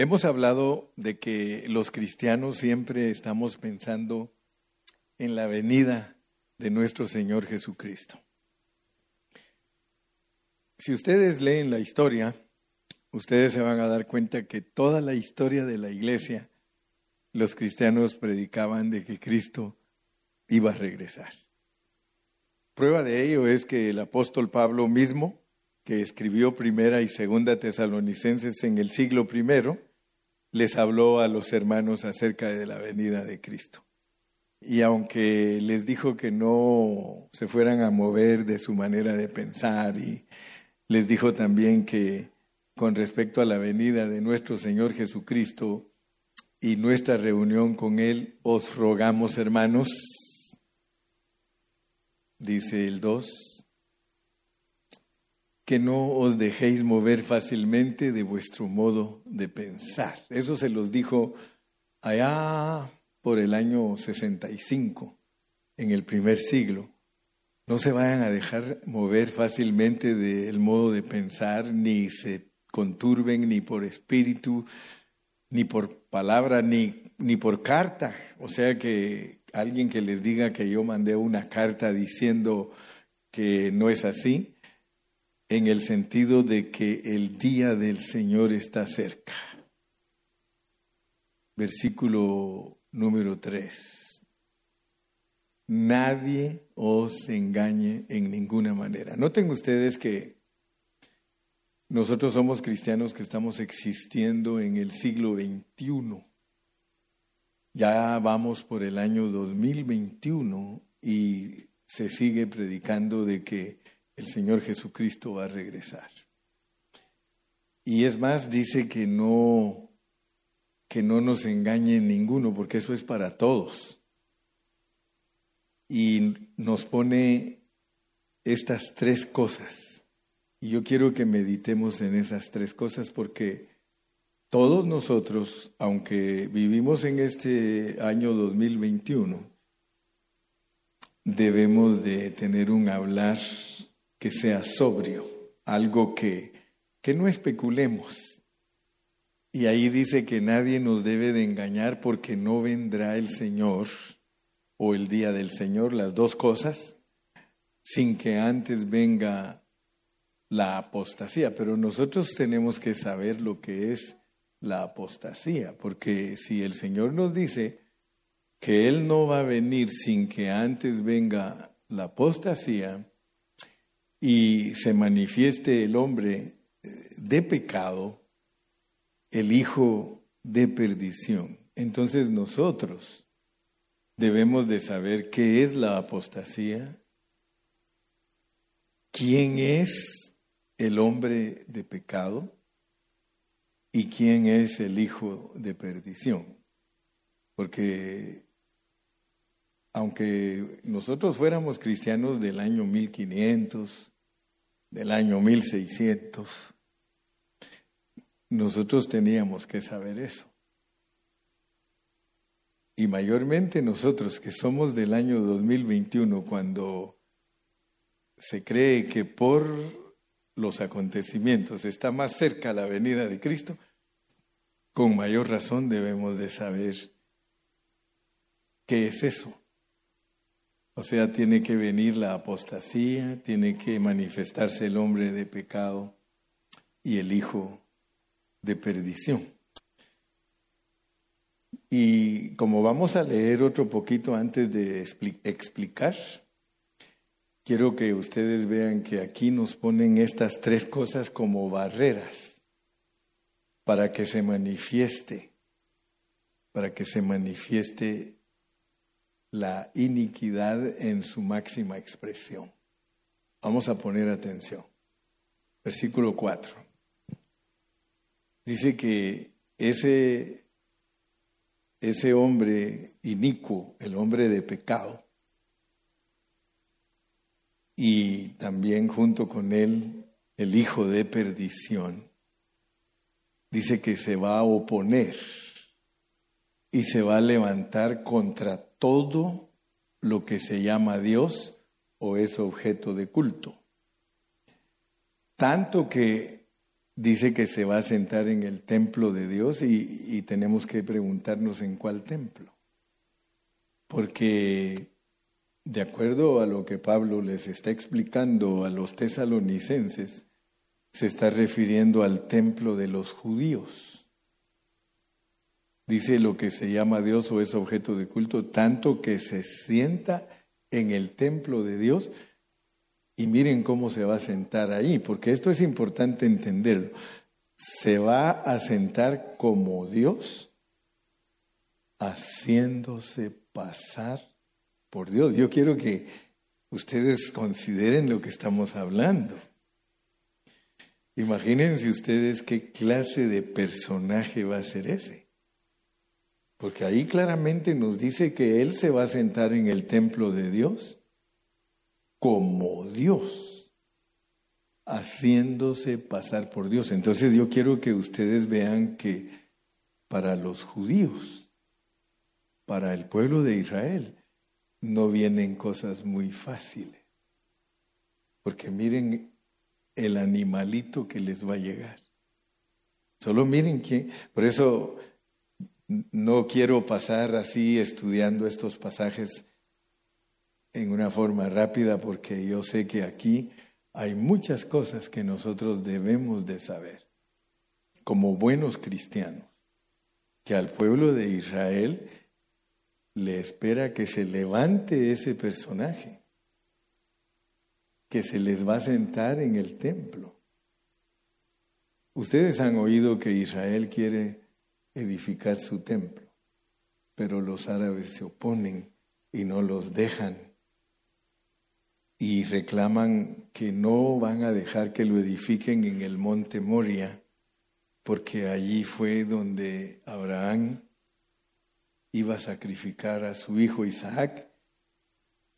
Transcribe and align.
Hemos 0.00 0.24
hablado 0.24 0.92
de 0.94 1.18
que 1.18 1.64
los 1.66 1.90
cristianos 1.90 2.56
siempre 2.56 3.10
estamos 3.10 3.56
pensando 3.56 4.32
en 5.18 5.34
la 5.34 5.48
venida 5.48 6.16
de 6.56 6.70
nuestro 6.70 7.08
Señor 7.08 7.46
Jesucristo. 7.46 8.22
Si 10.78 10.94
ustedes 10.94 11.40
leen 11.40 11.72
la 11.72 11.80
historia, 11.80 12.36
ustedes 13.10 13.54
se 13.54 13.60
van 13.60 13.80
a 13.80 13.88
dar 13.88 14.06
cuenta 14.06 14.46
que 14.46 14.60
toda 14.60 15.00
la 15.00 15.14
historia 15.14 15.64
de 15.64 15.78
la 15.78 15.90
iglesia, 15.90 16.48
los 17.32 17.56
cristianos 17.56 18.14
predicaban 18.14 18.90
de 18.90 19.04
que 19.04 19.18
Cristo 19.18 19.80
iba 20.46 20.70
a 20.70 20.74
regresar. 20.74 21.32
Prueba 22.74 23.02
de 23.02 23.24
ello 23.24 23.48
es 23.48 23.64
que 23.64 23.90
el 23.90 23.98
apóstol 23.98 24.48
Pablo 24.48 24.86
mismo, 24.86 25.42
que 25.82 26.02
escribió 26.02 26.54
primera 26.54 27.02
y 27.02 27.08
segunda 27.08 27.58
tesalonicenses 27.58 28.62
en 28.62 28.78
el 28.78 28.90
siglo 28.90 29.26
primero, 29.26 29.87
les 30.52 30.76
habló 30.76 31.20
a 31.20 31.28
los 31.28 31.52
hermanos 31.52 32.04
acerca 32.04 32.48
de 32.48 32.66
la 32.66 32.78
venida 32.78 33.24
de 33.24 33.40
Cristo. 33.40 33.84
Y 34.60 34.82
aunque 34.82 35.60
les 35.60 35.86
dijo 35.86 36.16
que 36.16 36.30
no 36.30 37.28
se 37.32 37.46
fueran 37.46 37.80
a 37.80 37.90
mover 37.90 38.44
de 38.44 38.58
su 38.58 38.74
manera 38.74 39.14
de 39.14 39.28
pensar 39.28 39.96
y 39.98 40.26
les 40.88 41.06
dijo 41.06 41.32
también 41.32 41.84
que 41.84 42.30
con 42.76 42.94
respecto 42.94 43.40
a 43.40 43.44
la 43.44 43.58
venida 43.58 44.08
de 44.08 44.20
nuestro 44.20 44.56
Señor 44.58 44.94
Jesucristo 44.94 45.90
y 46.60 46.76
nuestra 46.76 47.16
reunión 47.16 47.74
con 47.74 47.98
Él, 47.98 48.38
os 48.42 48.74
rogamos, 48.74 49.38
hermanos, 49.38 49.88
dice 52.38 52.86
el 52.86 53.00
2, 53.00 53.57
que 55.68 55.78
no 55.78 56.12
os 56.12 56.38
dejéis 56.38 56.82
mover 56.82 57.20
fácilmente 57.20 58.10
de 58.10 58.22
vuestro 58.22 58.68
modo 58.68 59.20
de 59.26 59.50
pensar. 59.50 60.18
Eso 60.30 60.56
se 60.56 60.70
los 60.70 60.90
dijo 60.90 61.34
allá 62.00 62.90
por 63.20 63.38
el 63.38 63.52
año 63.52 63.98
65, 63.98 65.18
en 65.76 65.90
el 65.90 66.04
primer 66.04 66.38
siglo. 66.38 66.88
No 67.66 67.78
se 67.78 67.92
vayan 67.92 68.22
a 68.22 68.30
dejar 68.30 68.80
mover 68.86 69.28
fácilmente 69.28 70.14
del 70.14 70.58
modo 70.58 70.90
de 70.90 71.02
pensar, 71.02 71.74
ni 71.74 72.08
se 72.08 72.48
conturben 72.72 73.46
ni 73.46 73.60
por 73.60 73.84
espíritu, 73.84 74.64
ni 75.50 75.64
por 75.64 75.98
palabra, 76.08 76.62
ni, 76.62 77.12
ni 77.18 77.36
por 77.36 77.62
carta. 77.62 78.16
O 78.38 78.48
sea 78.48 78.78
que 78.78 79.42
alguien 79.52 79.90
que 79.90 80.00
les 80.00 80.22
diga 80.22 80.54
que 80.54 80.70
yo 80.70 80.82
mandé 80.82 81.14
una 81.14 81.50
carta 81.50 81.92
diciendo 81.92 82.70
que 83.30 83.70
no 83.70 83.90
es 83.90 84.06
así, 84.06 84.54
en 85.48 85.66
el 85.66 85.80
sentido 85.80 86.42
de 86.42 86.70
que 86.70 87.00
el 87.04 87.38
día 87.38 87.74
del 87.74 88.00
Señor 88.00 88.52
está 88.52 88.86
cerca. 88.86 89.34
Versículo 91.56 92.78
número 92.92 93.38
3. 93.38 94.22
Nadie 95.68 96.62
os 96.74 97.28
engañe 97.28 98.04
en 98.08 98.30
ninguna 98.30 98.74
manera. 98.74 99.16
Noten 99.16 99.50
ustedes 99.50 99.98
que 99.98 100.38
nosotros 101.88 102.34
somos 102.34 102.62
cristianos 102.62 103.14
que 103.14 103.22
estamos 103.22 103.60
existiendo 103.60 104.60
en 104.60 104.76
el 104.76 104.92
siglo 104.92 105.34
XXI. 105.34 106.24
Ya 107.72 108.18
vamos 108.18 108.62
por 108.62 108.82
el 108.82 108.98
año 108.98 109.28
2021 109.28 110.82
y 111.00 111.68
se 111.86 112.10
sigue 112.10 112.46
predicando 112.46 113.24
de 113.24 113.42
que 113.42 113.78
el 114.18 114.26
Señor 114.26 114.60
Jesucristo 114.60 115.34
va 115.34 115.44
a 115.44 115.48
regresar. 115.48 116.10
Y 117.84 118.04
es 118.04 118.18
más, 118.18 118.50
dice 118.50 118.88
que 118.88 119.06
no, 119.06 119.88
que 120.88 121.02
no 121.02 121.20
nos 121.20 121.44
engañe 121.44 122.00
ninguno, 122.00 122.52
porque 122.52 122.78
eso 122.78 122.92
es 122.92 123.04
para 123.04 123.38
todos. 123.38 124.00
Y 125.88 126.34
nos 126.56 126.84
pone 126.84 127.60
estas 128.44 128.94
tres 128.94 129.24
cosas. 129.24 130.04
Y 130.60 130.70
yo 130.70 130.82
quiero 130.82 131.14
que 131.14 131.24
meditemos 131.24 132.00
en 132.00 132.16
esas 132.16 132.50
tres 132.50 132.74
cosas 132.74 133.10
porque 133.10 133.68
todos 134.50 134.84
nosotros, 134.84 135.70
aunque 135.78 136.48
vivimos 136.48 137.04
en 137.04 137.20
este 137.20 137.98
año 138.00 138.32
2021, 138.32 139.38
debemos 141.24 142.02
de 142.02 142.30
tener 142.30 142.72
un 142.72 142.88
hablar 142.88 143.38
que 144.18 144.30
sea 144.30 144.64
sobrio, 144.64 145.26
algo 145.64 146.14
que, 146.14 146.52
que 147.00 147.14
no 147.14 147.28
especulemos. 147.28 148.42
Y 149.52 149.66
ahí 149.66 149.88
dice 149.88 150.24
que 150.24 150.40
nadie 150.40 150.80
nos 150.80 151.04
debe 151.04 151.32
de 151.32 151.44
engañar 151.44 152.00
porque 152.00 152.36
no 152.36 152.60
vendrá 152.60 153.16
el 153.16 153.28
Señor 153.28 153.88
o 154.76 154.94
el 154.94 155.08
día 155.08 155.32
del 155.32 155.50
Señor, 155.50 155.92
las 155.92 156.14
dos 156.14 156.36
cosas, 156.36 156.96
sin 157.82 158.16
que 158.16 158.38
antes 158.38 158.88
venga 158.88 159.64
la 160.48 160.78
apostasía. 160.78 161.54
Pero 161.56 161.76
nosotros 161.76 162.34
tenemos 162.36 162.78
que 162.78 162.94
saber 162.94 163.40
lo 163.40 163.60
que 163.60 163.92
es 163.92 164.16
la 164.60 164.82
apostasía, 164.82 165.76
porque 165.76 166.36
si 166.36 166.62
el 166.62 166.74
Señor 166.74 167.12
nos 167.12 167.32
dice 167.32 167.80
que 168.60 168.88
Él 168.88 169.06
no 169.06 169.26
va 169.26 169.40
a 169.40 169.44
venir 169.44 169.90
sin 169.90 170.28
que 170.28 170.50
antes 170.50 171.02
venga 171.02 171.76
la 171.88 172.04
apostasía, 172.04 173.07
y 174.20 174.74
se 174.74 174.94
manifieste 174.94 175.84
el 175.84 175.96
hombre 175.96 176.56
eh, 176.82 176.88
de 177.16 177.42
pecado, 177.42 178.20
el 179.30 179.52
hijo 179.52 180.24
de 180.42 180.68
perdición. 180.68 181.58
Entonces 181.74 182.30
nosotros 182.30 183.24
debemos 184.16 184.66
de 184.66 184.80
saber 184.80 185.30
qué 185.30 185.62
es 185.62 185.76
la 185.76 185.98
apostasía, 185.98 187.00
quién 189.12 189.58
es 189.58 190.34
el 190.78 190.98
hombre 190.98 191.64
de 191.68 191.84
pecado 191.84 192.56
y 193.92 194.08
quién 194.08 194.46
es 194.46 194.80
el 194.80 194.98
hijo 194.98 195.52
de 195.54 195.74
perdición. 195.74 196.58
Porque 197.54 198.47
aunque 199.98 200.80
nosotros 200.84 201.36
fuéramos 201.36 201.80
cristianos 201.80 202.40
del 202.40 202.60
año 202.60 202.84
1500, 202.84 204.12
del 204.90 205.10
año 205.10 205.40
1600, 205.40 206.72
nosotros 208.50 209.08
teníamos 209.08 209.66
que 209.66 209.80
saber 209.80 210.20
eso. 210.20 210.46
Y 212.94 213.08
mayormente 213.08 213.82
nosotros 213.82 214.38
que 214.38 214.52
somos 214.52 214.94
del 214.94 215.14
año 215.14 215.40
2021, 215.40 216.44
cuando 216.44 217.18
se 218.36 218.62
cree 218.62 219.04
que 219.04 219.24
por 219.24 219.66
los 220.54 220.80
acontecimientos 220.80 221.84
está 221.84 222.12
más 222.12 222.36
cerca 222.36 222.72
la 222.72 222.86
venida 222.86 223.26
de 223.26 223.40
Cristo, 223.40 223.76
con 224.92 225.16
mayor 225.16 225.50
razón 225.50 225.88
debemos 225.88 226.38
de 226.38 226.50
saber 226.50 227.10
qué 228.86 229.08
es 229.08 229.24
eso. 229.24 229.60
O 230.98 231.04
sea, 231.04 231.30
tiene 231.30 231.62
que 231.62 231.76
venir 231.76 232.16
la 232.16 232.34
apostasía, 232.34 233.40
tiene 233.44 233.78
que 233.78 234.00
manifestarse 234.00 234.86
el 234.86 234.96
hombre 234.96 235.30
de 235.30 235.46
pecado 235.46 236.12
y 237.04 237.18
el 237.18 237.30
hijo 237.30 237.78
de 238.62 238.74
perdición. 238.74 239.46
Y 241.88 242.56
como 242.56 242.82
vamos 242.82 243.14
a 243.14 243.22
leer 243.22 243.62
otro 243.62 243.88
poquito 243.88 244.34
antes 244.34 244.72
de 244.72 245.02
explicar, 245.44 246.16
quiero 247.64 247.94
que 247.94 248.12
ustedes 248.12 248.66
vean 248.66 249.04
que 249.04 249.20
aquí 249.20 249.52
nos 249.52 249.76
ponen 249.76 250.18
estas 250.18 250.60
tres 250.60 250.84
cosas 250.84 251.30
como 251.30 251.70
barreras 251.70 252.60
para 253.84 254.10
que 254.10 254.26
se 254.26 254.42
manifieste, 254.42 255.52
para 256.72 256.92
que 256.92 257.04
se 257.04 257.22
manifieste 257.22 258.37
la 259.50 259.90
iniquidad 259.94 261.00
en 261.00 261.22
su 261.22 261.40
máxima 261.40 261.98
expresión. 261.98 262.70
Vamos 263.62 263.88
a 263.88 263.96
poner 263.96 264.28
atención. 264.28 264.84
Versículo 265.82 266.36
4. 266.36 266.74
Dice 268.64 268.96
que 268.96 269.50
ese, 269.78 270.64
ese 272.00 272.34
hombre 272.34 273.14
inicuo, 273.22 273.96
el 273.98 274.16
hombre 274.16 274.48
de 274.48 274.62
pecado, 274.62 275.24
y 277.96 278.50
también 278.50 279.08
junto 279.08 279.48
con 279.48 279.72
él 279.72 280.24
el 280.56 280.74
hijo 280.74 281.06
de 281.06 281.24
perdición, 281.24 282.28
dice 283.70 284.00
que 284.00 284.16
se 284.16 284.36
va 284.36 284.58
a 284.58 284.62
oponer 284.62 285.36
y 286.92 287.04
se 287.04 287.22
va 287.22 287.38
a 287.38 287.40
levantar 287.40 288.22
contra 288.22 288.87
todo 288.98 289.68
lo 290.20 290.44
que 290.44 290.58
se 290.58 290.82
llama 290.82 291.18
Dios 291.18 291.76
o 292.18 292.36
es 292.36 292.58
objeto 292.58 293.14
de 293.14 293.28
culto. 293.28 293.78
Tanto 295.56 296.08
que 296.08 296.66
dice 297.14 297.52
que 297.52 297.66
se 297.66 297.84
va 297.84 297.98
a 297.98 298.02
sentar 298.02 298.48
en 298.48 298.62
el 298.62 298.80
templo 298.82 299.32
de 299.32 299.48
Dios 299.48 299.82
y, 299.82 300.42
tenemos 300.42 300.86
que 300.86 301.02
preguntarnos 301.02 301.82
en 301.82 301.96
cuál 301.96 302.22
templo. 302.22 302.72
Porque 304.06 305.08
de 305.84 306.00
acuerdo 306.00 306.60
a 306.60 306.66
lo 306.66 306.84
que 306.84 306.98
Pablo 306.98 307.42
les 307.42 307.66
está 307.66 307.90
explicando 307.90 308.84
a 308.84 308.90
los 308.90 309.16
tesalonicenses, 309.16 310.46
se 311.12 311.26
está 311.26 311.50
refiriendo 311.50 312.22
al 312.22 312.46
templo 312.46 312.94
de 312.94 313.08
los 313.08 313.32
judíos. 313.32 314.17
Dice 316.08 316.38
lo 316.38 316.56
que 316.56 316.70
se 316.70 316.90
llama 316.90 317.20
Dios 317.20 317.52
o 317.52 317.60
es 317.60 317.74
objeto 317.74 318.16
de 318.16 318.26
culto, 318.26 318.64
tanto 318.64 319.20
que 319.20 319.38
se 319.38 319.62
sienta 319.62 320.48
en 320.90 321.10
el 321.10 321.32
templo 321.32 321.84
de 321.84 321.98
Dios 321.98 322.32
y 323.36 323.46
miren 323.46 323.82
cómo 323.82 324.08
se 324.08 324.24
va 324.24 324.36
a 324.36 324.40
sentar 324.40 324.90
ahí, 324.90 325.18
porque 325.18 325.52
esto 325.52 325.70
es 325.70 325.82
importante 325.82 326.46
entenderlo. 326.46 327.10
Se 327.76 328.16
va 328.16 328.50
a 328.50 328.80
sentar 328.80 329.56
como 329.58 330.06
Dios, 330.06 330.70
haciéndose 332.18 333.50
pasar 333.50 334.50
por 335.10 335.30
Dios. 335.30 335.56
Yo 335.56 335.68
quiero 335.68 335.98
que 335.98 336.26
ustedes 336.90 337.50
consideren 337.50 338.30
lo 338.30 338.40
que 338.40 338.48
estamos 338.48 338.96
hablando. 338.96 339.56
Imagínense 341.36 342.08
ustedes 342.08 342.62
qué 342.62 342.92
clase 342.92 343.46
de 343.46 343.60
personaje 343.60 344.64
va 344.64 344.78
a 344.78 344.82
ser 344.82 345.06
ese. 345.06 345.47
Porque 346.78 347.04
ahí 347.04 347.26
claramente 347.26 347.94
nos 347.94 348.18
dice 348.18 348.54
que 348.54 348.80
Él 348.80 348.94
se 348.94 349.10
va 349.10 349.24
a 349.24 349.28
sentar 349.28 349.72
en 349.72 349.88
el 349.88 350.06
templo 350.06 350.52
de 350.52 350.70
Dios 350.70 351.18
como 352.38 353.04
Dios, 353.10 353.90
haciéndose 355.04 356.18
pasar 356.18 356.70
por 356.70 356.88
Dios. 356.88 357.10
Entonces 357.10 357.52
yo 357.52 357.68
quiero 357.68 358.00
que 358.00 358.14
ustedes 358.14 358.68
vean 358.68 359.16
que 359.16 359.50
para 360.28 360.54
los 360.54 360.84
judíos, 360.84 361.68
para 362.86 363.12
el 363.12 363.24
pueblo 363.24 363.64
de 363.64 363.76
Israel, 363.76 364.36
no 365.00 365.30
vienen 365.30 365.74
cosas 365.74 366.24
muy 366.24 366.52
fáciles. 366.52 367.20
Porque 368.62 368.90
miren 368.90 369.52
el 370.14 370.36
animalito 370.36 371.26
que 371.26 371.40
les 371.40 371.68
va 371.68 371.74
a 371.74 371.78
llegar. 371.78 372.20
Solo 373.40 373.64
miren 373.64 374.00
que, 374.00 374.28
por 374.52 374.64
eso 374.64 375.16
no 376.08 376.66
quiero 376.66 377.04
pasar 377.04 377.54
así 377.54 377.98
estudiando 377.98 378.66
estos 378.66 378.96
pasajes 378.96 379.64
en 380.94 381.12
una 381.12 381.30
forma 381.30 381.68
rápida 381.68 382.18
porque 382.18 382.64
yo 382.64 382.82
sé 382.82 383.06
que 383.06 383.22
aquí 383.22 383.70
hay 384.14 384.34
muchas 384.34 384.84
cosas 384.84 385.28
que 385.28 385.44
nosotros 385.44 386.02
debemos 386.02 386.66
de 386.66 386.80
saber 386.80 387.28
como 388.24 388.56
buenos 388.56 388.98
cristianos, 388.98 389.64
que 390.64 390.74
al 390.74 390.90
pueblo 390.90 391.32
de 391.32 391.48
Israel 391.48 392.28
le 393.34 393.60
espera 393.60 394.12
que 394.12 394.26
se 394.26 394.44
levante 394.44 395.30
ese 395.30 395.54
personaje, 395.54 396.42
que 398.28 398.42
se 398.42 398.58
les 398.58 398.86
va 398.86 398.96
a 398.96 399.00
sentar 399.00 399.60
en 399.60 399.76
el 399.76 399.96
templo. 399.98 400.54
Ustedes 402.34 402.80
han 402.80 402.96
oído 402.96 403.38
que 403.38 403.52
Israel 403.52 404.08
quiere 404.08 404.67
edificar 405.18 405.76
su 405.76 406.00
templo, 406.00 406.46
pero 407.34 407.60
los 407.60 407.88
árabes 407.88 408.26
se 408.26 408.44
oponen 408.44 409.12
y 409.52 409.64
no 409.64 409.82
los 409.82 410.14
dejan. 410.14 410.56
Y 412.38 412.64
reclaman 412.64 413.68
que 413.72 413.90
no 413.90 414.38
van 414.38 414.62
a 414.62 414.72
dejar 414.72 415.12
que 415.12 415.24
lo 415.24 415.38
edifiquen 415.38 416.04
en 416.04 416.22
el 416.22 416.38
monte 416.38 416.80
Moria, 416.80 417.42
porque 418.22 418.68
allí 418.68 419.04
fue 419.04 419.44
donde 419.44 420.22
Abraham 420.24 421.02
iba 422.32 422.54
a 422.54 422.60
sacrificar 422.60 423.44
a 423.44 423.54
su 423.54 423.80
hijo 423.80 424.04
Isaac. 424.04 424.68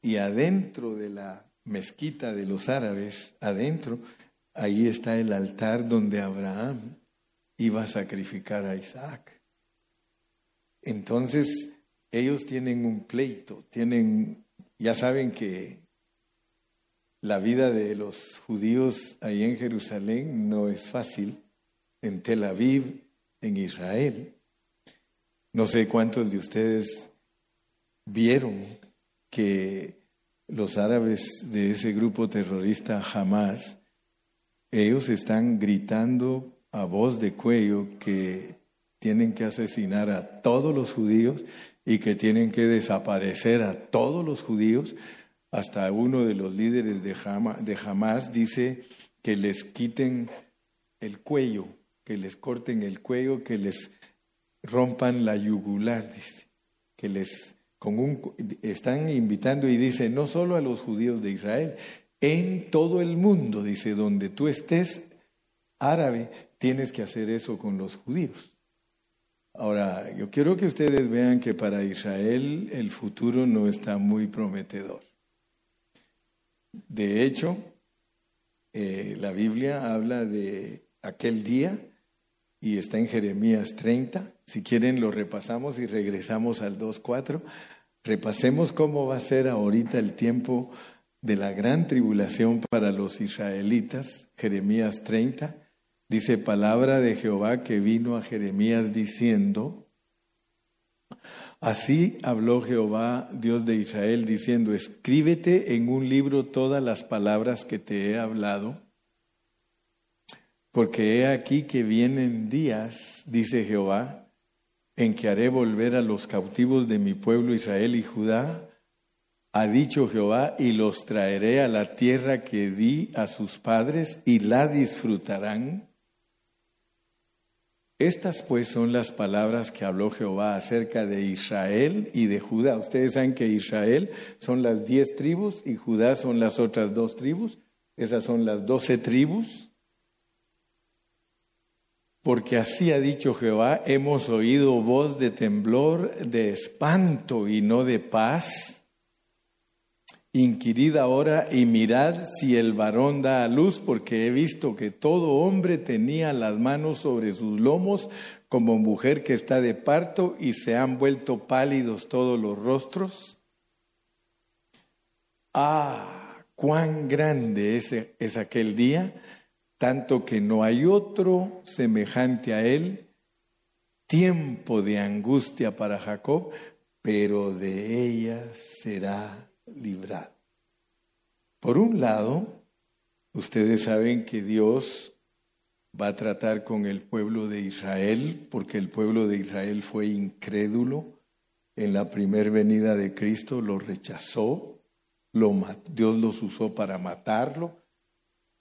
Y 0.03 0.17
adentro 0.17 0.95
de 0.95 1.11
la 1.11 1.51
mezquita 1.65 2.33
de 2.33 2.47
los 2.47 2.69
árabes, 2.69 3.35
adentro, 3.41 3.99
ahí 4.55 4.87
está 4.87 5.17
el 5.17 5.33
altar 5.33 5.89
donde 5.89 6.21
Abraham 6.21 7.00
iba 7.61 7.83
a 7.83 7.87
sacrificar 7.87 8.65
a 8.65 8.75
Isaac. 8.75 9.39
Entonces, 10.81 11.75
ellos 12.11 12.47
tienen 12.47 12.87
un 12.87 13.05
pleito, 13.05 13.67
tienen, 13.69 14.47
ya 14.79 14.95
saben 14.95 15.31
que 15.31 15.79
la 17.21 17.39
vida 17.39 17.71
de 17.71 17.95
los 17.95 18.39
judíos 18.39 19.19
ahí 19.21 19.45
en 19.45 19.59
Jerusalén 19.59 20.49
no 20.49 20.71
es 20.71 20.89
fácil, 20.89 21.37
en 22.01 22.23
Tel 22.23 22.45
Aviv, 22.45 23.05
en 23.43 23.59
Israel. 23.59 24.35
No 25.53 25.67
sé 25.67 25.87
cuántos 25.87 26.31
de 26.31 26.39
ustedes 26.39 27.11
vieron 28.07 28.65
que 29.29 29.99
los 30.49 30.79
árabes 30.79 31.53
de 31.53 31.73
ese 31.73 31.93
grupo 31.93 32.31
terrorista 32.31 33.03
jamás, 33.03 33.79
ellos 34.71 35.11
están 35.11 35.59
gritando 35.59 36.57
a 36.73 36.85
voz 36.85 37.21
de 37.21 37.33
cuello 37.33 37.87
que 37.99 38.55
tienen 38.99 39.33
que 39.33 39.45
asesinar 39.45 40.11
a 40.11 40.43
todos 40.43 40.75
los 40.75 40.93
judíos 40.93 41.45
y 41.85 41.99
que 41.99 42.15
tienen 42.15 42.51
que 42.51 42.67
desaparecer 42.67 43.63
a 43.63 43.75
todos 43.75 44.25
los 44.25 44.43
judíos. 44.43 44.95
Hasta 45.51 45.91
uno 45.91 46.25
de 46.25 46.35
los 46.35 46.55
líderes 46.55 47.03
de 47.03 47.77
Hamas, 47.85 48.33
dice 48.33 48.85
que 49.23 49.37
les 49.37 49.65
quiten 49.65 50.31
el 51.01 51.19
cuello, 51.19 51.67
que 52.05 52.17
les 52.17 52.37
corten 52.37 52.83
el 52.83 53.01
cuello, 53.01 53.43
que 53.43 53.59
les 53.59 53.91
rompan 54.63 55.25
la 55.25 55.37
yugular, 55.37 56.13
dice, 56.13 56.47
que 56.97 57.09
les 57.09 57.55
con 57.81 57.99
un, 57.99 58.21
están 58.61 59.09
invitando 59.09 59.67
y 59.67 59.79
dice, 59.79 60.11
no 60.11 60.27
solo 60.27 60.57
a 60.57 60.61
los 60.61 60.81
judíos 60.81 61.23
de 61.23 61.31
Israel, 61.31 61.77
en 62.21 62.71
todo 62.71 63.01
el 63.01 63.17
mundo, 63.17 63.63
dice, 63.63 63.95
donde 63.95 64.29
tú 64.29 64.49
estés 64.49 65.09
árabe, 65.79 66.29
tienes 66.61 66.93
que 66.93 67.03
hacer 67.03 67.31
eso 67.31 67.59
con 67.59 67.79
los 67.79 67.97
judíos. 67.97 68.53
Ahora, 69.55 70.15
yo 70.15 70.31
quiero 70.31 70.57
que 70.57 70.67
ustedes 70.67 71.09
vean 71.09 71.41
que 71.41 71.55
para 71.55 71.83
Israel 71.83 72.69
el 72.73 72.91
futuro 72.91 73.47
no 73.47 73.67
está 73.67 73.97
muy 73.99 74.27
prometedor. 74.27 75.01
De 76.73 77.25
hecho, 77.25 77.57
eh, 78.75 79.17
la 79.19 79.33
Biblia 79.33 79.93
habla 79.93 80.25
de 80.25 80.85
aquel 81.03 81.43
día 81.43 81.79
y 82.61 82.77
está 82.77 82.99
en 82.99 83.09
Jeremías 83.09 83.75
30. 83.75 84.31
Si 84.47 84.63
quieren 84.63 85.01
lo 85.01 85.11
repasamos 85.11 85.79
y 85.79 85.87
regresamos 85.87 86.61
al 86.61 86.79
2.4. 86.79 87.41
Repasemos 88.05 88.73
cómo 88.73 89.07
va 89.07 89.17
a 89.17 89.21
ser 89.21 89.49
ahorita 89.49 89.99
el 89.99 90.13
tiempo 90.13 90.71
de 91.23 91.37
la 91.37 91.53
gran 91.53 91.89
tribulación 91.89 92.61
para 92.71 92.93
los 92.93 93.21
israelitas. 93.21 94.29
Jeremías 94.37 95.05
30 95.05 95.60
dice 96.11 96.37
palabra 96.37 97.01
de 97.01 97.17
Jehová 97.17 97.63
que 97.63 97.81
vino 97.81 98.19
a 98.19 98.23
Jeremías 98.23 98.93
diciendo, 98.93 99.87
Así 101.61 102.19
habló 102.23 102.61
Jehová, 102.61 103.29
Dios 103.33 103.65
de 103.65 103.77
Israel, 103.77 104.27
diciendo, 104.27 104.75
escríbete 104.75 105.75
en 105.75 105.89
un 105.89 106.09
libro 106.09 106.45
todas 106.45 106.83
las 106.83 107.03
palabras 107.03 107.65
que 107.65 107.79
te 107.79 108.11
he 108.11 108.19
hablado 108.19 108.79
porque 110.73 111.21
he 111.21 111.27
aquí 111.27 111.63
que 111.63 111.83
vienen 111.83 112.49
días, 112.49 113.25
dice 113.27 113.65
Jehová, 113.65 114.29
en 114.97 115.15
que 115.15 115.29
haré 115.29 115.49
volver 115.49 115.97
a 115.97 116.03
los 116.03 116.27
cautivos 116.27 116.87
de 116.89 116.99
mi 116.99 117.15
pueblo 117.15 117.55
Israel 117.55 117.97
y 117.97 118.03
Judá, 118.03 118.69
ha 119.53 119.67
dicho 119.67 120.09
Jehová, 120.09 120.55
y 120.59 120.73
los 120.73 121.07
traeré 121.07 121.61
a 121.61 121.69
la 121.69 121.97
tierra 121.97 122.45
que 122.45 122.71
di 122.71 123.11
a 123.17 123.27
sus 123.27 123.59
padres 123.59 124.23
y 124.25 124.39
la 124.39 124.69
disfrutarán. 124.69 125.90
Estas 128.01 128.43
pues 128.43 128.67
son 128.67 128.95
las 128.95 129.13
palabras 129.13 129.71
que 129.71 129.85
habló 129.85 130.11
Jehová 130.11 130.57
acerca 130.57 131.05
de 131.05 131.21
Israel 131.21 132.11
y 132.15 132.29
de 132.29 132.41
Judá. 132.41 132.79
Ustedes 132.79 133.13
saben 133.13 133.35
que 133.35 133.47
Israel 133.47 134.11
son 134.39 134.63
las 134.63 134.87
diez 134.87 135.15
tribus 135.17 135.61
y 135.67 135.77
Judá 135.77 136.17
son 136.17 136.41
las 136.41 136.59
otras 136.59 136.95
dos 136.95 137.15
tribus. 137.15 137.59
Esas 137.99 138.25
son 138.25 138.47
las 138.47 138.65
doce 138.65 138.97
tribus. 138.97 139.71
Porque 142.23 142.57
así 142.57 142.91
ha 142.91 143.01
dicho 143.01 143.35
Jehová, 143.35 143.83
hemos 143.85 144.31
oído 144.31 144.81
voz 144.81 145.19
de 145.19 145.31
temblor, 145.31 146.17
de 146.25 146.53
espanto 146.53 147.49
y 147.49 147.61
no 147.61 147.85
de 147.85 147.99
paz. 147.99 148.80
Inquirid 150.33 150.97
ahora 150.97 151.49
y 151.51 151.67
mirad 151.67 152.17
si 152.39 152.57
el 152.57 152.73
varón 152.73 153.21
da 153.21 153.45
a 153.45 153.49
luz, 153.49 153.81
porque 153.81 154.27
he 154.27 154.31
visto 154.31 154.77
que 154.77 154.91
todo 154.91 155.33
hombre 155.35 155.77
tenía 155.77 156.33
las 156.33 156.57
manos 156.57 156.99
sobre 156.99 157.33
sus 157.33 157.61
lomos 157.61 158.09
como 158.49 158.79
mujer 158.79 159.25
que 159.25 159.33
está 159.33 159.61
de 159.61 159.75
parto 159.75 160.37
y 160.39 160.53
se 160.53 160.77
han 160.77 160.99
vuelto 160.99 161.47
pálidos 161.49 162.09
todos 162.09 162.39
los 162.39 162.59
rostros. 162.59 163.39
Ah, 165.53 166.45
cuán 166.55 167.09
grande 167.09 167.77
es, 167.77 167.93
es 167.93 168.37
aquel 168.37 168.77
día 168.77 169.13
tanto 169.81 170.27
que 170.27 170.43
no 170.43 170.63
hay 170.63 170.85
otro 170.85 171.63
semejante 171.65 172.53
a 172.53 172.67
él, 172.67 173.09
tiempo 174.07 174.83
de 174.83 174.99
angustia 174.99 175.75
para 175.75 175.99
Jacob, 175.99 176.51
pero 177.01 177.55
de 177.55 178.05
ella 178.05 178.53
será 178.55 179.50
librado. 179.81 180.33
Por 181.61 181.79
un 181.79 182.01
lado, 182.01 182.63
ustedes 183.33 183.85
saben 183.85 184.25
que 184.25 184.43
Dios 184.43 185.15
va 185.99 186.09
a 186.09 186.17
tratar 186.17 186.65
con 186.65 186.87
el 186.87 187.01
pueblo 187.01 187.49
de 187.49 187.61
Israel, 187.61 188.47
porque 188.51 188.79
el 188.79 188.89
pueblo 188.89 189.27
de 189.27 189.39
Israel 189.39 189.83
fue 189.83 190.07
incrédulo 190.07 191.21
en 191.77 191.93
la 191.93 192.11
primera 192.11 192.51
venida 192.51 192.97
de 192.97 193.15
Cristo, 193.15 193.61
lo 193.61 193.79
rechazó, 193.79 194.81
Dios 195.33 196.19
los 196.19 196.43
usó 196.43 196.75
para 196.75 196.99
matarlo. 196.99 197.77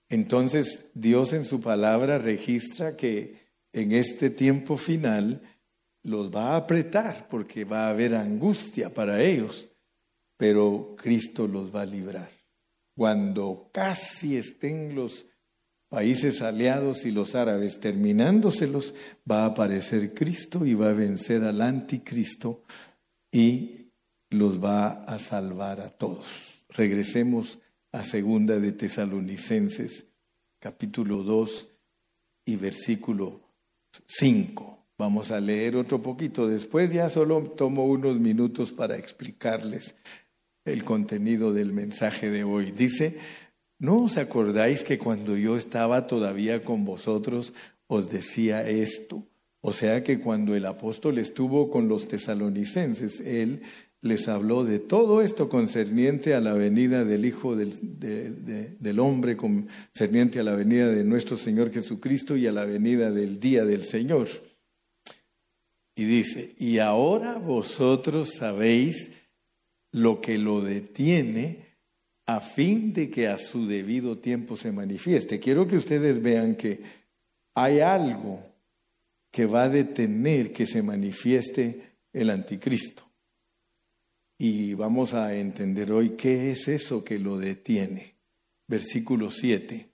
Entonces 0.10 0.92
Dios 0.94 1.34
en 1.34 1.44
su 1.44 1.62
palabra 1.62 2.18
registra 2.18 2.96
que 2.96 3.50
en 3.74 3.92
este 3.92 4.30
tiempo 4.30 4.78
final 4.78 5.42
los 6.04 6.34
va 6.34 6.54
a 6.54 6.58
apretar 6.58 7.28
porque 7.30 7.66
va 7.66 7.88
a 7.88 7.90
haber 7.90 8.16
angustia 8.16 8.94
para 8.94 9.22
ellos, 9.22 9.70
pero 10.40 10.96
Cristo 10.98 11.50
los 11.50 11.76
va 11.76 11.82
a 11.82 11.86
librar. 11.86 12.32
Cuando 12.96 13.70
casi 13.74 14.38
estén 14.38 14.96
los 14.96 15.26
países 15.90 16.42
aliados 16.42 17.06
y 17.06 17.12
los 17.12 17.36
árabes 17.36 17.82
terminándoselos, 17.82 18.94
va 19.30 19.44
a 19.44 19.48
aparecer 19.48 20.14
Cristo 20.14 20.66
y 20.66 20.76
va 20.76 20.92
a 20.92 20.94
vencer 20.94 21.44
al 21.44 21.62
anticristo 21.62 22.64
y 23.30 23.92
los 24.30 24.64
va 24.64 25.04
a 25.04 25.20
salvar 25.20 25.82
a 25.82 25.90
todos. 25.90 26.64
Regresemos 26.70 27.60
a 27.92 28.06
segunda 28.06 28.60
de 28.60 28.72
Tesalonicenses, 28.72 30.06
capítulo 30.60 31.22
2 31.24 31.68
y 32.46 32.56
versículo 32.56 33.42
5. 34.08 34.86
Vamos 34.98 35.32
a 35.32 35.42
leer 35.42 35.76
otro 35.76 36.02
poquito. 36.02 36.48
Después 36.48 36.94
ya 36.94 37.10
solo 37.10 37.42
tomo 37.58 37.84
unos 37.84 38.18
minutos 38.22 38.72
para 38.72 38.96
explicarles 38.96 39.96
el 40.70 40.84
contenido 40.84 41.54
del 41.54 41.74
mensaje 41.74 42.30
de 42.30 42.44
hoy. 42.44 42.72
Dice, 42.72 43.18
¿No 43.80 44.04
os 44.04 44.18
acordáis 44.18 44.84
que 44.84 44.98
cuando 44.98 45.38
yo 45.38 45.56
estaba 45.56 46.06
todavía 46.06 46.62
con 46.62 46.84
vosotros 46.84 47.54
os 47.88 48.10
decía 48.10 48.68
esto? 48.68 49.26
O 49.62 49.72
sea 49.72 50.04
que 50.04 50.20
cuando 50.20 50.54
el 50.54 50.66
apóstol 50.66 51.18
estuvo 51.18 51.72
con 51.72 51.88
los 51.88 52.10
tesalonicenses, 52.10 53.22
él 53.22 53.62
les 54.02 54.28
habló 54.28 54.66
de 54.66 54.80
todo 54.80 55.22
esto 55.22 55.48
concerniente 55.48 56.34
a 56.34 56.42
la 56.42 56.54
venida 56.54 57.06
del 57.06 57.26
Hijo 57.26 57.56
del, 57.56 57.72
del, 58.80 59.00
Hombre, 59.00 59.38
concerniente 59.38 60.42
a 60.42 60.44
la 60.44 60.56
venida 60.56 60.90
de 60.90 61.06
nuestro 61.06 61.38
Señor 61.38 61.72
Jesucristo 61.72 62.36
y 62.36 62.48
a 62.48 62.52
la 62.52 62.66
venida 62.66 63.12
del 63.12 63.40
día 63.40 63.64
del 63.64 63.86
Señor. 63.86 64.28
Y 65.96 66.04
dice, 66.04 66.54
y 66.58 66.80
ahora 66.80 67.38
vosotros 67.38 68.34
sabéis 68.36 69.19
lo 69.92 70.22
que 70.22 70.38
lo 70.38 70.62
detiene 70.62 71.70
a 72.26 72.42
fin 72.42 72.94
de 72.94 73.10
que 73.10 73.28
a 73.28 73.40
su 73.40 73.66
debido 73.66 74.20
tiempo 74.20 74.56
se 74.56 74.72
manifieste. 74.72 75.40
Quiero 75.40 75.68
que 75.68 75.78
ustedes 75.78 76.22
vean 76.22 76.56
que 76.56 76.80
hay 77.56 77.80
algo 77.80 78.44
que 79.32 79.48
va 79.48 79.64
a 79.64 79.70
detener 79.70 80.54
que 80.54 80.68
se 80.68 80.84
manifieste 80.84 81.82
el 82.14 82.30
anticristo. 82.30 83.04
Y 84.38 84.76
vamos 84.76 85.16
a 85.16 85.36
entender 85.36 85.92
hoy 85.92 86.12
qué 86.12 86.52
es 86.52 86.68
eso 86.68 87.04
que 87.04 87.20
lo 87.20 87.40
detiene. 87.40 88.14
Versículo 88.68 89.32
7. 89.32 89.88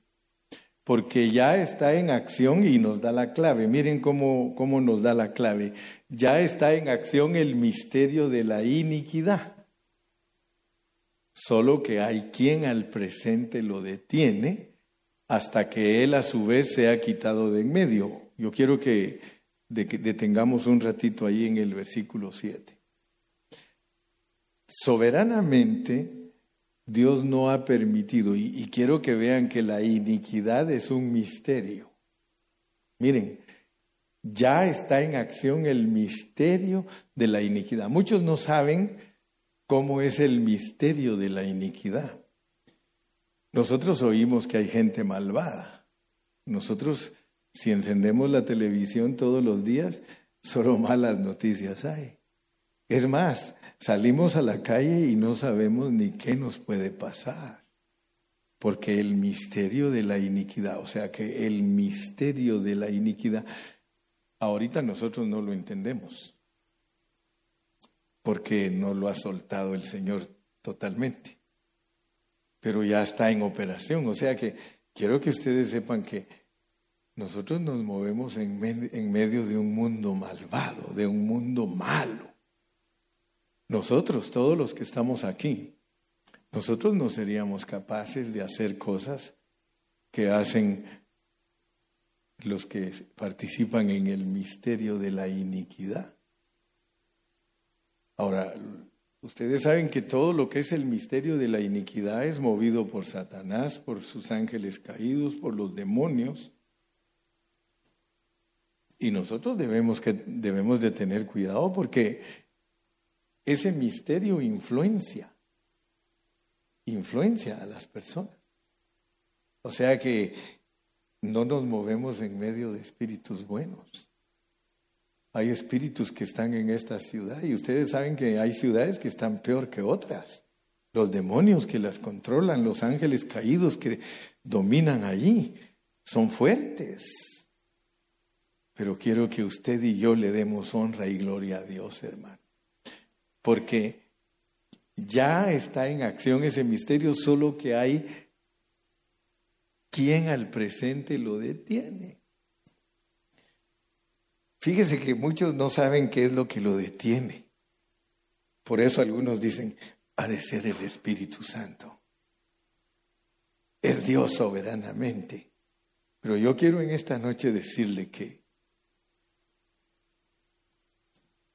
Porque 0.84 1.32
ya 1.32 1.56
está 1.62 1.96
en 1.96 2.10
acción 2.10 2.68
y 2.68 2.78
nos 2.80 3.00
da 3.00 3.14
la 3.14 3.32
clave. 3.32 3.68
Miren 3.68 4.02
cómo, 4.02 4.54
cómo 4.56 4.82
nos 4.82 5.02
da 5.02 5.14
la 5.14 5.32
clave. 5.32 5.72
Ya 6.10 6.42
está 6.42 6.74
en 6.74 6.90
acción 6.90 7.38
el 7.38 7.56
misterio 7.56 8.28
de 8.28 8.44
la 8.44 8.62
iniquidad 8.62 9.55
solo 11.36 11.84
que 11.84 12.00
hay 12.00 12.30
quien 12.32 12.66
al 12.66 12.90
presente 12.90 13.62
lo 13.62 13.82
detiene 13.82 14.70
hasta 15.28 15.70
que 15.70 16.04
él 16.04 16.14
a 16.14 16.24
su 16.24 16.46
vez 16.46 16.74
sea 16.74 17.02
quitado 17.02 17.52
de 17.52 17.62
en 17.62 17.74
medio. 17.74 18.32
Yo 18.38 18.52
quiero 18.52 18.80
que, 18.80 19.20
detengamos 19.68 20.66
un 20.66 20.80
ratito 20.80 21.26
ahí 21.26 21.46
en 21.46 21.58
el 21.58 21.74
versículo 21.74 22.32
7. 22.32 22.78
Soberanamente, 24.68 26.32
Dios 26.86 27.26
no 27.26 27.50
ha 27.50 27.66
permitido, 27.66 28.36
y, 28.36 28.46
y 28.56 28.70
quiero 28.70 29.02
que 29.02 29.16
vean 29.16 29.50
que 29.50 29.62
la 29.62 29.82
iniquidad 29.82 30.72
es 30.72 30.90
un 30.90 31.12
misterio. 31.12 31.92
Miren, 33.00 33.40
ya 34.22 34.68
está 34.68 35.02
en 35.02 35.16
acción 35.16 35.66
el 35.66 35.88
misterio 35.88 36.86
de 37.14 37.28
la 37.28 37.42
iniquidad. 37.42 37.90
Muchos 37.90 38.22
no 38.22 38.38
saben 38.38 39.15
cómo 39.68 40.02
es 40.02 40.20
el 40.20 40.42
misterio 40.42 41.18
de 41.18 41.30
la 41.30 41.44
iniquidad. 41.44 42.20
Nosotros 43.52 44.02
oímos 44.02 44.48
que 44.48 44.58
hay 44.58 44.68
gente 44.68 45.04
malvada. 45.04 45.88
Nosotros, 46.46 47.14
si 47.54 47.72
encendemos 47.72 48.30
la 48.30 48.46
televisión 48.46 49.16
todos 49.16 49.44
los 49.44 49.64
días, 49.64 50.02
solo 50.44 50.78
malas 50.78 51.20
noticias 51.20 51.86
hay. 51.86 52.20
Es 52.90 53.08
más, 53.08 53.56
salimos 53.80 54.36
a 54.36 54.42
la 54.42 54.62
calle 54.62 55.08
y 55.08 55.16
no 55.16 55.34
sabemos 55.36 55.92
ni 55.92 56.12
qué 56.12 56.36
nos 56.36 56.60
puede 56.60 56.92
pasar. 56.92 57.66
Porque 58.60 59.00
el 59.00 59.16
misterio 59.16 59.90
de 59.90 60.04
la 60.04 60.18
iniquidad, 60.18 60.80
o 60.80 60.88
sea 60.88 61.12
que 61.12 61.46
el 61.46 61.64
misterio 61.64 62.60
de 62.60 62.76
la 62.76 62.90
iniquidad, 62.90 63.46
ahorita 64.40 64.82
nosotros 64.82 65.28
no 65.28 65.42
lo 65.42 65.54
entendemos 65.54 66.35
porque 68.26 68.72
no 68.72 68.96
lo 68.96 69.08
ha 69.08 69.14
soltado 69.14 69.76
el 69.76 69.84
Señor 69.84 70.28
totalmente. 70.64 71.38
Pero 72.60 72.84
ya 72.84 73.04
está 73.04 73.30
en 73.30 73.44
operación. 73.44 74.08
O 74.08 74.16
sea 74.16 74.36
que 74.36 74.56
quiero 74.96 75.22
que 75.22 75.30
ustedes 75.30 75.70
sepan 75.70 76.02
que 76.02 76.28
nosotros 77.16 77.62
nos 77.62 77.84
movemos 77.84 78.38
en, 78.38 78.60
medio 79.12 79.46
de 79.46 79.60
un 79.60 79.76
mundo 79.76 80.16
malvado, 80.16 80.92
de 80.96 81.06
un 81.06 81.28
mundo 81.28 81.68
malo. 81.68 82.34
Nosotros, 83.70 84.32
todos 84.32 84.58
los 84.58 84.74
que 84.74 84.82
estamos 84.82 85.24
aquí, 85.24 85.76
nosotros 86.52 86.96
no 86.96 87.10
seríamos 87.10 87.64
capaces 87.64 88.34
de 88.34 88.42
hacer 88.42 88.80
cosas 88.80 89.36
que 90.12 90.32
hacen 90.32 90.84
los 92.44 92.66
que 92.66 92.92
participan 93.14 93.92
en 93.92 94.08
el 94.08 94.26
misterio 94.26 94.98
de 94.98 95.12
la 95.12 95.28
iniquidad. 95.28 96.15
Ahora, 98.18 98.54
ustedes 99.22 99.64
saben 99.64 99.90
que 99.90 100.02
todo 100.02 100.32
lo 100.32 100.48
que 100.50 100.60
es 100.60 100.72
el 100.72 100.86
misterio 100.86 101.38
de 101.38 101.48
la 101.48 101.60
iniquidad 101.60 102.26
es 102.26 102.40
movido 102.40 102.88
por 102.88 103.06
Satanás, 103.06 103.80
por 103.80 104.02
sus 104.04 104.32
ángeles 104.32 104.80
caídos, 104.80 105.36
por 105.36 105.56
los 105.56 105.76
demonios. 105.76 106.52
Y 108.98 109.12
nosotros 109.12 109.58
debemos, 109.58 110.00
que, 110.00 110.14
debemos 110.14 110.80
de 110.80 110.92
tener 110.92 111.26
cuidado 111.26 111.72
porque 111.74 112.22
ese 113.46 113.72
misterio 113.72 114.42
influencia, 114.42 115.36
influencia 116.86 117.62
a 117.62 117.66
las 117.66 117.88
personas. 117.88 118.36
O 119.62 119.72
sea 119.72 120.00
que 120.00 120.36
no 121.22 121.44
nos 121.44 121.64
movemos 121.64 122.22
en 122.22 122.40
medio 122.40 122.72
de 122.72 122.80
espíritus 122.80 123.46
buenos. 123.46 124.15
Hay 125.36 125.50
espíritus 125.50 126.14
que 126.14 126.24
están 126.24 126.54
en 126.54 126.70
esta 126.70 126.98
ciudad 126.98 127.44
y 127.44 127.54
ustedes 127.54 127.90
saben 127.90 128.16
que 128.16 128.40
hay 128.40 128.54
ciudades 128.54 128.98
que 128.98 129.10
están 129.10 129.40
peor 129.40 129.70
que 129.70 129.82
otras. 129.82 130.46
Los 130.94 131.12
demonios 131.12 131.68
que 131.68 131.78
las 131.78 132.00
controlan, 132.00 132.64
los 132.64 132.84
ángeles 132.84 133.26
caídos 133.26 133.76
que 133.76 134.00
dominan 134.46 135.04
allí, 135.04 135.54
son 136.06 136.32
fuertes. 136.32 137.04
Pero 138.76 138.98
quiero 138.98 139.30
que 139.30 139.44
usted 139.44 139.84
y 139.84 139.98
yo 139.98 140.16
le 140.16 140.32
demos 140.32 140.74
honra 140.74 141.06
y 141.06 141.18
gloria 141.18 141.58
a 141.58 141.64
Dios, 141.64 142.02
hermano. 142.04 142.40
Porque 143.42 144.04
ya 144.96 145.52
está 145.52 145.90
en 145.90 146.04
acción 146.04 146.46
ese 146.46 146.64
misterio, 146.64 147.14
solo 147.14 147.58
que 147.58 147.76
hay 147.76 148.30
quien 149.90 150.30
al 150.30 150.50
presente 150.50 151.18
lo 151.18 151.40
detiene. 151.40 152.25
Fíjese 154.66 155.00
que 155.00 155.14
muchos 155.14 155.54
no 155.54 155.70
saben 155.70 156.10
qué 156.10 156.26
es 156.26 156.34
lo 156.34 156.48
que 156.48 156.60
lo 156.60 156.76
detiene. 156.76 157.46
Por 158.64 158.82
eso 158.82 159.00
algunos 159.00 159.40
dicen, 159.40 159.78
ha 160.16 160.28
de 160.28 160.42
ser 160.42 160.66
el 160.66 160.78
Espíritu 160.78 161.44
Santo. 161.44 162.00
Es 163.80 164.08
Dios 164.08 164.34
soberanamente. 164.34 165.52
Pero 166.20 166.36
yo 166.36 166.58
quiero 166.58 166.82
en 166.82 166.90
esta 166.90 167.20
noche 167.20 167.52
decirle 167.52 168.10
que 168.10 168.42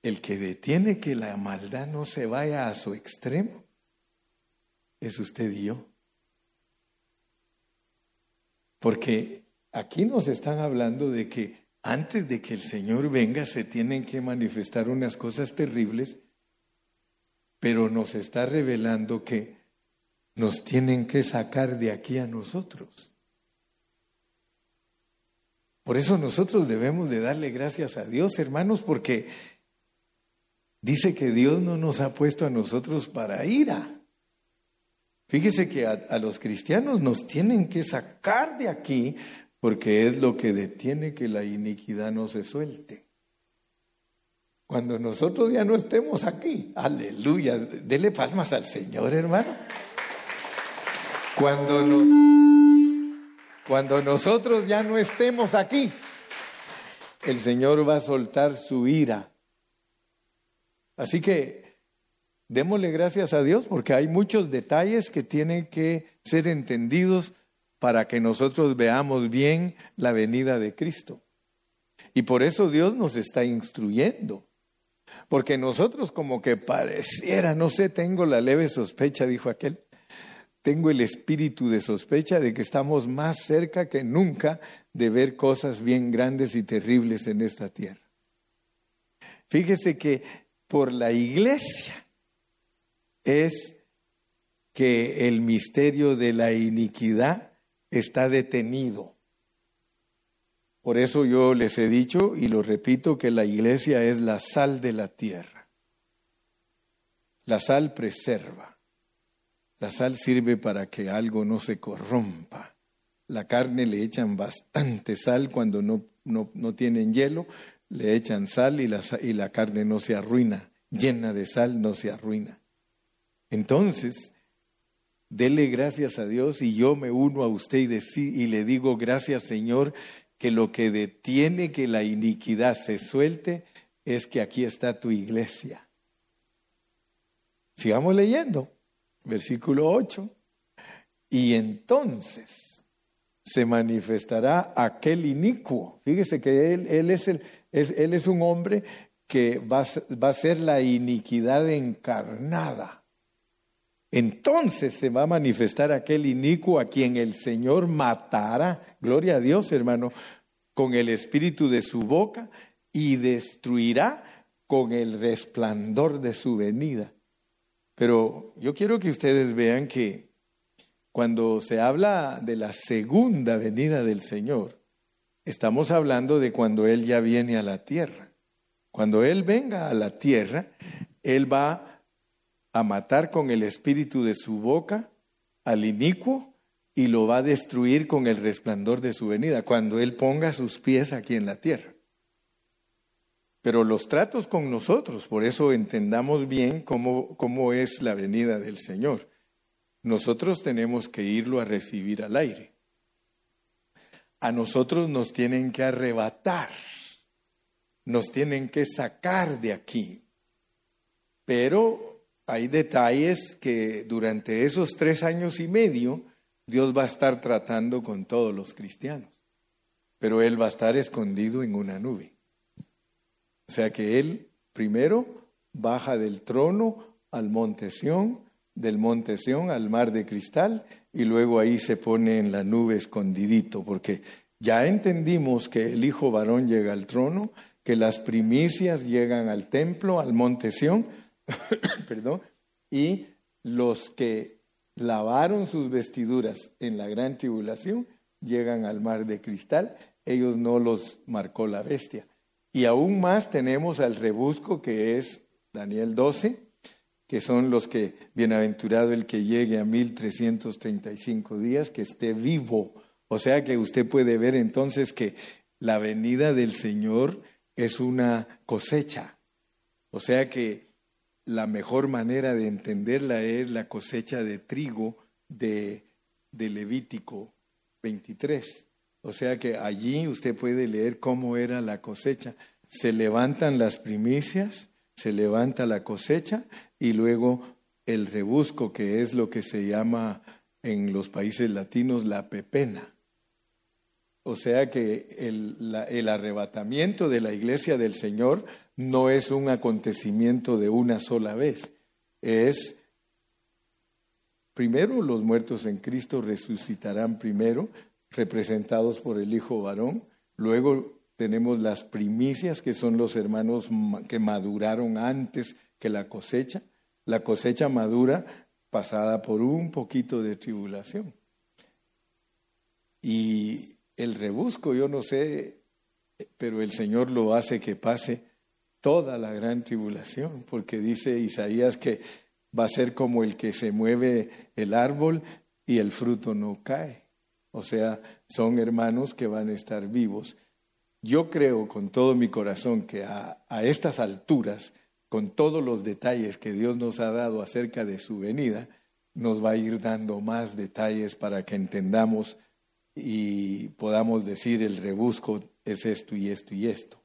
el 0.04 0.20
que 0.20 0.38
detiene 0.38 1.00
que 1.00 1.16
la 1.16 1.36
maldad 1.36 1.88
no 1.88 2.04
se 2.04 2.26
vaya 2.26 2.68
a 2.68 2.76
su 2.76 2.94
extremo 2.94 3.64
es 5.00 5.18
usted 5.18 5.50
y 5.50 5.64
yo. 5.64 5.84
Porque 8.78 9.42
aquí 9.72 10.04
nos 10.04 10.28
están 10.28 10.60
hablando 10.60 11.10
de 11.10 11.28
que 11.28 11.59
antes 11.82 12.28
de 12.28 12.40
que 12.40 12.54
el 12.54 12.60
Señor 12.60 13.10
venga 13.10 13.46
se 13.46 13.64
tienen 13.64 14.04
que 14.04 14.20
manifestar 14.20 14.88
unas 14.88 15.16
cosas 15.16 15.54
terribles, 15.54 16.18
pero 17.58 17.88
nos 17.88 18.14
está 18.14 18.46
revelando 18.46 19.24
que 19.24 19.56
nos 20.34 20.64
tienen 20.64 21.06
que 21.06 21.22
sacar 21.22 21.78
de 21.78 21.92
aquí 21.92 22.18
a 22.18 22.26
nosotros. 22.26 23.14
Por 25.84 25.96
eso 25.96 26.18
nosotros 26.18 26.68
debemos 26.68 27.10
de 27.10 27.20
darle 27.20 27.50
gracias 27.50 27.96
a 27.96 28.04
Dios, 28.04 28.38
hermanos, 28.38 28.80
porque 28.80 29.28
dice 30.82 31.14
que 31.14 31.30
Dios 31.30 31.60
no 31.60 31.76
nos 31.76 32.00
ha 32.00 32.14
puesto 32.14 32.46
a 32.46 32.50
nosotros 32.50 33.08
para 33.08 33.44
ira. 33.44 34.00
Fíjese 35.28 35.68
que 35.68 35.86
a, 35.86 35.92
a, 35.92 36.18
los 36.18 36.38
cristianos 36.38 37.00
nos 37.00 37.26
tienen 37.26 37.68
que 37.68 37.84
sacar 37.84 38.58
de 38.58 38.68
aquí 38.68 39.16
porque 39.60 40.06
es 40.06 40.18
lo 40.18 40.36
que 40.36 40.52
detiene 40.52 41.14
que 41.14 41.28
la 41.28 41.44
iniquidad 41.44 42.10
no 42.10 42.28
se 42.28 42.44
suelte. 42.44 43.06
Cuando 44.66 44.98
nosotros 44.98 45.52
ya 45.52 45.64
no 45.64 45.74
estemos 45.74 46.24
aquí, 46.24 46.72
aleluya, 46.76 47.58
dele 47.58 48.10
palmas 48.10 48.52
al 48.52 48.64
Señor, 48.64 49.12
hermano. 49.12 49.54
Cuando 51.36 51.84
nos 51.84 52.08
cuando 53.66 54.02
nosotros 54.02 54.66
ya 54.66 54.82
no 54.82 54.98
estemos 54.98 55.54
aquí, 55.54 55.92
el 57.24 57.38
Señor 57.38 57.88
va 57.88 57.96
a 57.96 58.00
soltar 58.00 58.56
su 58.56 58.88
ira. 58.88 59.32
Así 60.96 61.20
que 61.20 61.78
démosle 62.48 62.90
gracias 62.90 63.32
a 63.32 63.42
Dios 63.42 63.66
porque 63.68 63.94
hay 63.94 64.08
muchos 64.08 64.50
detalles 64.50 65.10
que 65.10 65.22
tienen 65.22 65.66
que 65.66 66.08
ser 66.24 66.48
entendidos 66.48 67.32
para 67.80 68.06
que 68.06 68.20
nosotros 68.20 68.76
veamos 68.76 69.30
bien 69.30 69.74
la 69.96 70.12
venida 70.12 70.60
de 70.60 70.74
Cristo. 70.76 71.20
Y 72.14 72.22
por 72.22 72.44
eso 72.44 72.70
Dios 72.70 72.94
nos 72.94 73.16
está 73.16 73.42
instruyendo. 73.42 74.46
Porque 75.28 75.58
nosotros 75.58 76.12
como 76.12 76.40
que 76.40 76.56
pareciera, 76.56 77.56
no 77.56 77.70
sé, 77.70 77.88
tengo 77.88 78.26
la 78.26 78.40
leve 78.40 78.68
sospecha, 78.68 79.26
dijo 79.26 79.50
aquel, 79.50 79.80
tengo 80.62 80.90
el 80.90 81.00
espíritu 81.00 81.68
de 81.68 81.80
sospecha 81.80 82.38
de 82.38 82.52
que 82.52 82.62
estamos 82.62 83.08
más 83.08 83.40
cerca 83.40 83.88
que 83.88 84.04
nunca 84.04 84.60
de 84.92 85.08
ver 85.08 85.34
cosas 85.34 85.82
bien 85.82 86.10
grandes 86.10 86.54
y 86.54 86.62
terribles 86.62 87.26
en 87.26 87.40
esta 87.40 87.70
tierra. 87.70 88.02
Fíjese 89.48 89.96
que 89.96 90.22
por 90.68 90.92
la 90.92 91.12
iglesia 91.12 92.06
es 93.24 93.78
que 94.74 95.26
el 95.26 95.40
misterio 95.40 96.14
de 96.14 96.32
la 96.34 96.52
iniquidad 96.52 97.49
está 97.90 98.28
detenido. 98.28 99.16
Por 100.82 100.96
eso 100.96 101.24
yo 101.24 101.54
les 101.54 101.76
he 101.78 101.88
dicho 101.88 102.34
y 102.36 102.48
lo 102.48 102.62
repito 102.62 103.18
que 103.18 103.30
la 103.30 103.44
iglesia 103.44 104.02
es 104.02 104.20
la 104.20 104.40
sal 104.40 104.80
de 104.80 104.92
la 104.92 105.08
tierra. 105.08 105.68
La 107.44 107.60
sal 107.60 107.92
preserva. 107.94 108.78
La 109.78 109.90
sal 109.90 110.16
sirve 110.16 110.56
para 110.56 110.86
que 110.86 111.10
algo 111.10 111.44
no 111.44 111.60
se 111.60 111.78
corrompa. 111.80 112.76
La 113.26 113.46
carne 113.46 113.86
le 113.86 114.02
echan 114.02 114.36
bastante 114.36 115.16
sal 115.16 115.50
cuando 115.50 115.82
no, 115.82 116.06
no, 116.24 116.74
tienen 116.74 117.14
hielo, 117.14 117.46
le 117.88 118.14
echan 118.14 118.46
sal 118.46 118.80
y 118.80 118.88
la, 118.88 119.02
y 119.22 119.32
la 119.32 119.50
carne 119.50 119.84
no 119.84 120.00
se 120.00 120.14
arruina. 120.14 120.70
Llena 120.90 121.32
de 121.32 121.46
sal 121.46 121.80
no 121.80 121.94
se 121.94 122.10
arruina. 122.10 122.60
Entonces, 123.50 124.34
Dele 125.30 125.68
gracias 125.68 126.18
a 126.18 126.26
Dios 126.26 126.60
y 126.60 126.74
yo 126.74 126.96
me 126.96 127.12
uno 127.12 127.44
a 127.44 127.48
usted 127.48 127.78
y, 127.78 128.20
y 128.20 128.46
le 128.48 128.64
digo 128.64 128.96
gracias 128.96 129.44
Señor 129.44 129.94
que 130.38 130.50
lo 130.50 130.72
que 130.72 130.90
detiene 130.90 131.70
que 131.70 131.86
la 131.86 132.02
iniquidad 132.02 132.74
se 132.74 132.98
suelte 132.98 133.64
es 134.04 134.26
que 134.26 134.40
aquí 134.40 134.64
está 134.64 134.98
tu 134.98 135.12
iglesia. 135.12 135.86
Sigamos 137.76 138.16
leyendo, 138.16 138.68
versículo 139.22 139.88
8. 139.88 140.28
Y 141.30 141.54
entonces 141.54 142.84
se 143.44 143.64
manifestará 143.64 144.72
aquel 144.76 145.26
inicuo. 145.26 146.00
Fíjese 146.04 146.40
que 146.40 146.74
él, 146.74 147.10
es, 147.10 147.28
el, 147.28 147.42
es 147.70 148.26
un 148.26 148.42
hombre 148.42 148.82
que 149.26 149.58
va 149.58 149.80
a 149.82 150.32
ser 150.32 150.58
la 150.58 150.80
iniquidad 150.80 151.70
encarnada 151.70 152.99
entonces 154.10 154.94
se 154.94 155.08
va 155.08 155.22
a 155.22 155.26
manifestar 155.26 155.92
aquel 155.92 156.26
inicuo 156.26 156.80
a 156.80 156.88
quien 156.88 157.16
el 157.16 157.34
Señor 157.34 157.86
matará, 157.86 158.96
gloria 159.00 159.36
a 159.36 159.40
Dios 159.40 159.70
hermano, 159.72 160.12
con 160.74 160.94
el 160.94 161.08
espíritu 161.08 161.68
de 161.68 161.82
su 161.82 162.00
boca 162.00 162.50
y 162.92 163.16
destruirá 163.16 164.46
con 164.66 164.92
el 164.92 165.18
resplandor 165.18 166.20
de 166.20 166.32
su 166.32 166.56
venida. 166.56 167.12
Pero 167.94 168.54
yo 168.56 168.74
quiero 168.74 168.98
que 168.98 169.10
ustedes 169.10 169.54
vean 169.54 169.86
que 169.86 170.30
cuando 171.12 171.60
se 171.60 171.80
habla 171.80 172.40
de 172.42 172.56
la 172.56 172.72
segunda 172.72 173.56
venida 173.56 174.04
del 174.04 174.20
Señor, 174.22 174.80
estamos 175.44 175.90
hablando 175.90 176.38
de 176.38 176.52
cuando 176.52 176.86
Él 176.86 177.04
ya 177.04 177.20
viene 177.20 177.56
a 177.56 177.62
la 177.62 177.84
tierra. 177.84 178.32
Cuando 178.92 179.24
Él 179.24 179.42
venga 179.42 179.90
a 179.90 179.94
la 179.94 180.18
tierra, 180.18 180.70
Él 181.22 181.52
va 181.52 181.89
a 182.72 182.82
matar 182.82 183.30
con 183.30 183.50
el 183.50 183.62
espíritu 183.62 184.24
de 184.24 184.34
su 184.34 184.60
boca 184.60 185.10
al 185.64 185.84
inicuo 185.84 186.54
y 186.94 187.06
lo 187.06 187.26
va 187.26 187.38
a 187.38 187.42
destruir 187.42 188.06
con 188.06 188.26
el 188.26 188.36
resplandor 188.36 189.00
de 189.00 189.12
su 189.12 189.28
venida, 189.28 189.62
cuando 189.62 190.00
Él 190.00 190.16
ponga 190.16 190.52
sus 190.52 190.78
pies 190.78 191.12
aquí 191.12 191.34
en 191.34 191.46
la 191.46 191.56
tierra. 191.56 191.94
Pero 193.62 193.84
los 193.84 194.08
tratos 194.08 194.46
con 194.46 194.70
nosotros, 194.70 195.26
por 195.28 195.44
eso 195.44 195.72
entendamos 195.72 196.48
bien 196.48 196.82
cómo, 196.82 197.36
cómo 197.36 197.72
es 197.72 198.02
la 198.02 198.14
venida 198.14 198.58
del 198.58 198.78
Señor. 198.78 199.28
Nosotros 200.02 200.62
tenemos 200.62 201.08
que 201.08 201.22
irlo 201.22 201.60
a 201.60 201.66
recibir 201.66 202.22
al 202.22 202.36
aire. 202.36 202.74
A 204.40 204.52
nosotros 204.52 205.10
nos 205.10 205.34
tienen 205.34 205.72
que 205.72 205.84
arrebatar, 205.84 206.70
nos 208.06 208.32
tienen 208.32 208.70
que 208.70 208.86
sacar 208.86 209.60
de 209.60 209.74
aquí. 209.74 210.24
Pero 211.44 212.09
hay 212.50 212.68
detalles 212.68 213.56
que 213.60 214.04
durante 214.04 214.64
esos 214.64 214.96
tres 214.96 215.22
años 215.22 215.60
y 215.60 215.68
medio 215.68 216.22
Dios 216.66 216.96
va 216.96 217.04
a 217.04 217.06
estar 217.06 217.40
tratando 217.40 218.02
con 218.02 218.24
todos 218.24 218.54
los 218.54 218.74
cristianos, 218.74 219.28
pero 220.18 220.42
Él 220.42 220.60
va 220.60 220.66
a 220.66 220.68
estar 220.68 220.96
escondido 220.96 221.62
en 221.62 221.74
una 221.74 221.98
nube. 221.98 222.34
O 223.68 223.72
sea 223.72 223.92
que 223.92 224.18
Él 224.18 224.48
primero 224.72 225.48
baja 225.72 226.16
del 226.16 226.42
trono 226.42 227.04
al 227.30 227.50
monte 227.50 227.90
Sión, 227.90 228.40
del 228.74 228.98
monte 228.98 229.36
Sión 229.36 229.70
al 229.70 229.90
mar 229.90 230.12
de 230.12 230.26
cristal, 230.26 230.84
y 231.12 231.24
luego 231.24 231.58
ahí 231.58 231.78
se 231.78 231.96
pone 231.96 232.38
en 232.38 232.52
la 232.52 232.64
nube 232.64 232.96
escondidito, 232.96 233.82
porque 233.84 234.22
ya 234.60 234.86
entendimos 234.86 235.68
que 235.68 235.92
el 235.92 236.04
Hijo 236.04 236.30
varón 236.30 236.68
llega 236.68 236.92
al 236.92 237.06
trono, 237.06 237.50
que 237.82 237.96
las 237.96 238.18
primicias 238.18 239.06
llegan 239.06 239.48
al 239.48 239.68
templo, 239.68 240.20
al 240.20 240.32
monte 240.32 240.70
Sión, 240.70 241.06
perdón, 242.08 242.42
y 242.90 243.26
los 243.62 244.10
que 244.10 244.60
lavaron 244.96 245.66
sus 245.66 245.90
vestiduras 245.90 246.72
en 246.80 246.98
la 246.98 247.08
gran 247.08 247.38
tribulación 247.38 248.06
llegan 248.40 248.84
al 248.84 249.00
mar 249.00 249.26
de 249.26 249.40
cristal, 249.40 249.96
ellos 250.24 250.56
no 250.56 250.78
los 250.78 251.20
marcó 251.26 251.66
la 251.66 251.82
bestia. 251.82 252.26
Y 252.72 252.84
aún 252.84 253.20
más 253.20 253.50
tenemos 253.50 254.00
al 254.00 254.16
rebusco 254.16 254.80
que 254.80 255.18
es 255.18 255.42
Daniel 255.72 256.14
12, 256.14 256.58
que 257.26 257.40
son 257.40 257.70
los 257.70 257.88
que, 257.88 258.14
bienaventurado 258.34 259.12
el 259.12 259.26
que 259.26 259.44
llegue 259.44 259.78
a 259.78 259.84
1335 259.84 261.58
días, 261.58 261.90
que 261.90 262.02
esté 262.02 262.32
vivo. 262.32 262.94
O 263.28 263.38
sea 263.38 263.64
que 263.64 263.76
usted 263.76 264.08
puede 264.08 264.38
ver 264.38 264.54
entonces 264.54 265.12
que 265.12 265.36
la 265.78 265.98
venida 265.98 266.52
del 266.52 266.72
Señor 266.72 267.40
es 267.76 268.00
una 268.00 268.60
cosecha. 268.66 269.38
O 270.10 270.20
sea 270.20 270.50
que 270.50 270.89
la 271.44 271.66
mejor 271.66 272.08
manera 272.08 272.54
de 272.54 272.66
entenderla 272.66 273.42
es 273.42 273.70
la 273.70 273.88
cosecha 273.88 274.42
de 274.42 274.58
trigo 274.58 275.18
de, 275.48 276.04
de 276.52 276.70
Levítico 276.70 277.52
23. 278.02 278.88
O 279.22 279.32
sea 279.32 279.58
que 279.58 279.76
allí 279.76 280.26
usted 280.28 280.54
puede 280.54 280.88
leer 280.88 281.18
cómo 281.18 281.56
era 281.56 281.80
la 281.80 282.00
cosecha. 282.00 282.54
Se 282.88 283.12
levantan 283.12 283.78
las 283.78 283.98
primicias, 283.98 284.88
se 285.16 285.32
levanta 285.32 285.86
la 285.86 286.02
cosecha 286.04 286.64
y 286.98 287.12
luego 287.12 287.62
el 288.06 288.26
rebusco, 288.26 288.92
que 288.92 289.20
es 289.20 289.34
lo 289.34 289.50
que 289.50 289.62
se 289.62 289.86
llama 289.86 290.42
en 290.82 291.12
los 291.12 291.28
países 291.28 291.70
latinos 291.70 292.24
la 292.24 292.48
pepena. 292.48 293.14
O 294.42 294.56
sea 294.56 294.90
que 294.90 295.36
el, 295.38 295.76
el, 296.08 296.28
arrebatamiento 296.28 297.28
de 297.28 297.42
la 297.42 297.52
iglesia 297.52 297.98
del 297.98 298.14
Señor 298.14 298.64
no 299.00 299.30
es 299.30 299.50
un 299.50 299.70
acontecimiento 299.70 300.76
de 300.76 300.90
una 300.90 301.18
sola 301.18 301.54
vez. 301.54 301.92
Es, 302.42 302.98
primero 304.74 305.22
los 305.22 305.42
muertos 305.42 305.86
en 305.86 305.96
Cristo 305.96 306.42
resucitarán 306.42 307.38
primero, 307.38 307.88
representados 308.30 309.18
por 309.18 309.40
el 309.40 309.54
hijo 309.54 309.82
varón. 309.82 310.22
Luego 310.56 311.14
tenemos 311.36 311.80
las 311.80 312.04
primicias, 312.04 312.82
que 312.82 312.92
son 312.92 313.16
los 313.16 313.36
hermanos 313.36 313.88
que 314.28 314.38
maduraron 314.38 315.16
antes 315.16 315.76
que 315.98 316.10
la 316.10 316.28
cosecha. 316.28 316.82
La 317.24 317.40
cosecha 317.40 317.88
madura 317.88 318.44
pasada 318.90 319.40
por 319.40 319.62
un 319.62 319.90
poquito 319.90 320.42
de 320.42 320.56
tribulación. 320.56 321.32
Y 323.22 323.96
el 324.16 324.34
rebusco, 324.34 324.94
yo 324.94 325.08
no 325.08 325.22
sé, 325.22 325.78
pero 326.58 326.82
el 326.82 326.92
Señor 326.92 327.30
lo 327.30 327.54
hace 327.54 327.80
que 327.80 327.96
pase 327.96 328.49
toda 329.00 329.38
la 329.38 329.52
gran 329.52 329.82
tribulación, 329.82 330.64
porque 330.68 330.98
dice 330.98 331.38
Isaías 331.38 331.96
que 331.96 332.20
va 332.78 332.84
a 332.84 332.88
ser 332.88 333.14
como 333.14 333.44
el 333.44 333.56
que 333.56 333.72
se 333.72 333.92
mueve 333.92 334.50
el 334.76 334.94
árbol 334.94 335.42
y 335.86 335.98
el 335.98 336.12
fruto 336.12 336.54
no 336.54 336.80
cae. 336.82 337.24
O 337.72 337.82
sea, 337.82 338.20
son 338.48 338.78
hermanos 338.78 339.34
que 339.34 339.46
van 339.46 339.68
a 339.68 339.72
estar 339.72 340.08
vivos. 340.08 340.56
Yo 341.22 341.50
creo 341.50 341.88
con 341.88 342.10
todo 342.10 342.34
mi 342.34 342.48
corazón 342.48 343.02
que 343.02 343.24
a, 343.24 343.58
estas 343.82 344.18
alturas, 344.18 344.92
con 345.28 345.50
todos 345.50 345.84
los 345.84 346.02
detalles 346.02 346.58
que 346.58 346.72
Dios 346.72 346.96
nos 346.96 347.20
ha 347.20 347.30
dado 347.30 347.62
acerca 347.62 348.04
de 348.04 348.18
su 348.18 348.40
venida, 348.40 348.88
nos 349.34 349.64
va 349.64 349.70
a 349.70 349.76
ir 349.76 350.00
dando 350.00 350.40
más 350.40 350.76
detalles 350.76 351.36
para 351.36 351.64
que 351.64 351.76
entendamos 351.76 352.58
y 353.14 353.88
podamos 353.90 354.44
decir 354.44 354.82
el 354.82 354.96
rebusco 354.96 355.60
es 355.84 356.04
esto 356.06 356.34
y 356.34 356.48
esto 356.48 356.74
y 356.74 356.88
esto. 356.88 357.19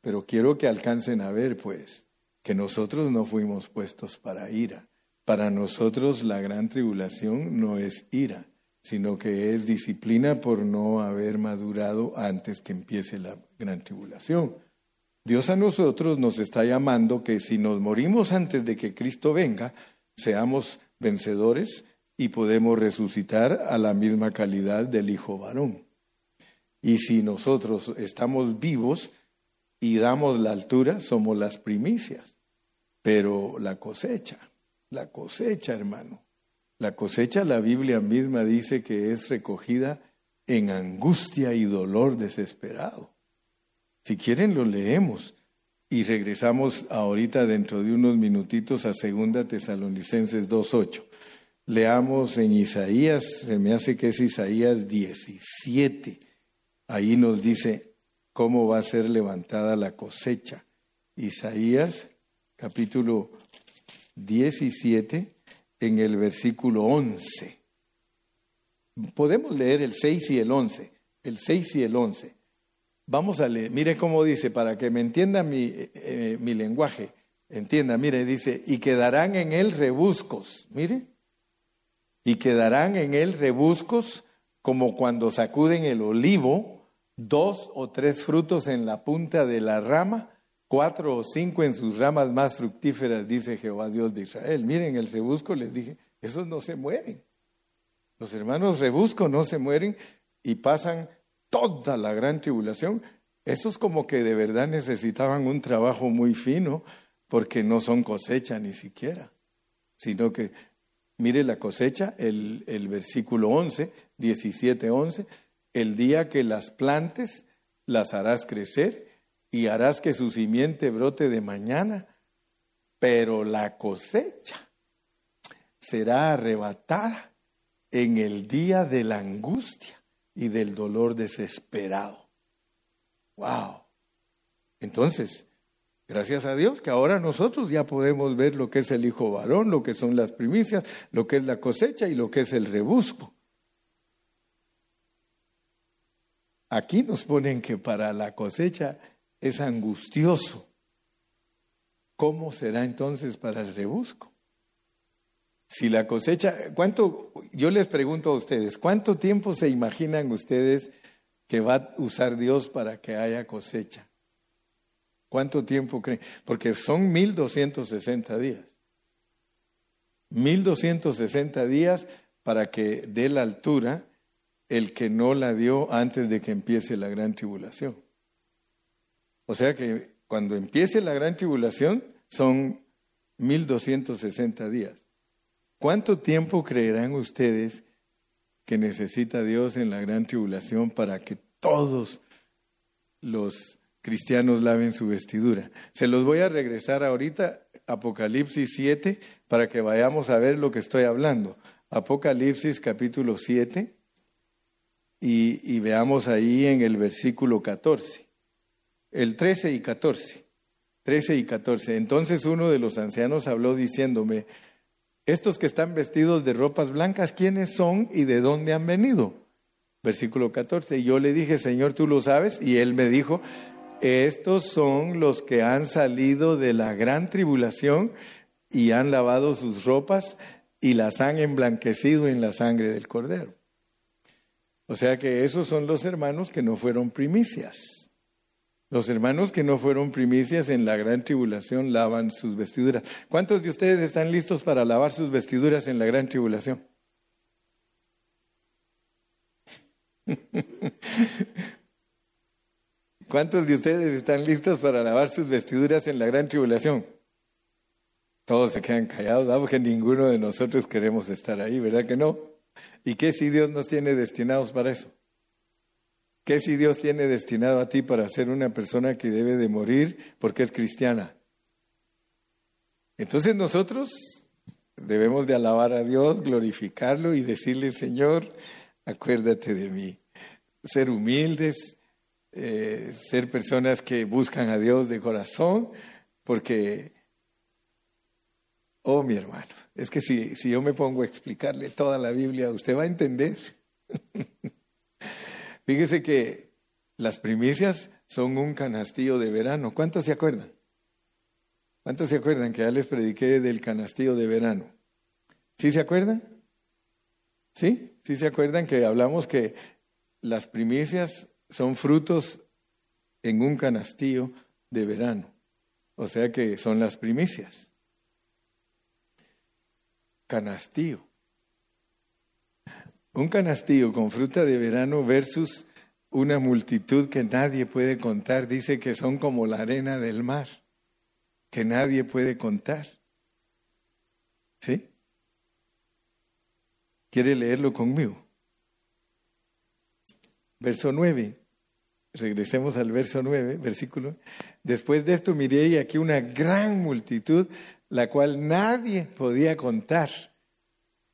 Pero 0.00 0.24
quiero 0.26 0.56
que 0.58 0.68
alcancen 0.68 1.20
a 1.20 1.30
ver, 1.30 1.56
pues, 1.56 2.06
que 2.42 2.54
nosotros 2.54 3.10
no 3.10 3.24
fuimos 3.24 3.68
puestos 3.68 4.16
para 4.16 4.50
ira. 4.50 4.88
Para 5.24 5.50
nosotros 5.50 6.24
la 6.24 6.40
gran 6.40 6.68
tribulación 6.68 7.60
no 7.60 7.78
es 7.78 8.06
ira, 8.10 8.46
sino 8.82 9.18
que 9.18 9.54
es 9.54 9.66
disciplina 9.66 10.40
por 10.40 10.60
no 10.64 11.02
haber 11.02 11.38
madurado 11.38 12.14
antes 12.16 12.60
que 12.60 12.72
empiece 12.72 13.18
la 13.18 13.36
gran 13.58 13.82
tribulación. 13.82 14.54
Dios 15.24 15.50
a 15.50 15.56
nosotros 15.56 16.18
nos 16.18 16.38
está 16.38 16.64
llamando 16.64 17.22
que 17.22 17.40
si 17.40 17.58
nos 17.58 17.78
morimos 17.80 18.32
antes 18.32 18.64
de 18.64 18.76
que 18.76 18.94
Cristo 18.94 19.34
venga, 19.34 19.74
seamos 20.16 20.80
vencedores 20.98 21.84
y 22.16 22.28
podemos 22.28 22.78
resucitar 22.78 23.52
a 23.68 23.78
la 23.78 23.94
misma 23.94 24.30
calidad 24.30 24.84
del 24.86 25.10
Hijo 25.10 25.38
varón. 25.38 25.84
Y 26.82 26.98
si 26.98 27.22
nosotros 27.22 27.92
estamos 27.98 28.58
vivos 28.58 29.10
y 29.80 29.96
damos 29.96 30.38
la 30.38 30.52
altura, 30.52 31.00
somos 31.00 31.38
las 31.38 31.58
primicias. 31.58 32.36
Pero 33.02 33.58
la 33.58 33.76
cosecha, 33.76 34.38
la 34.90 35.10
cosecha, 35.10 35.74
hermano, 35.74 36.22
la 36.78 36.94
cosecha, 36.94 37.44
la 37.44 37.60
Biblia 37.60 38.00
misma 38.00 38.44
dice 38.44 38.82
que 38.82 39.12
es 39.12 39.28
recogida 39.28 40.00
en 40.46 40.70
angustia 40.70 41.54
y 41.54 41.64
dolor 41.64 42.18
desesperado. 42.18 43.14
Si 44.04 44.16
quieren 44.16 44.54
lo 44.54 44.64
leemos 44.64 45.34
y 45.88 46.04
regresamos 46.04 46.86
ahorita 46.90 47.46
dentro 47.46 47.82
de 47.82 47.92
unos 47.92 48.16
minutitos 48.16 48.86
a 48.86 48.94
Segunda 48.94 49.46
Tesalonicenses 49.46 50.48
2.8. 50.48 51.02
Leamos 51.66 52.38
en 52.38 52.52
Isaías, 52.52 53.24
se 53.40 53.58
me 53.58 53.72
hace 53.72 53.96
que 53.96 54.08
es 54.08 54.20
Isaías 54.20 54.88
17. 54.88 56.18
Ahí 56.88 57.16
nos 57.16 57.42
dice 57.42 57.89
cómo 58.32 58.66
va 58.66 58.78
a 58.78 58.82
ser 58.82 59.08
levantada 59.08 59.76
la 59.76 59.92
cosecha. 59.96 60.64
Isaías 61.16 62.06
capítulo 62.56 63.30
17 64.16 65.32
en 65.80 65.98
el 65.98 66.16
versículo 66.16 66.84
11. 66.84 67.58
Podemos 69.14 69.56
leer 69.58 69.82
el 69.82 69.94
6 69.94 70.30
y 70.30 70.38
el 70.40 70.50
11, 70.50 70.90
el 71.22 71.38
6 71.38 71.76
y 71.76 71.82
el 71.82 71.96
11. 71.96 72.34
Vamos 73.06 73.40
a 73.40 73.48
leer, 73.48 73.70
mire 73.70 73.96
cómo 73.96 74.22
dice, 74.22 74.50
para 74.50 74.78
que 74.78 74.90
me 74.90 75.00
entienda 75.00 75.42
mi, 75.42 75.64
eh, 75.64 75.90
eh, 75.94 76.38
mi 76.40 76.54
lenguaje, 76.54 77.10
entienda, 77.48 77.98
mire, 77.98 78.24
dice, 78.24 78.62
y 78.66 78.78
quedarán 78.78 79.34
en 79.34 79.52
él 79.52 79.72
rebuscos, 79.72 80.68
mire, 80.70 81.06
y 82.24 82.36
quedarán 82.36 82.96
en 82.96 83.14
él 83.14 83.32
rebuscos 83.32 84.24
como 84.62 84.96
cuando 84.96 85.30
sacuden 85.30 85.84
el 85.84 86.02
olivo, 86.02 86.79
dos 87.28 87.70
o 87.74 87.90
tres 87.90 88.24
frutos 88.24 88.66
en 88.66 88.86
la 88.86 89.04
punta 89.04 89.44
de 89.44 89.60
la 89.60 89.80
rama, 89.80 90.30
cuatro 90.68 91.16
o 91.16 91.24
cinco 91.24 91.62
en 91.62 91.74
sus 91.74 91.98
ramas 91.98 92.32
más 92.32 92.56
fructíferas, 92.56 93.28
dice 93.28 93.58
Jehová 93.58 93.90
Dios 93.90 94.14
de 94.14 94.22
Israel. 94.22 94.64
Miren, 94.64 94.96
el 94.96 95.10
rebusco 95.10 95.54
les 95.54 95.74
dije, 95.74 95.98
esos 96.22 96.46
no 96.46 96.60
se 96.60 96.76
mueren. 96.76 97.22
Los 98.18 98.32
hermanos 98.34 98.78
rebusco 98.78 99.28
no 99.28 99.44
se 99.44 99.58
mueren 99.58 99.96
y 100.42 100.56
pasan 100.56 101.08
toda 101.50 101.96
la 101.96 102.14
gran 102.14 102.40
tribulación. 102.40 103.02
Esos 103.44 103.76
como 103.78 104.06
que 104.06 104.22
de 104.22 104.34
verdad 104.34 104.68
necesitaban 104.68 105.46
un 105.46 105.60
trabajo 105.60 106.08
muy 106.08 106.34
fino 106.34 106.84
porque 107.28 107.62
no 107.62 107.80
son 107.80 108.02
cosecha 108.02 108.58
ni 108.58 108.72
siquiera, 108.72 109.30
sino 109.96 110.32
que, 110.32 110.52
mire 111.18 111.44
la 111.44 111.58
cosecha, 111.58 112.14
el, 112.18 112.64
el 112.66 112.88
versículo 112.88 113.50
11, 113.50 113.92
17, 114.18 114.90
11, 114.90 115.26
el 115.72 115.96
día 115.96 116.28
que 116.28 116.44
las 116.44 116.70
plantes 116.70 117.46
las 117.86 118.14
harás 118.14 118.46
crecer 118.46 119.20
y 119.50 119.66
harás 119.66 120.00
que 120.00 120.12
su 120.12 120.30
simiente 120.30 120.90
brote 120.90 121.28
de 121.28 121.40
mañana, 121.40 122.18
pero 122.98 123.44
la 123.44 123.78
cosecha 123.78 124.70
será 125.80 126.34
arrebatada 126.34 127.32
en 127.90 128.18
el 128.18 128.46
día 128.46 128.84
de 128.84 129.04
la 129.04 129.18
angustia 129.18 130.02
y 130.34 130.48
del 130.48 130.74
dolor 130.74 131.14
desesperado. 131.14 132.30
¡Wow! 133.36 133.82
Entonces, 134.80 135.46
gracias 136.06 136.44
a 136.44 136.54
Dios 136.54 136.80
que 136.80 136.90
ahora 136.90 137.18
nosotros 137.18 137.70
ya 137.70 137.86
podemos 137.86 138.36
ver 138.36 138.54
lo 138.54 138.70
que 138.70 138.80
es 138.80 138.90
el 138.90 139.04
hijo 139.04 139.32
varón, 139.32 139.70
lo 139.70 139.82
que 139.82 139.94
son 139.94 140.14
las 140.14 140.32
primicias, 140.32 140.84
lo 141.10 141.26
que 141.26 141.38
es 141.38 141.44
la 141.44 141.60
cosecha 141.60 142.06
y 142.06 142.14
lo 142.14 142.30
que 142.30 142.40
es 142.40 142.52
el 142.52 142.66
rebusco. 142.66 143.34
Aquí 146.70 147.02
nos 147.02 147.24
ponen 147.24 147.60
que 147.60 147.76
para 147.76 148.12
la 148.12 148.34
cosecha 148.34 148.96
es 149.40 149.60
angustioso. 149.60 150.68
¿Cómo 152.16 152.52
será 152.52 152.84
entonces 152.84 153.36
para 153.36 153.62
el 153.62 153.74
rebusco? 153.74 154.32
Si 155.66 155.88
la 155.88 156.06
cosecha, 156.06 156.72
¿cuánto, 156.74 157.32
yo 157.52 157.70
les 157.70 157.88
pregunto 157.88 158.30
a 158.30 158.36
ustedes, 158.36 158.78
¿cuánto 158.78 159.16
tiempo 159.16 159.52
se 159.52 159.68
imaginan 159.68 160.30
ustedes 160.30 160.90
que 161.48 161.60
va 161.60 161.74
a 161.74 161.94
usar 161.98 162.36
Dios 162.36 162.68
para 162.68 163.00
que 163.00 163.16
haya 163.16 163.46
cosecha? 163.46 164.08
¿Cuánto 165.28 165.64
tiempo 165.64 166.02
creen? 166.02 166.20
Porque 166.44 166.74
son 166.74 167.12
1260 167.12 168.38
días. 168.38 168.76
1260 170.30 171.66
días 171.66 172.06
para 172.42 172.70
que 172.70 173.02
dé 173.08 173.28
la 173.28 173.42
altura 173.42 174.04
el 174.70 174.94
que 174.94 175.10
no 175.10 175.34
la 175.34 175.52
dio 175.52 175.92
antes 175.92 176.30
de 176.30 176.40
que 176.40 176.52
empiece 176.52 176.96
la 176.96 177.08
gran 177.08 177.34
tribulación. 177.34 177.96
O 179.44 179.54
sea 179.54 179.74
que 179.74 180.14
cuando 180.28 180.54
empiece 180.54 181.00
la 181.00 181.12
gran 181.12 181.36
tribulación 181.36 182.04
son 182.30 182.80
1260 183.38 184.70
días. 184.70 185.04
¿Cuánto 185.80 186.18
tiempo 186.18 186.62
creerán 186.62 187.12
ustedes 187.12 187.82
que 188.64 188.78
necesita 188.78 189.42
Dios 189.42 189.76
en 189.76 189.90
la 189.90 190.00
gran 190.00 190.26
tribulación 190.26 190.90
para 190.90 191.18
que 191.18 191.36
todos 191.58 192.20
los 193.20 193.80
cristianos 194.02 194.62
laven 194.62 194.92
su 194.92 195.08
vestidura? 195.08 195.72
Se 195.94 196.06
los 196.06 196.24
voy 196.24 196.38
a 196.40 196.48
regresar 196.48 197.02
ahorita, 197.02 197.66
Apocalipsis 197.88 198.70
7, 198.76 199.18
para 199.48 199.68
que 199.68 199.80
vayamos 199.80 200.30
a 200.30 200.38
ver 200.38 200.58
lo 200.58 200.70
que 200.70 200.78
estoy 200.78 201.02
hablando. 201.04 201.58
Apocalipsis 201.90 202.78
capítulo 202.78 203.36
7 203.36 203.99
y, 205.20 205.80
veamos 205.80 206.28
ahí 206.28 206.66
en 206.66 206.80
el 206.82 206.96
versículo 206.96 207.62
14 207.62 208.30
el 209.12 209.36
13 209.36 209.72
y 209.72 209.80
14. 209.80 210.44
13 211.02 211.36
y 211.36 211.44
14. 211.44 211.96
Entonces 211.96 212.44
uno 212.44 212.70
de 212.70 212.78
los 212.78 212.98
ancianos 212.98 213.48
habló 213.48 213.74
diciéndome, 213.74 214.46
estos 215.26 215.58
que 215.58 215.66
están 215.66 215.94
vestidos 215.94 216.44
de 216.44 216.52
ropas 216.52 216.92
blancas, 216.92 217.32
¿quiénes 217.32 217.74
son 217.74 218.08
y 218.12 218.24
de 218.24 218.40
dónde 218.40 218.72
han 218.72 218.86
venido? 218.86 219.34
Versículo 220.02 220.52
14. 220.52 220.98
Y 220.98 221.04
yo 221.04 221.18
le 221.18 221.32
dije, 221.32 221.58
Señor, 221.58 221.92
tú 221.92 222.06
lo 222.06 222.20
sabes. 222.20 222.60
Y 222.62 222.78
él 222.78 222.94
me 222.94 223.08
dijo, 223.08 223.40
estos 224.00 224.64
son 224.66 225.20
los 225.20 225.42
que 225.42 225.62
han 225.62 225.86
salido 225.86 226.56
de 226.56 226.72
la 226.72 226.94
gran 226.94 227.28
tribulación 227.28 228.12
y 228.70 228.92
han 228.92 229.10
lavado 229.10 229.54
sus 229.54 229.84
ropas 229.84 230.38
y 230.80 230.94
las 230.94 231.20
han 231.20 231.38
emblanquecido 231.38 232.28
en 232.28 232.40
la 232.40 232.52
sangre 232.52 232.90
del 232.90 233.08
cordero. 233.08 233.54
O 234.90 234.96
sea 234.96 235.20
que 235.20 235.44
esos 235.44 235.68
son 235.68 235.86
los 235.86 236.04
hermanos 236.04 236.50
que 236.50 236.64
no 236.64 236.76
fueron 236.76 237.12
primicias. 237.12 238.10
Los 238.90 239.08
hermanos 239.08 239.52
que 239.52 239.62
no 239.62 239.78
fueron 239.78 240.10
primicias 240.10 240.68
en 240.68 240.84
la 240.84 240.96
gran 240.96 241.22
tribulación 241.22 241.92
lavan 241.92 242.32
sus 242.32 242.56
vestiduras. 242.56 243.04
¿Cuántos 243.28 243.62
de 243.62 243.70
ustedes 243.70 244.00
están 244.00 244.32
listos 244.32 244.64
para 244.64 244.84
lavar 244.84 245.12
sus 245.12 245.30
vestiduras 245.30 245.86
en 245.86 246.00
la 246.00 246.06
gran 246.06 246.28
tribulación? 246.28 246.84
¿Cuántos 253.28 253.68
de 253.68 253.76
ustedes 253.76 254.16
están 254.16 254.44
listos 254.44 254.80
para 254.80 255.04
lavar 255.04 255.28
sus 255.28 255.48
vestiduras 255.48 256.08
en 256.08 256.18
la 256.18 256.26
gran 256.26 256.48
tribulación? 256.48 257.06
Todos 258.44 258.72
se 258.72 258.82
quedan 258.82 259.06
callados, 259.06 259.56
porque 259.60 259.78
ninguno 259.78 260.26
de 260.26 260.40
nosotros 260.40 260.88
queremos 260.88 261.28
estar 261.28 261.60
ahí, 261.60 261.78
¿verdad 261.78 262.06
que 262.06 262.16
no? 262.16 262.50
¿Y 263.04 263.14
qué 263.14 263.32
si 263.32 263.50
Dios 263.50 263.70
nos 263.70 263.86
tiene 263.88 264.14
destinados 264.14 264.72
para 264.72 264.90
eso? 264.90 265.12
¿Qué 266.44 266.58
si 266.58 266.76
Dios 266.76 266.98
tiene 266.98 267.26
destinado 267.26 267.80
a 267.80 267.88
ti 267.88 268.02
para 268.02 268.28
ser 268.28 268.50
una 268.50 268.72
persona 268.72 269.16
que 269.16 269.30
debe 269.30 269.56
de 269.56 269.68
morir 269.68 270.34
porque 270.38 270.62
es 270.62 270.72
cristiana? 270.72 271.34
Entonces 273.18 273.54
nosotros 273.54 274.10
debemos 274.96 275.46
de 275.46 275.54
alabar 275.54 275.92
a 275.92 276.04
Dios, 276.04 276.40
glorificarlo 276.40 277.34
y 277.34 277.42
decirle, 277.42 277.92
Señor, 277.92 278.52
acuérdate 279.04 279.74
de 279.74 279.88
mí. 279.88 280.18
Ser 280.82 281.10
humildes, 281.10 281.98
eh, 282.52 283.12
ser 283.12 283.50
personas 283.50 284.02
que 284.02 284.24
buscan 284.24 284.70
a 284.70 284.78
Dios 284.78 285.08
de 285.08 285.20
corazón, 285.20 285.90
porque 286.42 287.12
Oh, 289.02 289.22
mi 289.22 289.34
hermano, 289.34 289.66
es 290.00 290.08
que 290.08 290.22
si, 290.22 290.56
si 290.56 290.70
yo 290.70 290.80
me 290.80 290.94
pongo 290.94 291.20
a 291.20 291.26
explicarle 291.26 291.90
toda 291.90 292.16
la 292.16 292.30
Biblia, 292.30 292.70
usted 292.70 292.96
va 292.96 293.02
a 293.02 293.06
entender. 293.06 293.58
Fíjese 295.86 296.22
que 296.22 296.72
las 297.18 297.38
primicias 297.38 298.10
son 298.26 298.56
un 298.56 298.72
canastillo 298.72 299.38
de 299.38 299.50
verano. 299.50 299.92
¿Cuántos 299.92 300.24
se 300.24 300.32
acuerdan? 300.32 300.72
¿Cuántos 302.02 302.30
se 302.30 302.36
acuerdan 302.36 302.72
que 302.72 302.80
ya 302.80 302.90
les 302.90 303.08
prediqué 303.08 303.60
del 303.60 303.82
canastillo 303.82 304.34
de 304.34 304.46
verano? 304.46 304.86
¿Sí 305.76 305.92
se 305.92 306.00
acuerdan? 306.00 306.62
¿Sí? 307.74 308.18
¿Sí 308.24 308.36
se 308.36 308.46
acuerdan 308.46 308.86
que 308.86 309.04
hablamos 309.04 309.46
que 309.46 309.74
las 310.40 310.66
primicias 310.66 311.48
son 311.68 311.94
frutos 311.94 312.62
en 313.42 313.60
un 313.60 313.76
canastillo 313.76 314.50
de 314.88 315.04
verano? 315.04 315.52
O 316.14 316.26
sea 316.26 316.50
que 316.50 316.78
son 316.78 317.00
las 317.00 317.18
primicias 317.18 317.89
canastillo. 320.50 321.24
Un 323.32 323.48
canastillo 323.48 324.12
con 324.12 324.32
fruta 324.32 324.64
de 324.64 324.78
verano 324.78 325.24
versus 325.24 325.86
una 326.28 326.58
multitud 326.58 327.28
que 327.28 327.44
nadie 327.44 327.86
puede 327.86 328.18
contar. 328.18 328.66
Dice 328.66 328.98
que 328.98 329.14
son 329.14 329.38
como 329.38 329.64
la 329.66 329.78
arena 329.78 330.18
del 330.18 330.42
mar, 330.42 330.66
que 331.70 331.84
nadie 331.84 332.24
puede 332.24 332.58
contar. 332.58 333.06
¿Sí? 334.80 335.06
¿Quiere 337.30 337.54
leerlo 337.54 337.92
conmigo? 337.92 338.44
Verso 340.80 341.12
9. 341.12 341.56
Regresemos 342.32 342.96
al 342.96 343.12
verso 343.12 343.40
9, 343.42 343.76
versículo. 343.76 344.36
Después 344.82 345.24
de 345.24 345.34
esto 345.34 345.54
miré 345.54 345.86
y 345.86 345.96
aquí 345.96 346.18
una 346.18 346.40
gran 346.40 347.00
multitud 347.00 347.68
la 348.10 348.28
cual 348.28 348.68
nadie 348.68 349.22
podía 349.24 349.76
contar, 349.76 350.30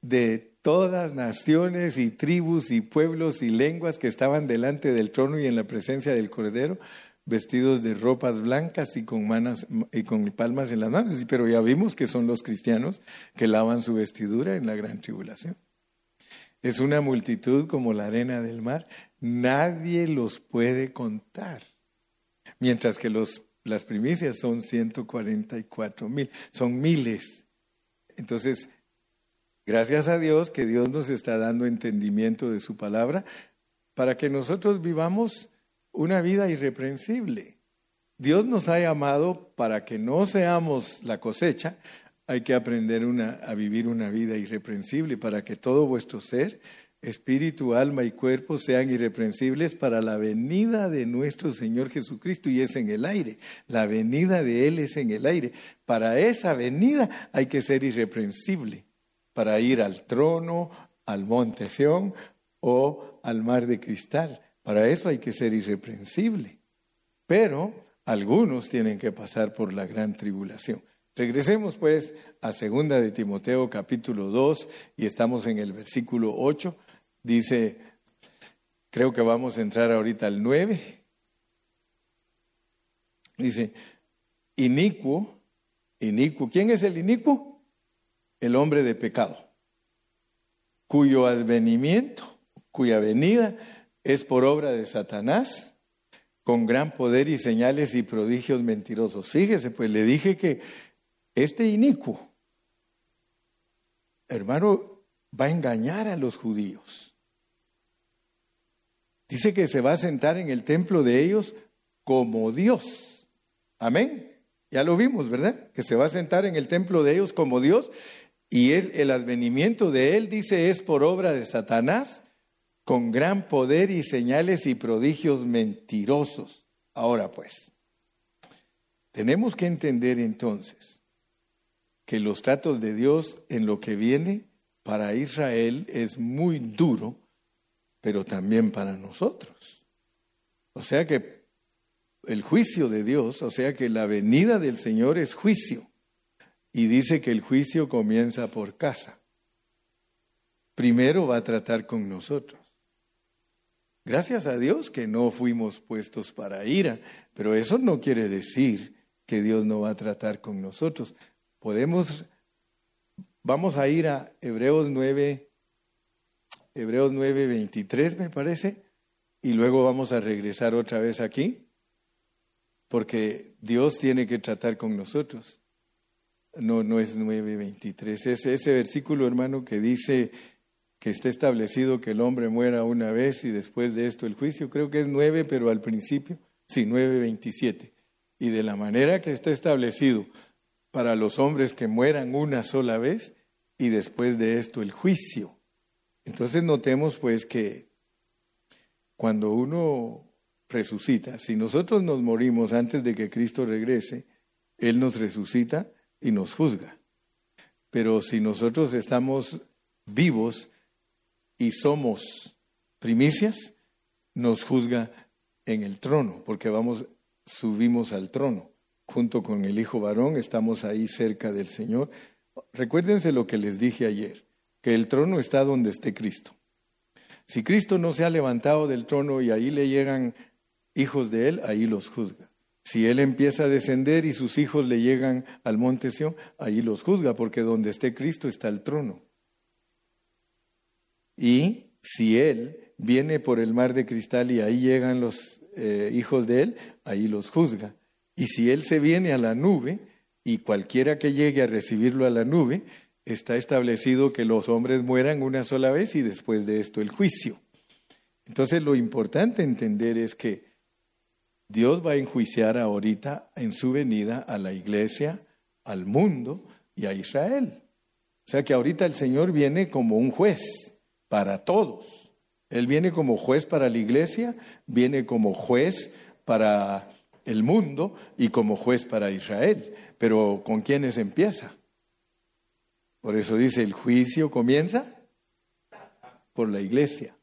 de 0.03 0.57
todas 0.63 1.15
naciones 1.15 1.99
y 1.99 2.11
tribus 2.11 2.71
y 2.71 2.81
pueblos 2.81 3.43
y 3.43 3.51
lenguas 3.51 3.99
que 3.99 4.07
estaban 4.07 4.47
delante 4.47 4.93
del 4.93 5.11
trono 5.11 5.39
y 5.39 5.47
en 5.47 5.57
la 5.57 5.65
presencia 5.65 6.15
del 6.15 6.31
Cordero, 6.31 6.79
vestidos 7.25 7.83
de 7.83 7.95
ropas 7.95 8.41
blancas 8.41 8.97
y 8.97 9.05
con 9.05 9.27
manos 9.27 9.67
y 9.93 10.05
con 10.05 10.31
palmas 10.31 10.71
en 10.71 10.81
las 10.81 10.91
manos. 10.91 11.25
Pero 11.29 11.49
ya 11.49 11.61
vimos 11.61 11.97
que 11.97 12.07
son 12.07 12.27
los 12.27 12.43
cristianos 12.43 13.03
que 13.35 13.49
lavan 13.49 13.83
su 13.83 13.95
vestidura 13.95 14.55
en 14.55 14.67
la 14.67 14.77
gran 14.77 15.01
tribulación. 15.01 15.57
Es 16.63 16.79
una 16.79 17.01
multitud 17.01 17.67
como 17.67 17.93
la 17.93 18.07
arena 18.07 18.43
del 18.43 18.63
mar. 18.63 18.87
Nadie 19.21 20.09
los 20.09 20.41
puede 20.41 20.93
contar. 20.93 21.63
Mientras 22.61 22.99
que 22.99 23.11
los 23.11 23.46
las 23.67 23.85
primicias 23.85 24.39
son 24.39 24.63
144 24.63 26.09
mil, 26.09 26.31
son 26.51 26.81
miles. 26.81 27.45
Entonces, 28.17 28.69
gracias 29.67 30.09
a 30.09 30.19
Dios 30.19 30.51
que 30.51 30.67
Dios 30.67 30.89
nos 30.89 31.11
está 31.11 31.37
dando 31.39 31.67
entendimiento 31.67 32.51
de 32.51 32.61
su 32.61 32.77
palabra 32.77 33.25
para 33.95 34.17
que 34.17 34.31
nosotros 34.31 34.81
vivamos 34.81 35.51
una 35.93 36.23
vida 36.23 36.49
irreprensible. 36.51 37.59
Dios 38.19 38.47
nos 38.47 38.69
ha 38.69 38.79
llamado 38.79 39.53
para 39.57 39.85
que 39.85 39.99
no 39.99 40.27
seamos 40.27 41.03
la 41.05 41.19
cosecha, 41.21 41.79
hay 42.27 42.41
que 42.41 42.55
aprender 42.55 43.03
a 43.47 43.55
vivir 43.55 43.87
una 43.87 44.11
vida 44.11 44.37
irreprensible 44.37 45.17
para 45.17 45.45
que 45.45 45.57
todo 45.57 45.87
vuestro 45.87 46.21
ser 46.21 46.61
espíritu, 47.03 47.75
alma 47.75 48.05
y 48.05 48.11
cuerpo 48.11 48.59
sean 48.59 48.91
irreprensibles 48.91 49.75
para 49.75 50.03
la 50.03 50.17
venida 50.17 50.89
de 50.89 51.07
nuestro 51.07 51.53
Señor 51.53 51.91
Jesucristo 51.91 52.51
y 52.51 52.61
es 52.61 52.77
en 52.77 52.91
el 52.91 53.05
aire. 53.05 53.39
La 53.69 53.87
venida 53.87 54.43
de 54.43 54.69
Él 54.69 54.79
es 54.79 54.97
en 54.97 55.11
el 55.11 55.27
aire. 55.27 55.53
Para 55.85 56.19
esa 56.19 56.55
venida 56.55 57.31
hay 57.33 57.47
que 57.47 57.63
ser 57.63 57.85
irreprensible, 57.85 58.85
para 59.33 59.61
ir 59.61 59.83
al 59.83 60.03
trono, 60.03 60.71
al 61.05 61.25
monte 61.25 61.69
Sión 61.69 62.15
o 62.61 63.21
al 63.23 63.43
mar 63.43 63.67
de 63.67 63.79
cristal. 63.79 64.41
Para 64.63 64.89
eso 64.89 65.09
hay 65.09 65.19
que 65.19 65.33
ser 65.33 65.55
irreprensible. 65.55 66.59
Pero 67.27 67.73
algunos 68.05 68.69
tienen 68.69 68.99
que 68.99 69.13
pasar 69.13 69.53
por 69.53 69.73
la 69.73 69.87
gran 69.87 70.15
tribulación. 70.15 70.83
Regresemos 71.15 71.77
pues 71.77 72.13
a 72.43 72.53
segunda 72.53 73.01
de 73.01 73.11
Timoteo 73.11 73.71
capítulo 73.71 74.27
2 74.27 74.69
y 74.99 75.07
estamos 75.07 75.47
en 75.47 75.59
el 75.59 75.73
versículo 75.73 76.35
8 76.37 76.77
Dice, 77.27 77.77
creo 78.89 79.13
que 79.13 79.21
vamos 79.21 79.59
a 79.59 79.63
entrar 79.63 79.91
ahorita 79.91 80.29
al 80.29 80.41
9. 80.41 81.03
Dice, 83.37 83.73
inicuo, 84.55 85.37
inicuo. 85.99 86.49
¿Quién 86.49 86.71
es 86.71 86.85
el 86.85 86.99
inicuo? 86.99 87.61
El 88.39 88.55
hombre 88.55 88.85
de 88.85 88.95
pecado, 88.95 89.37
cuyo 90.87 91.27
advenimiento, 91.27 92.39
cuya 92.71 93.01
venida 93.01 93.57
es 94.05 94.25
por 94.25 94.45
obra 94.45 94.71
de 94.71 94.87
Satanás, 94.87 95.75
con 96.45 96.65
gran 96.65 96.97
poder 96.97 97.29
y 97.29 97.39
señales 97.39 97.97
y 97.97 98.05
prodigios 98.05 98.63
mentirosos. 98.63 99.29
Fíjese, 99.29 99.73
pues 99.73 99.91
le 99.91 100.05
dije 100.05 100.37
que 100.37 100.61
este 101.35 101.67
inicuo, 101.67 102.31
hermano, 104.29 105.03
va 105.39 105.47
a 105.47 105.51
engañar 105.51 106.07
a 106.07 106.17
los 106.17 106.37
judíos. 106.37 107.16
Dice 109.29 109.53
que 109.53 109.69
se 109.69 109.81
va 109.81 109.93
a 109.93 109.97
sentar 109.97 110.39
en 110.39 110.51
el 110.51 110.63
templo 110.65 111.03
de 111.03 111.23
ellos 111.23 111.55
como 112.05 112.53
Dios. 112.53 113.27
Amén. 113.79 114.33
Ya 114.71 114.85
lo 114.85 114.97
vimos, 114.97 115.29
¿verdad? 115.29 115.71
Que 115.73 115.83
se 115.83 115.97
va 115.97 116.07
a 116.07 116.11
sentar 116.11 116.45
en 116.47 116.57
el 116.57 116.69
templo 116.69 117.03
de 117.03 117.15
ellos 117.15 117.33
como 117.33 117.61
Dios. 117.61 117.91
Y 118.49 118.73
el 118.73 119.11
advenimiento 119.11 119.91
de 119.91 120.17
él, 120.17 120.29
dice, 120.29 120.71
es 120.71 120.81
por 120.81 121.03
obra 121.03 121.33
de 121.33 121.45
Satanás, 121.45 122.23
con 122.85 123.11
gran 123.11 123.49
poder 123.49 123.91
y 123.91 124.05
señales 124.05 124.65
y 124.67 124.77
prodigios 124.77 125.45
mentirosos. 125.45 126.67
Ahora 126.95 127.33
pues, 127.33 127.73
tenemos 129.11 129.57
que 129.57 129.67
entender 129.67 130.21
entonces 130.21 131.05
que 132.05 132.21
los 132.21 132.43
tratos 132.43 132.81
de 132.81 132.95
Dios 132.95 133.39
en 133.49 133.67
lo 133.67 133.81
que 133.81 133.97
viene 133.97 134.45
para 134.85 135.15
Israel 135.15 135.87
es 135.89 136.17
muy 136.19 136.61
duro 136.61 137.17
pero 138.07 138.25
también 138.25 138.71
para 138.71 138.97
nosotros. 138.97 139.85
O 140.75 140.83
sea 140.85 141.09
que 141.09 141.43
el 142.29 142.41
juicio 142.41 142.89
de 142.89 143.03
Dios, 143.03 143.43
o 143.43 143.51
sea 143.51 143.75
que 143.75 143.89
la 143.89 144.07
venida 144.07 144.61
del 144.61 144.79
Señor 144.79 145.19
es 145.19 145.35
juicio. 145.35 145.91
Y 146.73 146.87
dice 146.87 147.21
que 147.21 147.33
el 147.33 147.41
juicio 147.41 147.89
comienza 147.89 148.47
por 148.47 148.77
casa. 148.77 149.19
Primero 150.77 151.27
va 151.27 151.39
a 151.39 151.43
tratar 151.43 151.85
con 151.85 152.09
nosotros. 152.09 152.61
Gracias 154.05 154.47
a 154.47 154.57
Dios 154.57 154.89
que 154.89 155.09
no 155.09 155.33
fuimos 155.33 155.81
puestos 155.81 156.31
para 156.31 156.65
ira, 156.65 157.01
pero 157.35 157.57
eso 157.57 157.77
no 157.77 158.01
quiere 158.01 158.29
decir 158.29 158.95
que 159.27 159.43
Dios 159.43 159.65
no 159.65 159.81
va 159.81 159.91
a 159.91 159.97
tratar 159.97 160.41
con 160.41 160.63
nosotros. 160.63 161.17
Podemos, 161.59 162.25
vamos 163.43 163.77
a 163.77 163.89
ir 163.89 164.07
a 164.07 164.33
Hebreos 164.41 164.91
9, 164.91 165.46
Hebreos 166.77 167.11
9, 167.11 167.47
23 167.47 168.19
me 168.19 168.29
parece, 168.29 168.83
y 169.41 169.55
luego 169.55 169.83
vamos 169.83 170.13
a 170.13 170.21
regresar 170.21 170.75
otra 170.75 170.99
vez 170.99 171.21
aquí, 171.21 171.67
porque 172.89 173.55
Dios 173.63 173.99
tiene 173.99 174.27
que 174.27 174.39
tratar 174.39 174.77
con 174.77 174.95
nosotros. 174.95 175.63
No, 176.55 176.83
no 176.83 177.01
es 177.01 177.17
9, 177.17 177.57
23, 177.57 178.27
es 178.27 178.47
ese 178.47 178.75
versículo, 178.75 179.27
hermano, 179.27 179.65
que 179.65 179.81
dice 179.81 180.31
que 180.99 181.09
está 181.09 181.31
establecido 181.31 182.01
que 182.01 182.11
el 182.11 182.21
hombre 182.21 182.51
muera 182.51 182.85
una 182.85 183.11
vez 183.11 183.45
y 183.45 183.51
después 183.51 183.95
de 183.95 184.07
esto 184.07 184.27
el 184.27 184.35
juicio. 184.35 184.69
Creo 184.69 184.91
que 184.91 185.01
es 185.01 185.09
9, 185.09 185.47
pero 185.47 185.71
al 185.71 185.81
principio, 185.81 186.39
sí, 186.69 186.85
9, 186.85 187.21
27. 187.21 187.93
Y 188.39 188.51
de 188.51 188.63
la 188.63 188.77
manera 188.77 189.23
que 189.23 189.31
está 189.31 189.51
establecido 189.51 190.27
para 190.91 191.17
los 191.17 191.39
hombres 191.39 191.73
que 191.73 191.89
mueran 191.89 192.35
una 192.35 192.63
sola 192.63 192.99
vez 192.99 193.35
y 193.79 193.89
después 193.89 194.39
de 194.39 194.59
esto 194.59 194.83
el 194.83 194.91
juicio. 194.91 195.56
Entonces 196.27 196.63
notemos 196.63 197.17
pues 197.17 197.47
que 197.47 197.89
cuando 199.17 199.53
uno 199.53 200.29
resucita, 200.69 201.39
si 201.39 201.57
nosotros 201.57 202.03
nos 202.03 202.21
morimos 202.21 202.73
antes 202.73 203.03
de 203.03 203.15
que 203.15 203.31
Cristo 203.31 203.65
regrese, 203.65 204.27
Él 204.77 205.01
nos 205.01 205.19
resucita 205.19 205.91
y 206.21 206.33
nos 206.33 206.53
juzga. 206.53 206.99
Pero 207.91 208.21
si 208.21 208.41
nosotros 208.41 208.93
estamos 208.93 209.61
vivos 210.05 210.71
y 211.59 211.71
somos 211.71 212.57
primicias, 212.99 213.75
nos 214.35 214.65
juzga 214.65 215.11
en 215.65 215.85
el 215.85 215.99
trono, 215.99 216.43
porque 216.45 216.69
vamos, 216.69 217.07
subimos 217.47 218.13
al 218.13 218.31
trono. 218.31 218.71
Junto 219.09 219.45
con 219.45 219.65
el 219.65 219.79
Hijo 219.79 220.01
varón, 220.01 220.37
estamos 220.37 220.85
ahí 220.85 221.07
cerca 221.07 221.53
del 221.53 221.67
Señor. 221.67 222.11
Recuérdense 222.73 223.31
lo 223.31 223.47
que 223.47 223.57
les 223.57 223.79
dije 223.79 224.05
ayer, 224.05 224.46
que 224.87 224.95
el 224.95 225.09
trono 225.09 225.41
está 225.41 225.65
donde 225.65 225.91
esté 225.91 226.15
Cristo. 226.15 226.55
Si 227.49 227.65
Cristo 227.65 227.99
no 227.99 228.13
se 228.13 228.25
ha 228.25 228.31
levantado 228.31 228.87
del 228.87 229.05
trono 229.05 229.43
y 229.43 229.51
ahí 229.51 229.73
le 229.73 229.89
llegan 229.89 230.33
hijos 230.95 231.33
de 231.33 231.49
él, 231.49 231.61
ahí 231.65 231.89
los 231.89 232.09
juzga. 232.09 232.49
Si 232.85 233.05
él 233.05 233.19
empieza 233.19 233.65
a 233.65 233.69
descender 233.69 234.25
y 234.25 234.33
sus 234.33 234.59
hijos 234.59 234.87
le 234.87 235.01
llegan 235.01 235.45
al 235.65 235.77
monte 235.77 236.13
Sión, 236.13 236.37
ahí 236.57 236.83
los 236.83 237.03
juzga, 237.03 237.35
porque 237.35 237.63
donde 237.63 237.91
esté 237.91 238.15
Cristo 238.15 238.47
está 238.47 238.69
el 238.69 238.83
trono. 238.83 239.21
Y 241.37 241.87
si 242.01 242.39
él 242.39 242.93
viene 242.97 243.41
por 243.41 243.59
el 243.59 243.75
mar 243.75 243.93
de 243.93 244.07
cristal 244.07 244.53
y 244.53 244.61
ahí 244.61 244.79
llegan 244.79 245.21
los 245.21 245.63
eh, 245.77 246.11
hijos 246.13 246.47
de 246.47 246.63
él, 246.63 246.77
ahí 247.03 247.27
los 247.27 247.51
juzga. 247.51 247.97
Y 248.37 248.47
si 248.47 248.71
él 248.71 248.85
se 248.85 249.01
viene 249.01 249.33
a 249.33 249.39
la 249.39 249.57
nube, 249.57 249.99
y 250.47 250.59
cualquiera 250.59 251.19
que 251.19 251.33
llegue 251.33 251.63
a 251.63 251.67
recibirlo 251.67 252.25
a 252.25 252.31
la 252.31 252.45
nube, 252.45 252.85
está 253.27 253.57
establecido 253.57 254.33
que 254.33 254.45
los 254.45 254.69
hombres 254.71 255.03
mueran 255.03 255.43
una 255.43 255.65
sola 255.65 255.91
vez 255.91 256.15
y 256.15 256.23
después 256.23 256.65
de 256.65 256.81
esto 256.81 257.03
el 257.03 257.11
juicio. 257.11 257.61
Entonces 258.47 258.83
lo 258.83 258.95
importante 258.95 259.63
entender 259.63 260.17
es 260.17 260.35
que 260.35 260.65
Dios 261.69 262.07
va 262.07 262.13
a 262.13 262.17
enjuiciar 262.17 262.79
ahorita 262.79 263.51
en 263.57 263.73
su 263.73 263.91
venida 263.91 264.39
a 264.39 264.57
la 264.57 264.73
iglesia, 264.73 265.41
al 265.85 266.07
mundo 266.07 266.65
y 266.95 267.07
a 267.07 267.13
Israel. 267.13 267.83
O 268.47 268.51
sea 268.51 268.65
que 268.65 268.73
ahorita 268.73 269.05
el 269.05 269.15
Señor 269.15 269.51
viene 269.51 269.91
como 269.91 270.17
un 270.17 270.31
juez 270.31 270.63
para 271.29 271.65
todos. 271.65 272.31
Él 272.71 272.87
viene 272.87 273.11
como 273.11 273.37
juez 273.37 273.67
para 273.67 273.89
la 273.89 273.99
iglesia, 273.99 274.55
viene 274.87 275.27
como 275.27 275.53
juez 275.53 276.15
para 276.45 277.11
el 277.45 277.65
mundo 277.65 278.15
y 278.39 278.49
como 278.49 278.77
juez 278.77 279.05
para 279.05 279.33
Israel. 279.33 279.93
Pero 280.19 280.63
¿con 280.65 280.83
quiénes 280.83 281.19
empieza? 281.19 281.75
Por 283.27 283.35
eso 283.35 283.57
dice, 283.57 283.83
el 283.83 283.93
juicio 283.93 284.53
comienza 284.53 285.05
por 286.53 286.69
la 286.69 286.81
iglesia. 286.81 287.37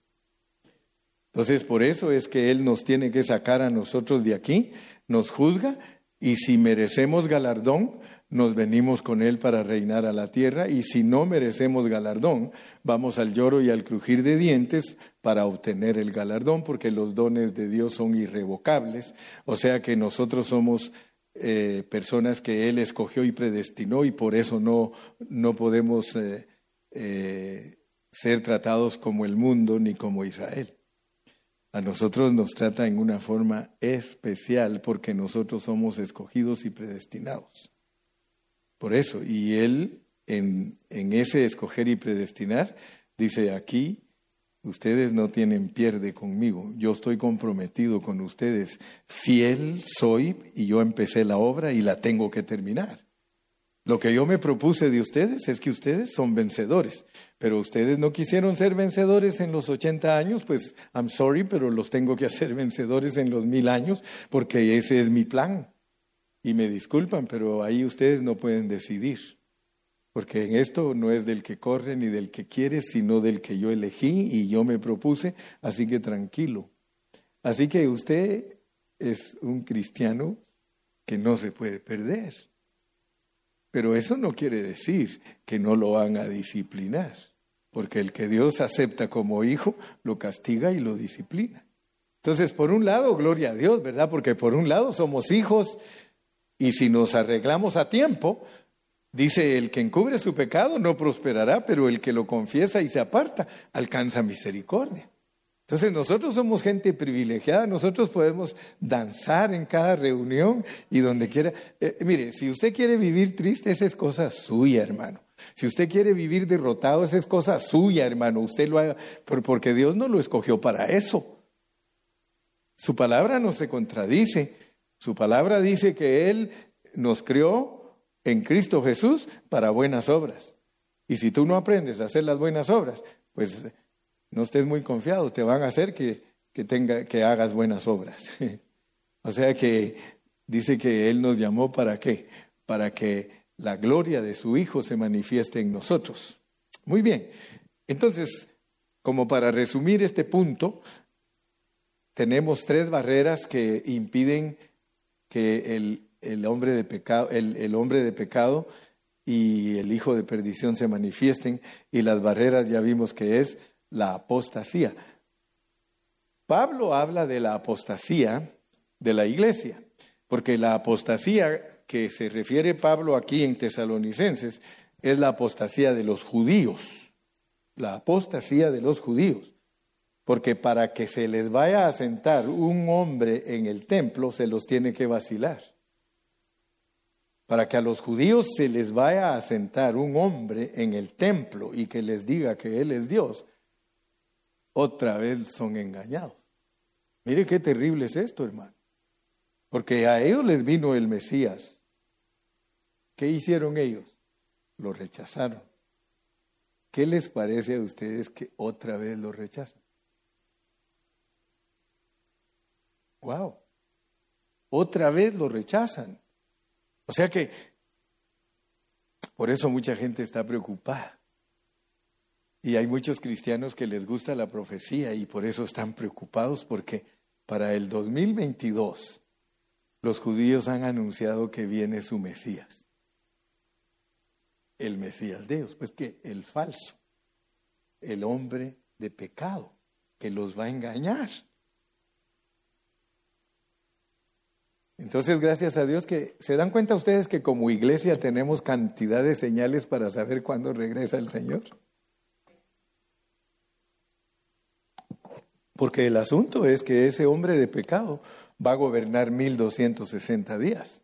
Entonces, 1.33 1.65
por 1.65 1.83
eso 1.83 2.13
es 2.13 2.29
que 2.29 2.51
Él 2.51 2.63
nos 2.63 2.85
tiene 2.85 3.11
que 3.11 3.21
sacar 3.21 3.61
a 3.61 3.69
nosotros 3.69 4.23
de 4.23 4.33
aquí, 4.33 4.71
nos 5.09 5.29
juzga 5.29 5.77
y 6.21 6.37
si 6.37 6.57
merecemos 6.57 7.27
galardón, 7.27 7.99
nos 8.29 8.55
venimos 8.55 9.01
con 9.01 9.21
Él 9.21 9.39
para 9.39 9.61
reinar 9.61 10.05
a 10.05 10.13
la 10.13 10.31
tierra 10.31 10.69
y 10.69 10.83
si 10.83 11.03
no 11.03 11.25
merecemos 11.25 11.89
galardón, 11.89 12.53
vamos 12.83 13.19
al 13.19 13.33
lloro 13.33 13.61
y 13.61 13.69
al 13.69 13.83
crujir 13.83 14.23
de 14.23 14.37
dientes 14.37 14.95
para 15.19 15.45
obtener 15.45 15.97
el 15.97 16.13
galardón, 16.13 16.63
porque 16.63 16.91
los 16.91 17.13
dones 17.13 17.55
de 17.55 17.67
Dios 17.67 17.95
son 17.95 18.15
irrevocables, 18.15 19.15
o 19.43 19.57
sea 19.57 19.81
que 19.81 19.97
nosotros 19.97 20.47
somos 20.47 20.93
eh, 21.35 21.83
personas 21.89 22.41
que 22.41 22.69
Él 22.69 22.77
escogió 22.77 23.23
y 23.23 23.31
predestinó 23.31 24.05
y 24.05 24.11
por 24.11 24.35
eso 24.35 24.59
no, 24.59 24.91
no 25.29 25.55
podemos 25.55 26.15
eh, 26.15 26.47
eh, 26.91 27.79
ser 28.11 28.43
tratados 28.43 28.97
como 28.97 29.25
el 29.25 29.35
mundo 29.35 29.79
ni 29.79 29.95
como 29.95 30.25
Israel. 30.25 30.77
A 31.71 31.81
nosotros 31.81 32.33
nos 32.33 32.51
trata 32.51 32.85
en 32.85 32.99
una 32.99 33.19
forma 33.19 33.75
especial 33.81 34.81
porque 34.81 35.15
nosotros 35.15 35.63
somos 35.63 35.97
escogidos 35.97 36.65
y 36.65 36.69
predestinados. 36.69 37.71
Por 38.77 38.93
eso, 38.93 39.23
y 39.23 39.55
Él 39.55 40.03
en, 40.27 40.77
en 40.89 41.13
ese 41.13 41.45
escoger 41.45 41.87
y 41.87 41.95
predestinar 41.95 42.75
dice 43.17 43.51
aquí, 43.53 44.02
Ustedes 44.63 45.11
no 45.11 45.27
tienen 45.27 45.67
pierde 45.67 46.13
conmigo, 46.13 46.71
yo 46.77 46.93
estoy 46.93 47.17
comprometido 47.17 47.99
con 47.99 48.21
ustedes, 48.21 48.79
fiel 49.07 49.81
soy 49.85 50.37
y 50.55 50.67
yo 50.67 50.81
empecé 50.81 51.25
la 51.25 51.35
obra 51.35 51.73
y 51.73 51.81
la 51.81 51.99
tengo 51.99 52.31
que 52.31 52.43
terminar. 52.43 53.05
Lo 53.85 53.99
que 53.99 54.13
yo 54.13 54.25
me 54.25 54.37
propuse 54.37 54.89
de 54.89 55.01
ustedes 55.01 55.49
es 55.49 55.59
que 55.59 55.69
ustedes 55.69 56.13
son 56.13 56.33
vencedores, 56.33 57.05
pero 57.37 57.59
ustedes 57.59 57.99
no 57.99 58.13
quisieron 58.13 58.55
ser 58.55 58.75
vencedores 58.75 59.41
en 59.41 59.51
los 59.51 59.67
80 59.67 60.17
años, 60.17 60.45
pues 60.45 60.75
I'm 60.93 61.09
sorry, 61.09 61.43
pero 61.43 61.69
los 61.69 61.89
tengo 61.89 62.15
que 62.15 62.25
hacer 62.25 62.53
vencedores 62.55 63.17
en 63.17 63.29
los 63.29 63.45
mil 63.45 63.67
años 63.67 64.01
porque 64.29 64.77
ese 64.77 65.01
es 65.01 65.09
mi 65.09 65.25
plan. 65.25 65.73
Y 66.41 66.53
me 66.53 66.69
disculpan, 66.69 67.27
pero 67.27 67.63
ahí 67.63 67.83
ustedes 67.83 68.21
no 68.21 68.35
pueden 68.35 68.69
decidir 68.69 69.42
porque 70.13 70.45
en 70.45 70.55
esto 70.55 70.93
no 70.93 71.11
es 71.11 71.25
del 71.25 71.41
que 71.41 71.57
corre 71.57 71.95
ni 71.95 72.05
del 72.05 72.29
que 72.29 72.47
quiere, 72.47 72.81
sino 72.81 73.19
del 73.19 73.41
que 73.41 73.57
yo 73.57 73.71
elegí 73.71 74.29
y 74.31 74.47
yo 74.47 74.63
me 74.63 74.77
propuse, 74.77 75.33
así 75.61 75.87
que 75.87 75.99
tranquilo. 75.99 76.69
Así 77.41 77.67
que 77.67 77.87
usted 77.87 78.59
es 78.99 79.37
un 79.41 79.63
cristiano 79.63 80.37
que 81.05 81.17
no 81.17 81.35
se 81.35 81.51
puede 81.51 81.79
perder. 81.79 82.35
Pero 83.71 83.95
eso 83.95 84.15
no 84.15 84.33
quiere 84.33 84.61
decir 84.61 85.19
que 85.45 85.57
no 85.57 85.75
lo 85.75 85.91
van 85.93 86.15
a 86.17 86.27
disciplinar, 86.27 87.17
porque 87.71 87.99
el 87.99 88.13
que 88.13 88.27
Dios 88.27 88.61
acepta 88.61 89.09
como 89.09 89.43
hijo 89.43 89.75
lo 90.03 90.19
castiga 90.19 90.71
y 90.71 90.79
lo 90.79 90.95
disciplina. 90.95 91.65
Entonces, 92.17 92.53
por 92.53 92.71
un 92.71 92.85
lado, 92.85 93.17
gloria 93.17 93.49
a 93.49 93.55
Dios, 93.55 93.81
¿verdad? 93.81 94.11
Porque 94.11 94.35
por 94.35 94.53
un 94.53 94.69
lado 94.69 94.93
somos 94.93 95.31
hijos 95.31 95.79
y 96.59 96.71
si 96.71 96.87
nos 96.87 97.15
arreglamos 97.15 97.75
a 97.75 97.89
tiempo, 97.89 98.45
Dice, 99.13 99.59
el 99.59 99.69
que 99.69 99.79
encubre 99.79 100.17
su 100.17 100.33
pecado 100.33 100.79
no 100.79 100.97
prosperará, 100.97 101.67
pero 101.67 101.87
el 101.87 102.01
que 102.01 102.11
lo 102.11 102.25
confiesa 102.25 102.81
y 102.81 102.89
se 102.89 102.99
aparta 102.99 103.47
alcanza 103.71 104.23
misericordia. 104.23 105.07
Entonces 105.67 105.91
nosotros 105.91 106.33
somos 106.33 106.63
gente 106.63 106.93
privilegiada, 106.93 107.67
nosotros 107.67 108.09
podemos 108.09 108.55
danzar 108.79 109.53
en 109.53 109.65
cada 109.65 109.95
reunión 109.95 110.65
y 110.89 110.99
donde 110.99 111.29
quiera. 111.29 111.53
Eh, 111.79 111.97
mire, 112.01 112.31
si 112.31 112.49
usted 112.49 112.73
quiere 112.73 112.97
vivir 112.97 113.35
triste, 113.35 113.69
esa 113.71 113.85
es 113.85 113.95
cosa 113.95 114.31
suya, 114.31 114.81
hermano. 114.81 115.21
Si 115.53 115.67
usted 115.67 115.87
quiere 115.87 116.13
vivir 116.13 116.47
derrotado, 116.47 117.03
esa 117.03 117.17
es 117.17 117.27
cosa 117.27 117.59
suya, 117.59 118.07
hermano. 118.07 118.39
Usted 118.39 118.67
lo 118.67 118.79
haga, 118.79 118.97
porque 119.25 119.75
Dios 119.75 119.95
no 119.95 120.07
lo 120.07 120.19
escogió 120.19 120.59
para 120.59 120.87
eso. 120.87 121.37
Su 122.77 122.95
palabra 122.95 123.39
no 123.39 123.53
se 123.53 123.69
contradice. 123.69 124.57
Su 124.97 125.13
palabra 125.13 125.61
dice 125.61 125.93
que 125.95 126.29
Él 126.29 126.51
nos 126.95 127.21
creó 127.23 127.82
en 128.23 128.41
Cristo 128.41 128.81
Jesús 128.83 129.27
para 129.49 129.69
buenas 129.69 130.09
obras. 130.09 130.53
Y 131.07 131.17
si 131.17 131.31
tú 131.31 131.45
no 131.45 131.55
aprendes 131.55 131.99
a 131.99 132.05
hacer 132.05 132.23
las 132.23 132.37
buenas 132.37 132.69
obras, 132.69 133.03
pues 133.33 133.65
no 134.31 134.43
estés 134.43 134.65
muy 134.65 134.81
confiado, 134.81 135.31
te 135.31 135.43
van 135.43 135.63
a 135.63 135.67
hacer 135.67 135.93
que, 135.93 136.23
que, 136.53 136.63
tenga, 136.63 137.05
que 137.05 137.23
hagas 137.23 137.53
buenas 137.53 137.87
obras. 137.87 138.29
o 139.23 139.31
sea 139.31 139.53
que 139.53 139.95
dice 140.47 140.77
que 140.77 141.09
Él 141.09 141.21
nos 141.21 141.37
llamó 141.37 141.71
para 141.71 141.99
qué? 141.99 142.27
Para 142.65 142.91
que 142.91 143.43
la 143.57 143.75
gloria 143.77 144.21
de 144.21 144.35
su 144.35 144.57
Hijo 144.57 144.83
se 144.83 144.97
manifieste 144.97 145.59
en 145.59 145.71
nosotros. 145.71 146.39
Muy 146.85 147.01
bien, 147.01 147.29
entonces, 147.87 148.47
como 149.01 149.27
para 149.27 149.51
resumir 149.51 150.03
este 150.03 150.23
punto, 150.23 150.81
tenemos 152.13 152.65
tres 152.65 152.89
barreras 152.89 153.47
que 153.47 153.83
impiden 153.85 154.57
que 155.29 155.75
el 155.75 156.02
el 156.23 156.45
hombre 156.45 156.71
de 156.71 156.83
pecado, 156.83 157.29
el, 157.29 157.75
hombre 157.75 158.03
de 158.03 158.11
pecado 158.11 158.67
y 159.25 159.77
el 159.77 159.91
hijo 159.91 160.15
de 160.15 160.23
perdición 160.23 160.75
se 160.75 160.87
manifiesten 160.87 161.61
y 161.91 162.01
las 162.01 162.21
barreras 162.21 162.69
ya 162.69 162.81
vimos 162.81 163.13
que 163.13 163.39
es 163.39 163.57
la 163.89 164.13
apostasía. 164.15 164.93
Pablo 166.45 166.93
habla 166.93 167.25
de 167.25 167.39
la 167.39 167.53
apostasía 167.53 168.51
de 168.99 169.13
la 169.13 169.25
iglesia, 169.25 169.81
porque 170.27 170.57
la 170.57 170.73
apostasía 170.73 171.83
que 171.87 172.09
se 172.09 172.29
refiere 172.29 172.73
Pablo 172.73 173.15
aquí 173.15 173.43
en 173.43 173.57
Tesalonicenses 173.57 174.61
es 175.01 175.19
la 175.19 175.29
apostasía 175.29 175.93
de 175.93 176.03
los 176.03 176.23
judíos, 176.23 177.13
la 177.75 177.95
apostasía 177.95 178.71
de 178.71 178.81
los 178.81 178.99
judíos. 178.99 179.51
Porque 180.25 180.55
para 180.55 180.93
que 180.93 181.09
se 181.09 181.27
les 181.27 181.51
vaya 181.51 181.85
a 181.85 181.91
sentar 181.91 182.47
un 182.47 182.87
hombre 182.87 183.43
en 183.57 183.65
el 183.65 183.85
templo, 183.85 184.31
se 184.31 184.47
los 184.47 184.65
tiene 184.65 184.93
que 184.93 185.05
vacilar 185.05 185.72
para 187.45 187.67
que 187.67 187.77
a 187.77 187.81
los 187.81 187.99
judíos 187.99 188.47
se 188.55 188.69
les 188.69 188.91
vaya 188.91 189.35
a 189.35 189.41
sentar 189.41 189.95
un 189.95 190.15
hombre 190.15 190.71
en 190.75 190.93
el 190.93 191.13
templo 191.13 191.71
y 191.73 191.87
que 191.87 192.01
les 192.01 192.25
diga 192.25 192.57
que 192.57 192.79
Él 192.79 192.91
es 192.91 193.09
Dios, 193.09 193.45
otra 194.73 195.17
vez 195.17 195.47
son 195.53 195.77
engañados. 195.77 196.33
Mire 197.25 197.45
qué 197.45 197.59
terrible 197.59 198.05
es 198.05 198.15
esto, 198.15 198.43
hermano. 198.43 198.73
Porque 199.69 200.07
a 200.07 200.21
ellos 200.21 200.45
les 200.45 200.63
vino 200.63 200.95
el 200.95 201.07
Mesías. 201.07 201.79
¿Qué 203.15 203.27
hicieron 203.27 203.77
ellos? 203.77 204.15
Lo 204.77 204.93
rechazaron. 204.93 205.61
¿Qué 206.91 207.05
les 207.05 207.29
parece 207.29 207.75
a 207.75 207.81
ustedes 207.81 208.29
que 208.29 208.53
otra 208.57 208.97
vez 208.97 209.17
lo 209.17 209.31
rechazan? 209.31 209.81
Wow. 213.21 213.57
Otra 214.69 215.09
vez 215.09 215.33
lo 215.33 215.49
rechazan. 215.49 216.19
O 217.05 217.13
sea 217.13 217.29
que 217.29 217.51
por 219.35 219.49
eso 219.49 219.69
mucha 219.69 219.95
gente 219.95 220.23
está 220.23 220.45
preocupada. 220.45 221.19
Y 222.61 222.77
hay 222.77 222.87
muchos 222.87 223.19
cristianos 223.19 223.75
que 223.75 223.87
les 223.87 224.05
gusta 224.05 224.35
la 224.35 224.49
profecía 224.49 225.13
y 225.13 225.25
por 225.25 225.43
eso 225.43 225.65
están 225.65 225.93
preocupados 225.93 226.63
porque 226.63 227.05
para 227.45 227.73
el 227.73 227.89
2022 227.89 229.21
los 230.01 230.19
judíos 230.19 230.67
han 230.67 230.83
anunciado 230.83 231.51
que 231.51 231.65
viene 231.65 232.01
su 232.01 232.19
Mesías. 232.19 232.85
El 234.77 234.97
Mesías 234.97 235.47
de 235.47 235.57
Dios, 235.57 235.75
pues 235.75 235.91
que 235.91 236.19
el 236.23 236.43
falso, 236.43 236.95
el 237.99 238.23
hombre 238.23 238.77
de 238.97 239.09
pecado, 239.09 239.73
que 240.17 240.31
los 240.31 240.57
va 240.57 240.65
a 240.65 240.69
engañar. 240.69 241.29
Entonces, 244.97 245.39
gracias 245.39 245.77
a 245.77 245.85
Dios 245.85 246.05
que 246.05 246.35
se 246.39 246.55
dan 246.55 246.69
cuenta 246.69 246.95
ustedes 246.95 247.27
que 247.27 247.41
como 247.41 247.69
iglesia 247.69 248.19
tenemos 248.19 248.61
cantidad 248.61 249.23
de 249.23 249.35
señales 249.35 249.87
para 249.87 250.09
saber 250.09 250.43
cuándo 250.43 250.73
regresa 250.73 251.17
el 251.17 251.29
Señor. 251.29 251.63
Porque 255.75 256.07
el 256.07 256.17
asunto 256.17 256.65
es 256.65 256.83
que 256.83 257.07
ese 257.07 257.25
hombre 257.25 257.57
de 257.57 257.67
pecado 257.67 258.21
va 258.65 258.71
a 258.71 258.75
gobernar 258.75 259.31
1260 259.31 260.57
días. 260.57 261.01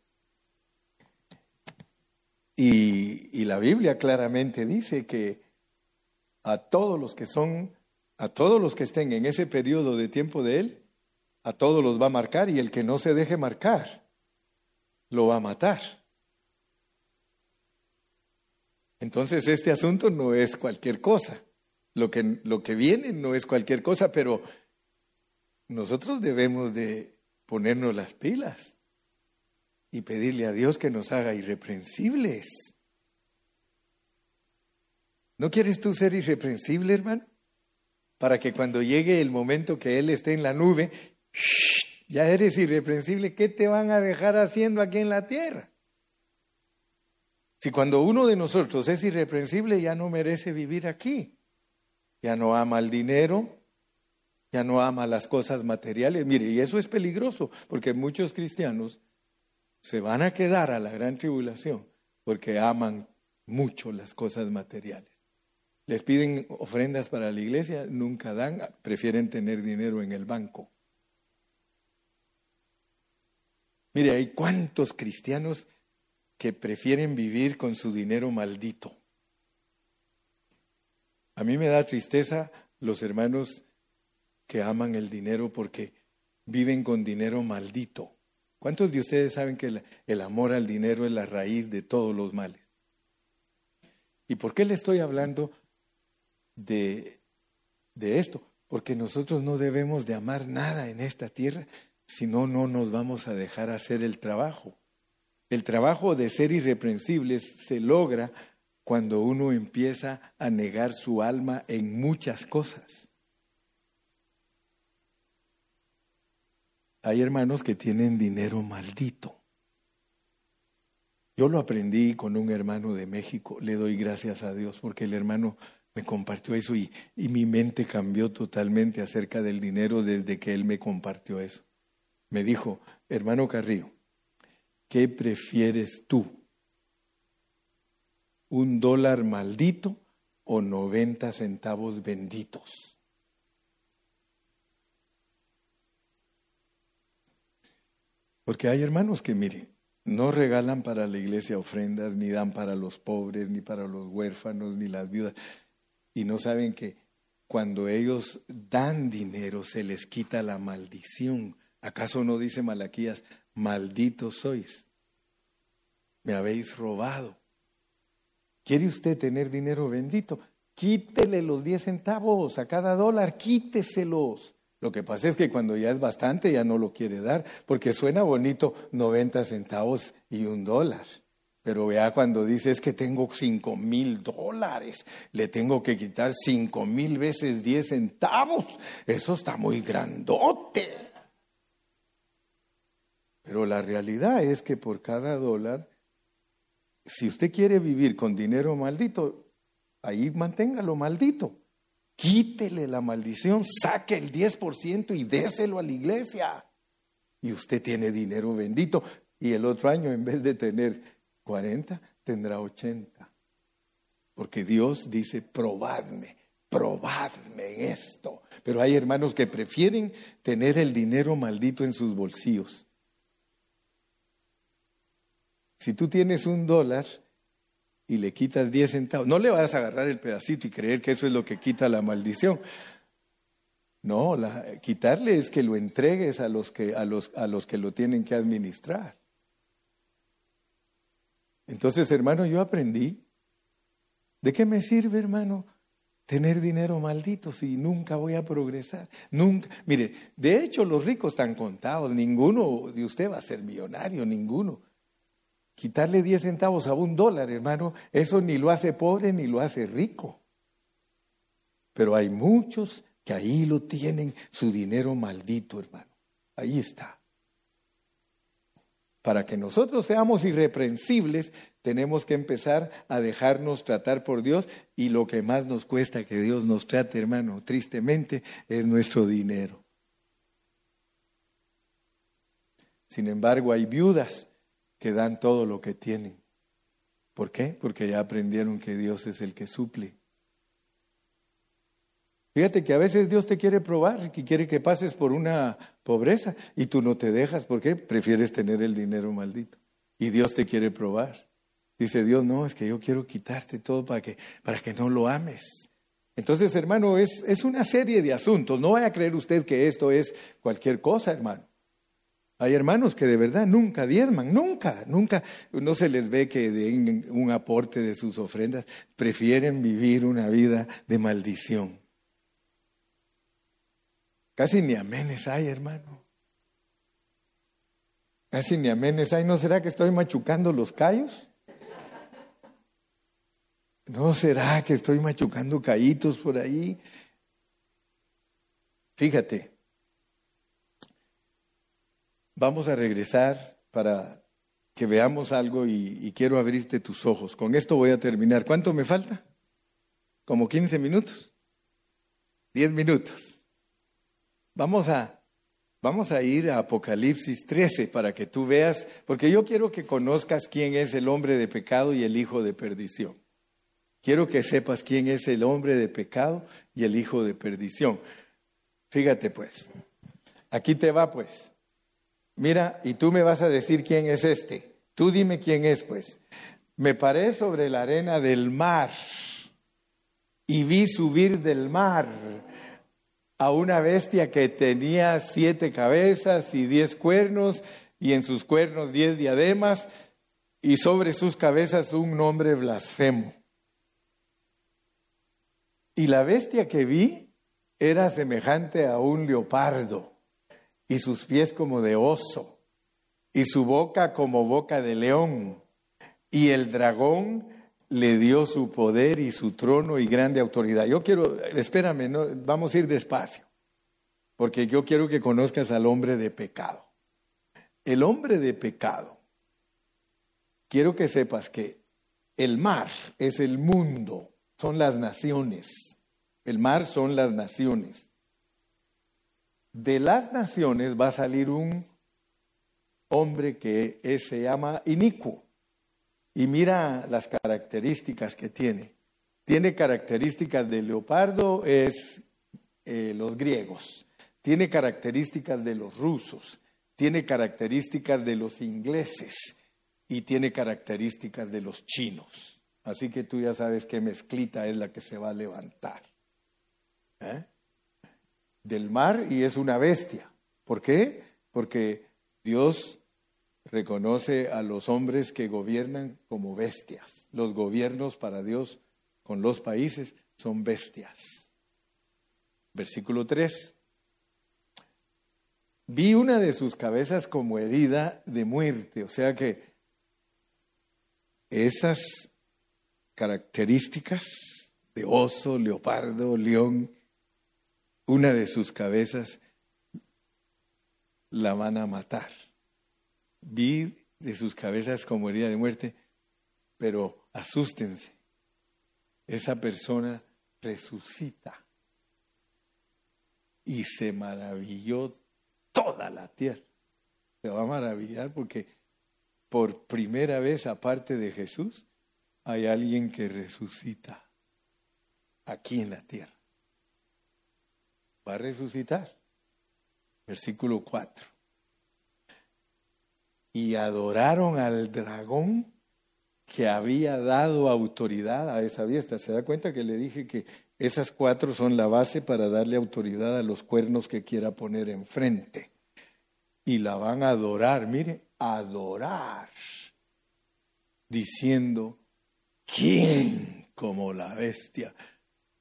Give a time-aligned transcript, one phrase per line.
[2.55, 5.41] Y, la Biblia claramente dice que
[6.43, 7.71] a todos los que son,
[8.17, 10.83] a todos los que estén en ese periodo de tiempo de Él,
[11.43, 14.07] a todos los va a marcar y el que no se deje marcar,
[15.09, 15.81] lo va a matar.
[18.99, 21.41] Entonces este asunto no es cualquier cosa.
[21.95, 24.43] Lo que, lo que viene no es cualquier cosa, pero
[25.67, 27.15] nosotros debemos de
[27.45, 28.77] ponernos las pilas
[29.91, 32.73] y pedirle a Dios que nos haga irreprensibles.
[35.37, 37.25] ¿No quieres tú ser irreprensible, hermano?
[38.17, 40.91] Para que cuando llegue el momento que Él esté en la nube,
[42.07, 45.71] ya eres irreprensible, ¿qué te van a dejar haciendo aquí en la tierra?
[47.59, 51.37] Si cuando uno de nosotros es irreprensible ya no merece vivir aquí,
[52.21, 53.59] ya no ama el dinero,
[54.51, 56.25] ya no ama las cosas materiales.
[56.25, 59.01] Mire, y eso es peligroso, porque muchos cristianos
[59.81, 61.85] se van a quedar a la gran tribulación
[62.29, 63.07] porque aman
[63.47, 65.11] mucho las cosas materiales.
[65.87, 70.69] Les piden ofrendas para la iglesia, nunca dan, prefieren tener dinero en el banco.
[73.99, 75.67] Mire, hay cuántos cristianos
[76.37, 78.95] que prefieren vivir con su dinero maldito.
[81.35, 83.65] A mí me da tristeza los hermanos
[84.47, 85.91] que aman el dinero porque
[86.45, 88.15] viven con dinero maldito.
[88.57, 92.33] ¿Cuántos de ustedes saben que el, amor al dinero es la raíz de todos los
[92.33, 92.61] males?
[94.29, 95.51] ¿Y por qué le estoy hablando
[96.55, 97.19] de,
[97.95, 98.41] de esto?
[98.69, 101.67] Porque nosotros no debemos de amar nada en esta tierra,
[102.09, 104.75] si no, no nos vamos a dejar hacer el trabajo.
[105.51, 108.33] El trabajo de ser irreprensibles se logra
[108.83, 113.09] cuando uno empieza a negar su alma en muchas cosas.
[117.03, 119.39] Hay hermanos que tienen dinero maldito.
[121.37, 125.13] Yo lo aprendí con un hermano de México, le doy gracias a Dios porque el
[125.13, 125.57] hermano
[125.93, 130.65] me compartió eso y, y mi mente cambió totalmente acerca del dinero desde que él
[130.65, 131.68] me compartió eso
[132.29, 133.89] me dijo, hermano Carrillo,
[134.87, 136.25] ¿qué prefieres tú?
[138.49, 139.97] ¿Un dólar maldito
[140.43, 142.97] o 90 centavos benditos?
[148.43, 149.67] Porque hay hermanos que, mire,
[150.05, 154.75] no regalan para la iglesia ofrendas, ni dan para los pobres, ni para los huérfanos,
[154.75, 155.35] ni las viudas,
[156.15, 156.97] y no saben que
[157.45, 163.23] cuando ellos dan dinero se les quita la maldición ¿Acaso no dice Malaquías,
[163.53, 164.87] malditos sois?
[166.23, 167.37] Me habéis robado.
[168.63, 170.39] ¿Quiere usted tener dinero bendito?
[170.75, 174.55] Quítele los 10 centavos a cada dólar, quíteselos.
[174.81, 177.93] Lo que pasa es que cuando ya es bastante ya no lo quiere dar, porque
[177.93, 181.05] suena bonito 90 centavos y un dólar.
[181.63, 186.85] Pero vea cuando dice es que tengo 5 mil dólares, le tengo que quitar 5
[186.85, 188.65] mil veces 10 centavos.
[189.05, 191.08] Eso está muy grandote.
[193.49, 195.89] Pero la realidad es que por cada dólar,
[197.03, 199.43] si usted quiere vivir con dinero maldito,
[200.03, 201.57] ahí manténgalo maldito.
[202.15, 206.63] Quítele la maldición, saque el 10% y déselo a la iglesia.
[207.41, 209.01] Y usted tiene dinero bendito.
[209.39, 211.01] Y el otro año, en vez de tener
[211.43, 213.31] 40, tendrá 80.
[214.35, 216.37] Porque Dios dice, probadme,
[216.69, 218.43] probadme esto.
[218.61, 222.85] Pero hay hermanos que prefieren tener el dinero maldito en sus bolsillos
[225.79, 227.05] si tú tienes un dólar
[228.05, 231.11] y le quitas 10 centavos, no le vas a agarrar el pedacito y creer que
[231.11, 232.59] eso es lo que quita la maldición.
[234.01, 234.37] No,
[234.81, 238.23] quitarle es que lo entregues a los que, a, los, a los que lo tienen
[238.23, 239.17] que administrar.
[241.67, 243.23] Entonces, hermano, yo aprendí.
[244.41, 245.65] ¿De qué me sirve, hermano,
[246.25, 249.09] tener dinero maldito si nunca voy a progresar?
[249.31, 249.69] Nunca.
[249.85, 254.81] Mire, de hecho los ricos están contados, ninguno de usted va a ser millonario, ninguno.
[255.79, 259.87] Quitarle 10 centavos a un dólar, hermano, eso ni lo hace pobre ni lo hace
[259.87, 260.41] rico.
[261.93, 266.11] Pero hay muchos que ahí lo tienen, su dinero maldito, hermano.
[266.57, 267.21] Ahí está.
[269.21, 274.67] Para que nosotros seamos irreprensibles, tenemos que empezar a dejarnos tratar por Dios
[274.97, 279.81] y lo que más nos cuesta que Dios nos trate, hermano, tristemente, es nuestro dinero.
[283.07, 284.49] Sin embargo, hay viudas
[284.99, 286.39] que dan todo lo que tienen.
[287.33, 287.77] ¿Por qué?
[287.79, 290.19] Porque ya aprendieron que Dios es el que suple.
[292.53, 296.55] Fíjate que a veces Dios te quiere probar, que quiere que pases por una pobreza
[296.75, 297.63] y tú no te dejas.
[297.63, 297.95] ¿Por qué?
[297.95, 299.77] Prefieres tener el dinero maldito.
[300.17, 301.47] Y Dios te quiere probar.
[301.97, 305.29] Dice Dios, no, es que yo quiero quitarte todo para que, para que no lo
[305.29, 305.89] ames.
[306.35, 308.79] Entonces, hermano, es, es una serie de asuntos.
[308.79, 311.68] No vaya a creer usted que esto es cualquier cosa, hermano.
[312.61, 317.25] Hay hermanos que de verdad nunca diezman, nunca, nunca, no se les ve que den
[317.29, 318.85] un aporte de sus ofrendas,
[319.15, 322.01] prefieren vivir una vida de maldición.
[324.55, 326.25] Casi ni amenes hay, hermano.
[328.49, 329.45] Casi ni amenes hay.
[329.45, 331.49] ¿No será que estoy machucando los callos?
[334.07, 336.99] ¿No será que estoy machucando caítos por ahí?
[339.15, 339.68] Fíjate,
[342.59, 344.43] vamos a regresar para
[344.93, 347.55] que veamos algo y, quiero abrirte tus ojos.
[347.55, 348.65] Con esto voy a terminar.
[348.65, 349.45] ¿Cuánto me falta?
[350.43, 351.53] Como 15 minutos.
[352.73, 353.63] 10 minutos.
[354.75, 355.41] Vamos a,
[356.01, 360.67] vamos a ir a Apocalipsis 13 para que tú veas, porque yo quiero que conozcas
[360.67, 363.37] quién es el hombre de pecado y el hijo de perdición.
[364.21, 368.19] Quiero que sepas quién es el hombre de pecado y el hijo de perdición.
[369.11, 369.89] Fíjate pues,
[370.69, 371.68] aquí te va pues.
[372.59, 374.91] Mira, y tú me vas a decir quién es este.
[375.15, 376.41] Tú dime quién es pues.
[376.97, 379.09] Me paré sobre la arena del mar
[380.67, 382.27] y vi subir del mar
[383.57, 387.81] a una bestia que tenía siete cabezas y diez cuernos
[388.19, 390.09] y en sus cuernos diez diademas
[390.81, 393.53] y sobre sus cabezas un nombre blasfemo.
[396.13, 397.55] Y la bestia que vi
[397.99, 400.38] era semejante a un leopardo,
[401.09, 402.79] y sus pies como de oso,
[403.51, 405.83] y su boca como boca de león.
[406.51, 407.67] Y el dragón
[408.07, 411.05] le dio su poder y su trono y grande autoridad.
[411.05, 413.65] Yo quiero, espérame, no, vamos a ir despacio,
[414.55, 417.05] porque yo quiero que conozcas al hombre de pecado.
[418.05, 419.37] El hombre de pecado,
[420.87, 421.99] quiero que sepas que
[422.55, 426.17] el mar es el mundo, son las naciones.
[426.65, 428.28] El mar son las naciones.
[429.93, 432.05] De las naciones va a salir un
[433.29, 435.63] hombre que se llama inicuo.
[436.53, 439.13] Y mira las características que tiene.
[439.65, 442.41] Tiene características de leopardo, es
[443.05, 444.25] eh, los griegos.
[444.61, 446.79] Tiene características de los rusos.
[447.15, 449.77] Tiene características de los ingleses.
[450.27, 452.79] Y tiene características de los chinos.
[453.03, 456.23] Así que tú ya sabes qué mezclita es la que se va a levantar.
[457.39, 457.63] ¿eh?
[458.89, 460.51] Del mar y es una bestia.
[460.83, 461.43] ¿Por qué?
[461.71, 462.25] Porque
[462.63, 463.19] Dios
[463.85, 467.47] reconoce a los hombres que gobiernan como bestias.
[467.51, 468.99] Los gobiernos para Dios
[469.43, 471.69] con los países son bestias.
[472.93, 473.95] Versículo 3.
[476.07, 479.83] Vi una de sus cabezas como herida de muerte, o sea que
[481.69, 482.19] esas
[483.35, 484.43] características
[485.13, 487.11] de oso, leopardo, león,
[488.29, 489.59] una de sus cabezas
[491.49, 492.51] la van a matar.
[493.61, 496.13] Vi de sus cabezas como herida de muerte,
[496.97, 498.31] pero asústense,
[499.47, 500.43] esa persona
[500.79, 501.83] resucita
[503.83, 505.35] y se maravilló
[505.91, 506.83] toda la tierra.
[507.63, 508.95] Se va a maravillar porque
[509.69, 512.05] por primera vez, aparte de Jesús,
[512.63, 514.45] hay alguien que resucita
[515.65, 516.58] aquí en la tierra
[518.49, 519.31] va a resucitar.
[520.47, 521.45] Versículo 4.
[523.73, 525.93] Y adoraron al dragón
[526.65, 529.37] que había dado autoridad a esa fiesta.
[529.37, 530.65] ¿Se da cuenta que le dije que
[530.97, 535.91] esas cuatro son la base para darle autoridad a los cuernos que quiera poner enfrente?
[536.83, 539.69] Y la van a adorar, mire, adorar,
[541.27, 542.17] diciendo,
[542.85, 545.13] ¿quién como la bestia?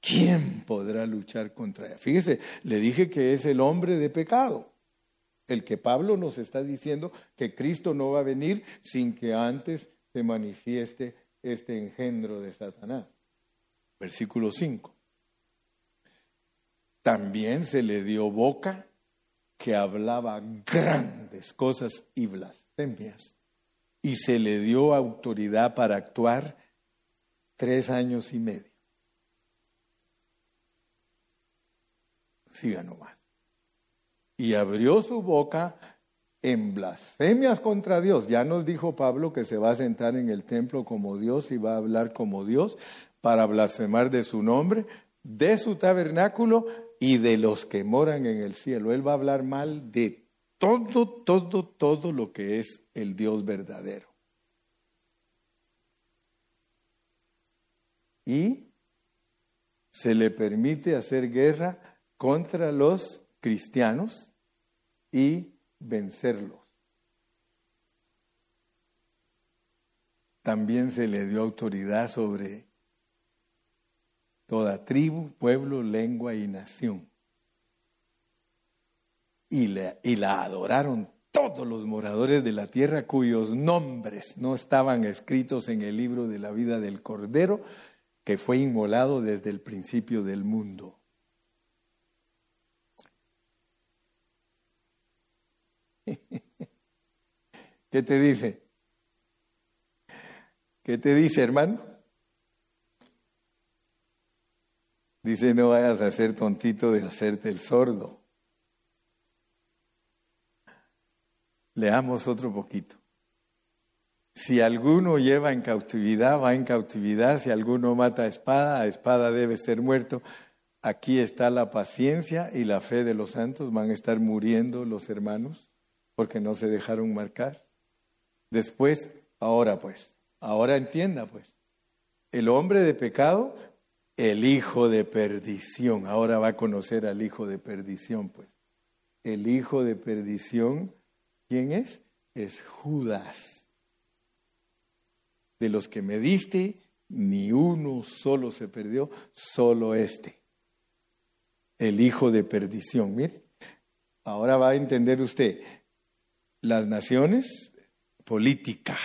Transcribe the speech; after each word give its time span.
¿Quién 0.00 0.62
podrá 0.66 1.06
luchar 1.06 1.54
contra 1.54 1.86
ella? 1.86 1.98
Fíjese, 1.98 2.40
le 2.62 2.80
dije 2.80 3.08
que 3.08 3.32
es 3.32 3.44
el 3.44 3.60
hombre 3.60 3.96
de 3.96 4.10
pecado, 4.10 4.72
el 5.46 5.64
que 5.64 5.78
Pablo 5.78 6.16
nos 6.16 6.38
está 6.38 6.62
diciendo 6.62 7.12
que 7.36 7.54
Cristo 7.54 7.94
no 7.94 8.12
va 8.12 8.20
a 8.20 8.24
venir 8.24 8.64
sin 8.82 9.14
que 9.14 9.34
antes 9.34 9.88
se 10.12 10.22
manifieste 10.22 11.14
este 11.42 11.78
engendro 11.78 12.40
de 12.40 12.52
Satanás. 12.52 13.06
Versículo 13.98 14.52
5. 14.52 14.94
También 17.02 17.64
se 17.64 17.82
le 17.82 18.04
dio 18.04 18.30
boca 18.30 18.86
que 19.56 19.74
hablaba 19.74 20.40
grandes 20.64 21.52
cosas 21.52 22.04
y 22.14 22.26
blasfemias, 22.26 23.36
y 24.02 24.16
se 24.16 24.38
le 24.38 24.60
dio 24.60 24.94
autoridad 24.94 25.74
para 25.74 25.96
actuar 25.96 26.56
tres 27.56 27.90
años 27.90 28.32
y 28.32 28.38
medio. 28.38 28.67
Siga 32.50 32.82
nomás. 32.82 33.16
Y 34.36 34.54
abrió 34.54 35.02
su 35.02 35.22
boca 35.22 35.76
en 36.42 36.74
blasfemias 36.74 37.60
contra 37.60 38.00
Dios. 38.00 38.26
Ya 38.28 38.44
nos 38.44 38.64
dijo 38.64 38.96
Pablo 38.96 39.32
que 39.32 39.44
se 39.44 39.56
va 39.56 39.70
a 39.70 39.74
sentar 39.74 40.16
en 40.16 40.28
el 40.28 40.44
templo 40.44 40.84
como 40.84 41.18
Dios 41.18 41.50
y 41.50 41.56
va 41.56 41.74
a 41.74 41.78
hablar 41.78 42.12
como 42.12 42.44
Dios 42.44 42.78
para 43.20 43.46
blasfemar 43.46 44.10
de 44.10 44.22
su 44.22 44.42
nombre, 44.42 44.86
de 45.22 45.58
su 45.58 45.76
tabernáculo 45.76 46.66
y 47.00 47.18
de 47.18 47.36
los 47.36 47.66
que 47.66 47.84
moran 47.84 48.26
en 48.26 48.38
el 48.38 48.54
cielo. 48.54 48.92
Él 48.92 49.06
va 49.06 49.12
a 49.12 49.14
hablar 49.14 49.42
mal 49.42 49.90
de 49.90 50.28
todo, 50.58 51.22
todo, 51.22 51.66
todo 51.66 52.12
lo 52.12 52.32
que 52.32 52.58
es 52.58 52.82
el 52.94 53.16
Dios 53.16 53.44
verdadero. 53.44 54.08
Y 58.24 58.68
se 59.90 60.14
le 60.14 60.30
permite 60.30 60.94
hacer 60.94 61.30
guerra 61.30 61.97
contra 62.18 62.72
los 62.72 63.24
cristianos 63.40 64.34
y 65.10 65.54
vencerlos. 65.78 66.58
También 70.42 70.90
se 70.90 71.06
le 71.06 71.26
dio 71.26 71.42
autoridad 71.42 72.08
sobre 72.08 72.66
toda 74.46 74.84
tribu, 74.84 75.30
pueblo, 75.38 75.82
lengua 75.82 76.34
y 76.34 76.48
nación. 76.48 77.08
Y, 79.50 79.68
la 79.68 80.42
adoraron 80.42 81.10
todos 81.30 81.66
los 81.66 81.86
moradores 81.86 82.42
de 82.42 82.52
la 82.52 82.66
tierra 82.66 83.06
cuyos 83.06 83.54
nombres 83.54 84.36
no 84.38 84.54
estaban 84.54 85.04
escritos 85.04 85.68
en 85.68 85.82
el 85.82 85.96
libro 85.96 86.26
de 86.28 86.38
la 86.38 86.50
vida 86.50 86.80
del 86.80 87.02
Cordero, 87.02 87.62
que 88.24 88.38
fue 88.38 88.58
inmolado 88.58 89.22
desde 89.22 89.50
el 89.50 89.60
principio 89.60 90.22
del 90.22 90.44
mundo. 90.44 90.97
¿Qué 97.90 98.02
te 98.02 98.20
dice? 98.20 98.62
¿Qué 100.82 100.98
te 100.98 101.14
dice, 101.14 101.42
hermano? 101.42 101.80
Dice, 105.22 105.52
no 105.52 105.70
vayas 105.70 106.00
a 106.00 106.10
ser 106.10 106.34
tontito 106.34 106.92
de 106.92 107.02
hacerte 107.02 107.48
el 107.48 107.58
sordo. 107.58 108.20
Leamos 111.74 112.26
otro 112.26 112.52
poquito. 112.52 112.96
Si 114.34 114.60
alguno 114.60 115.18
lleva 115.18 115.52
en 115.52 115.62
cautividad, 115.62 116.40
va 116.40 116.54
en 116.54 116.64
cautividad. 116.64 117.38
Si 117.38 117.50
alguno 117.50 117.94
mata 117.94 118.22
a 118.22 118.26
espada, 118.26 118.80
a 118.80 118.86
espada 118.86 119.30
debe 119.30 119.56
ser 119.56 119.82
muerto. 119.82 120.22
Aquí 120.80 121.18
está 121.18 121.50
la 121.50 121.70
paciencia 121.70 122.50
y 122.52 122.64
la 122.64 122.80
fe 122.80 123.04
de 123.04 123.14
los 123.14 123.32
santos. 123.32 123.72
Van 123.72 123.90
a 123.90 123.94
estar 123.94 124.20
muriendo 124.20 124.84
los 124.84 125.10
hermanos 125.10 125.67
porque 126.18 126.40
no 126.40 126.56
se 126.56 126.66
dejaron 126.66 127.14
marcar. 127.14 127.64
Después, 128.50 129.08
ahora 129.38 129.78
pues, 129.78 130.16
ahora 130.40 130.76
entienda 130.76 131.26
pues, 131.26 131.54
el 132.32 132.48
hombre 132.48 132.80
de 132.80 132.92
pecado 132.92 133.54
el 134.16 134.44
hijo 134.44 134.88
de 134.88 135.04
perdición. 135.04 136.06
Ahora 136.06 136.40
va 136.40 136.48
a 136.48 136.56
conocer 136.56 137.06
al 137.06 137.22
hijo 137.22 137.46
de 137.46 137.60
perdición, 137.60 138.30
pues. 138.30 138.48
El 139.22 139.46
hijo 139.46 139.84
de 139.84 139.94
perdición, 139.94 140.92
¿quién 141.48 141.70
es? 141.70 142.02
Es 142.34 142.62
Judas. 142.62 143.68
De 145.60 145.68
los 145.68 145.86
que 145.86 146.02
me 146.02 146.18
diste, 146.18 146.80
ni 147.08 147.52
uno 147.52 148.02
solo 148.02 148.50
se 148.50 148.66
perdió, 148.66 149.08
solo 149.34 149.94
este. 149.94 150.40
El 151.78 152.00
hijo 152.00 152.32
de 152.32 152.42
perdición. 152.42 153.14
Mire, 153.14 153.44
ahora 154.24 154.56
va 154.56 154.70
a 154.70 154.74
entender 154.74 155.20
usted 155.20 155.60
las 156.60 156.86
naciones, 156.86 157.72
política. 158.24 158.96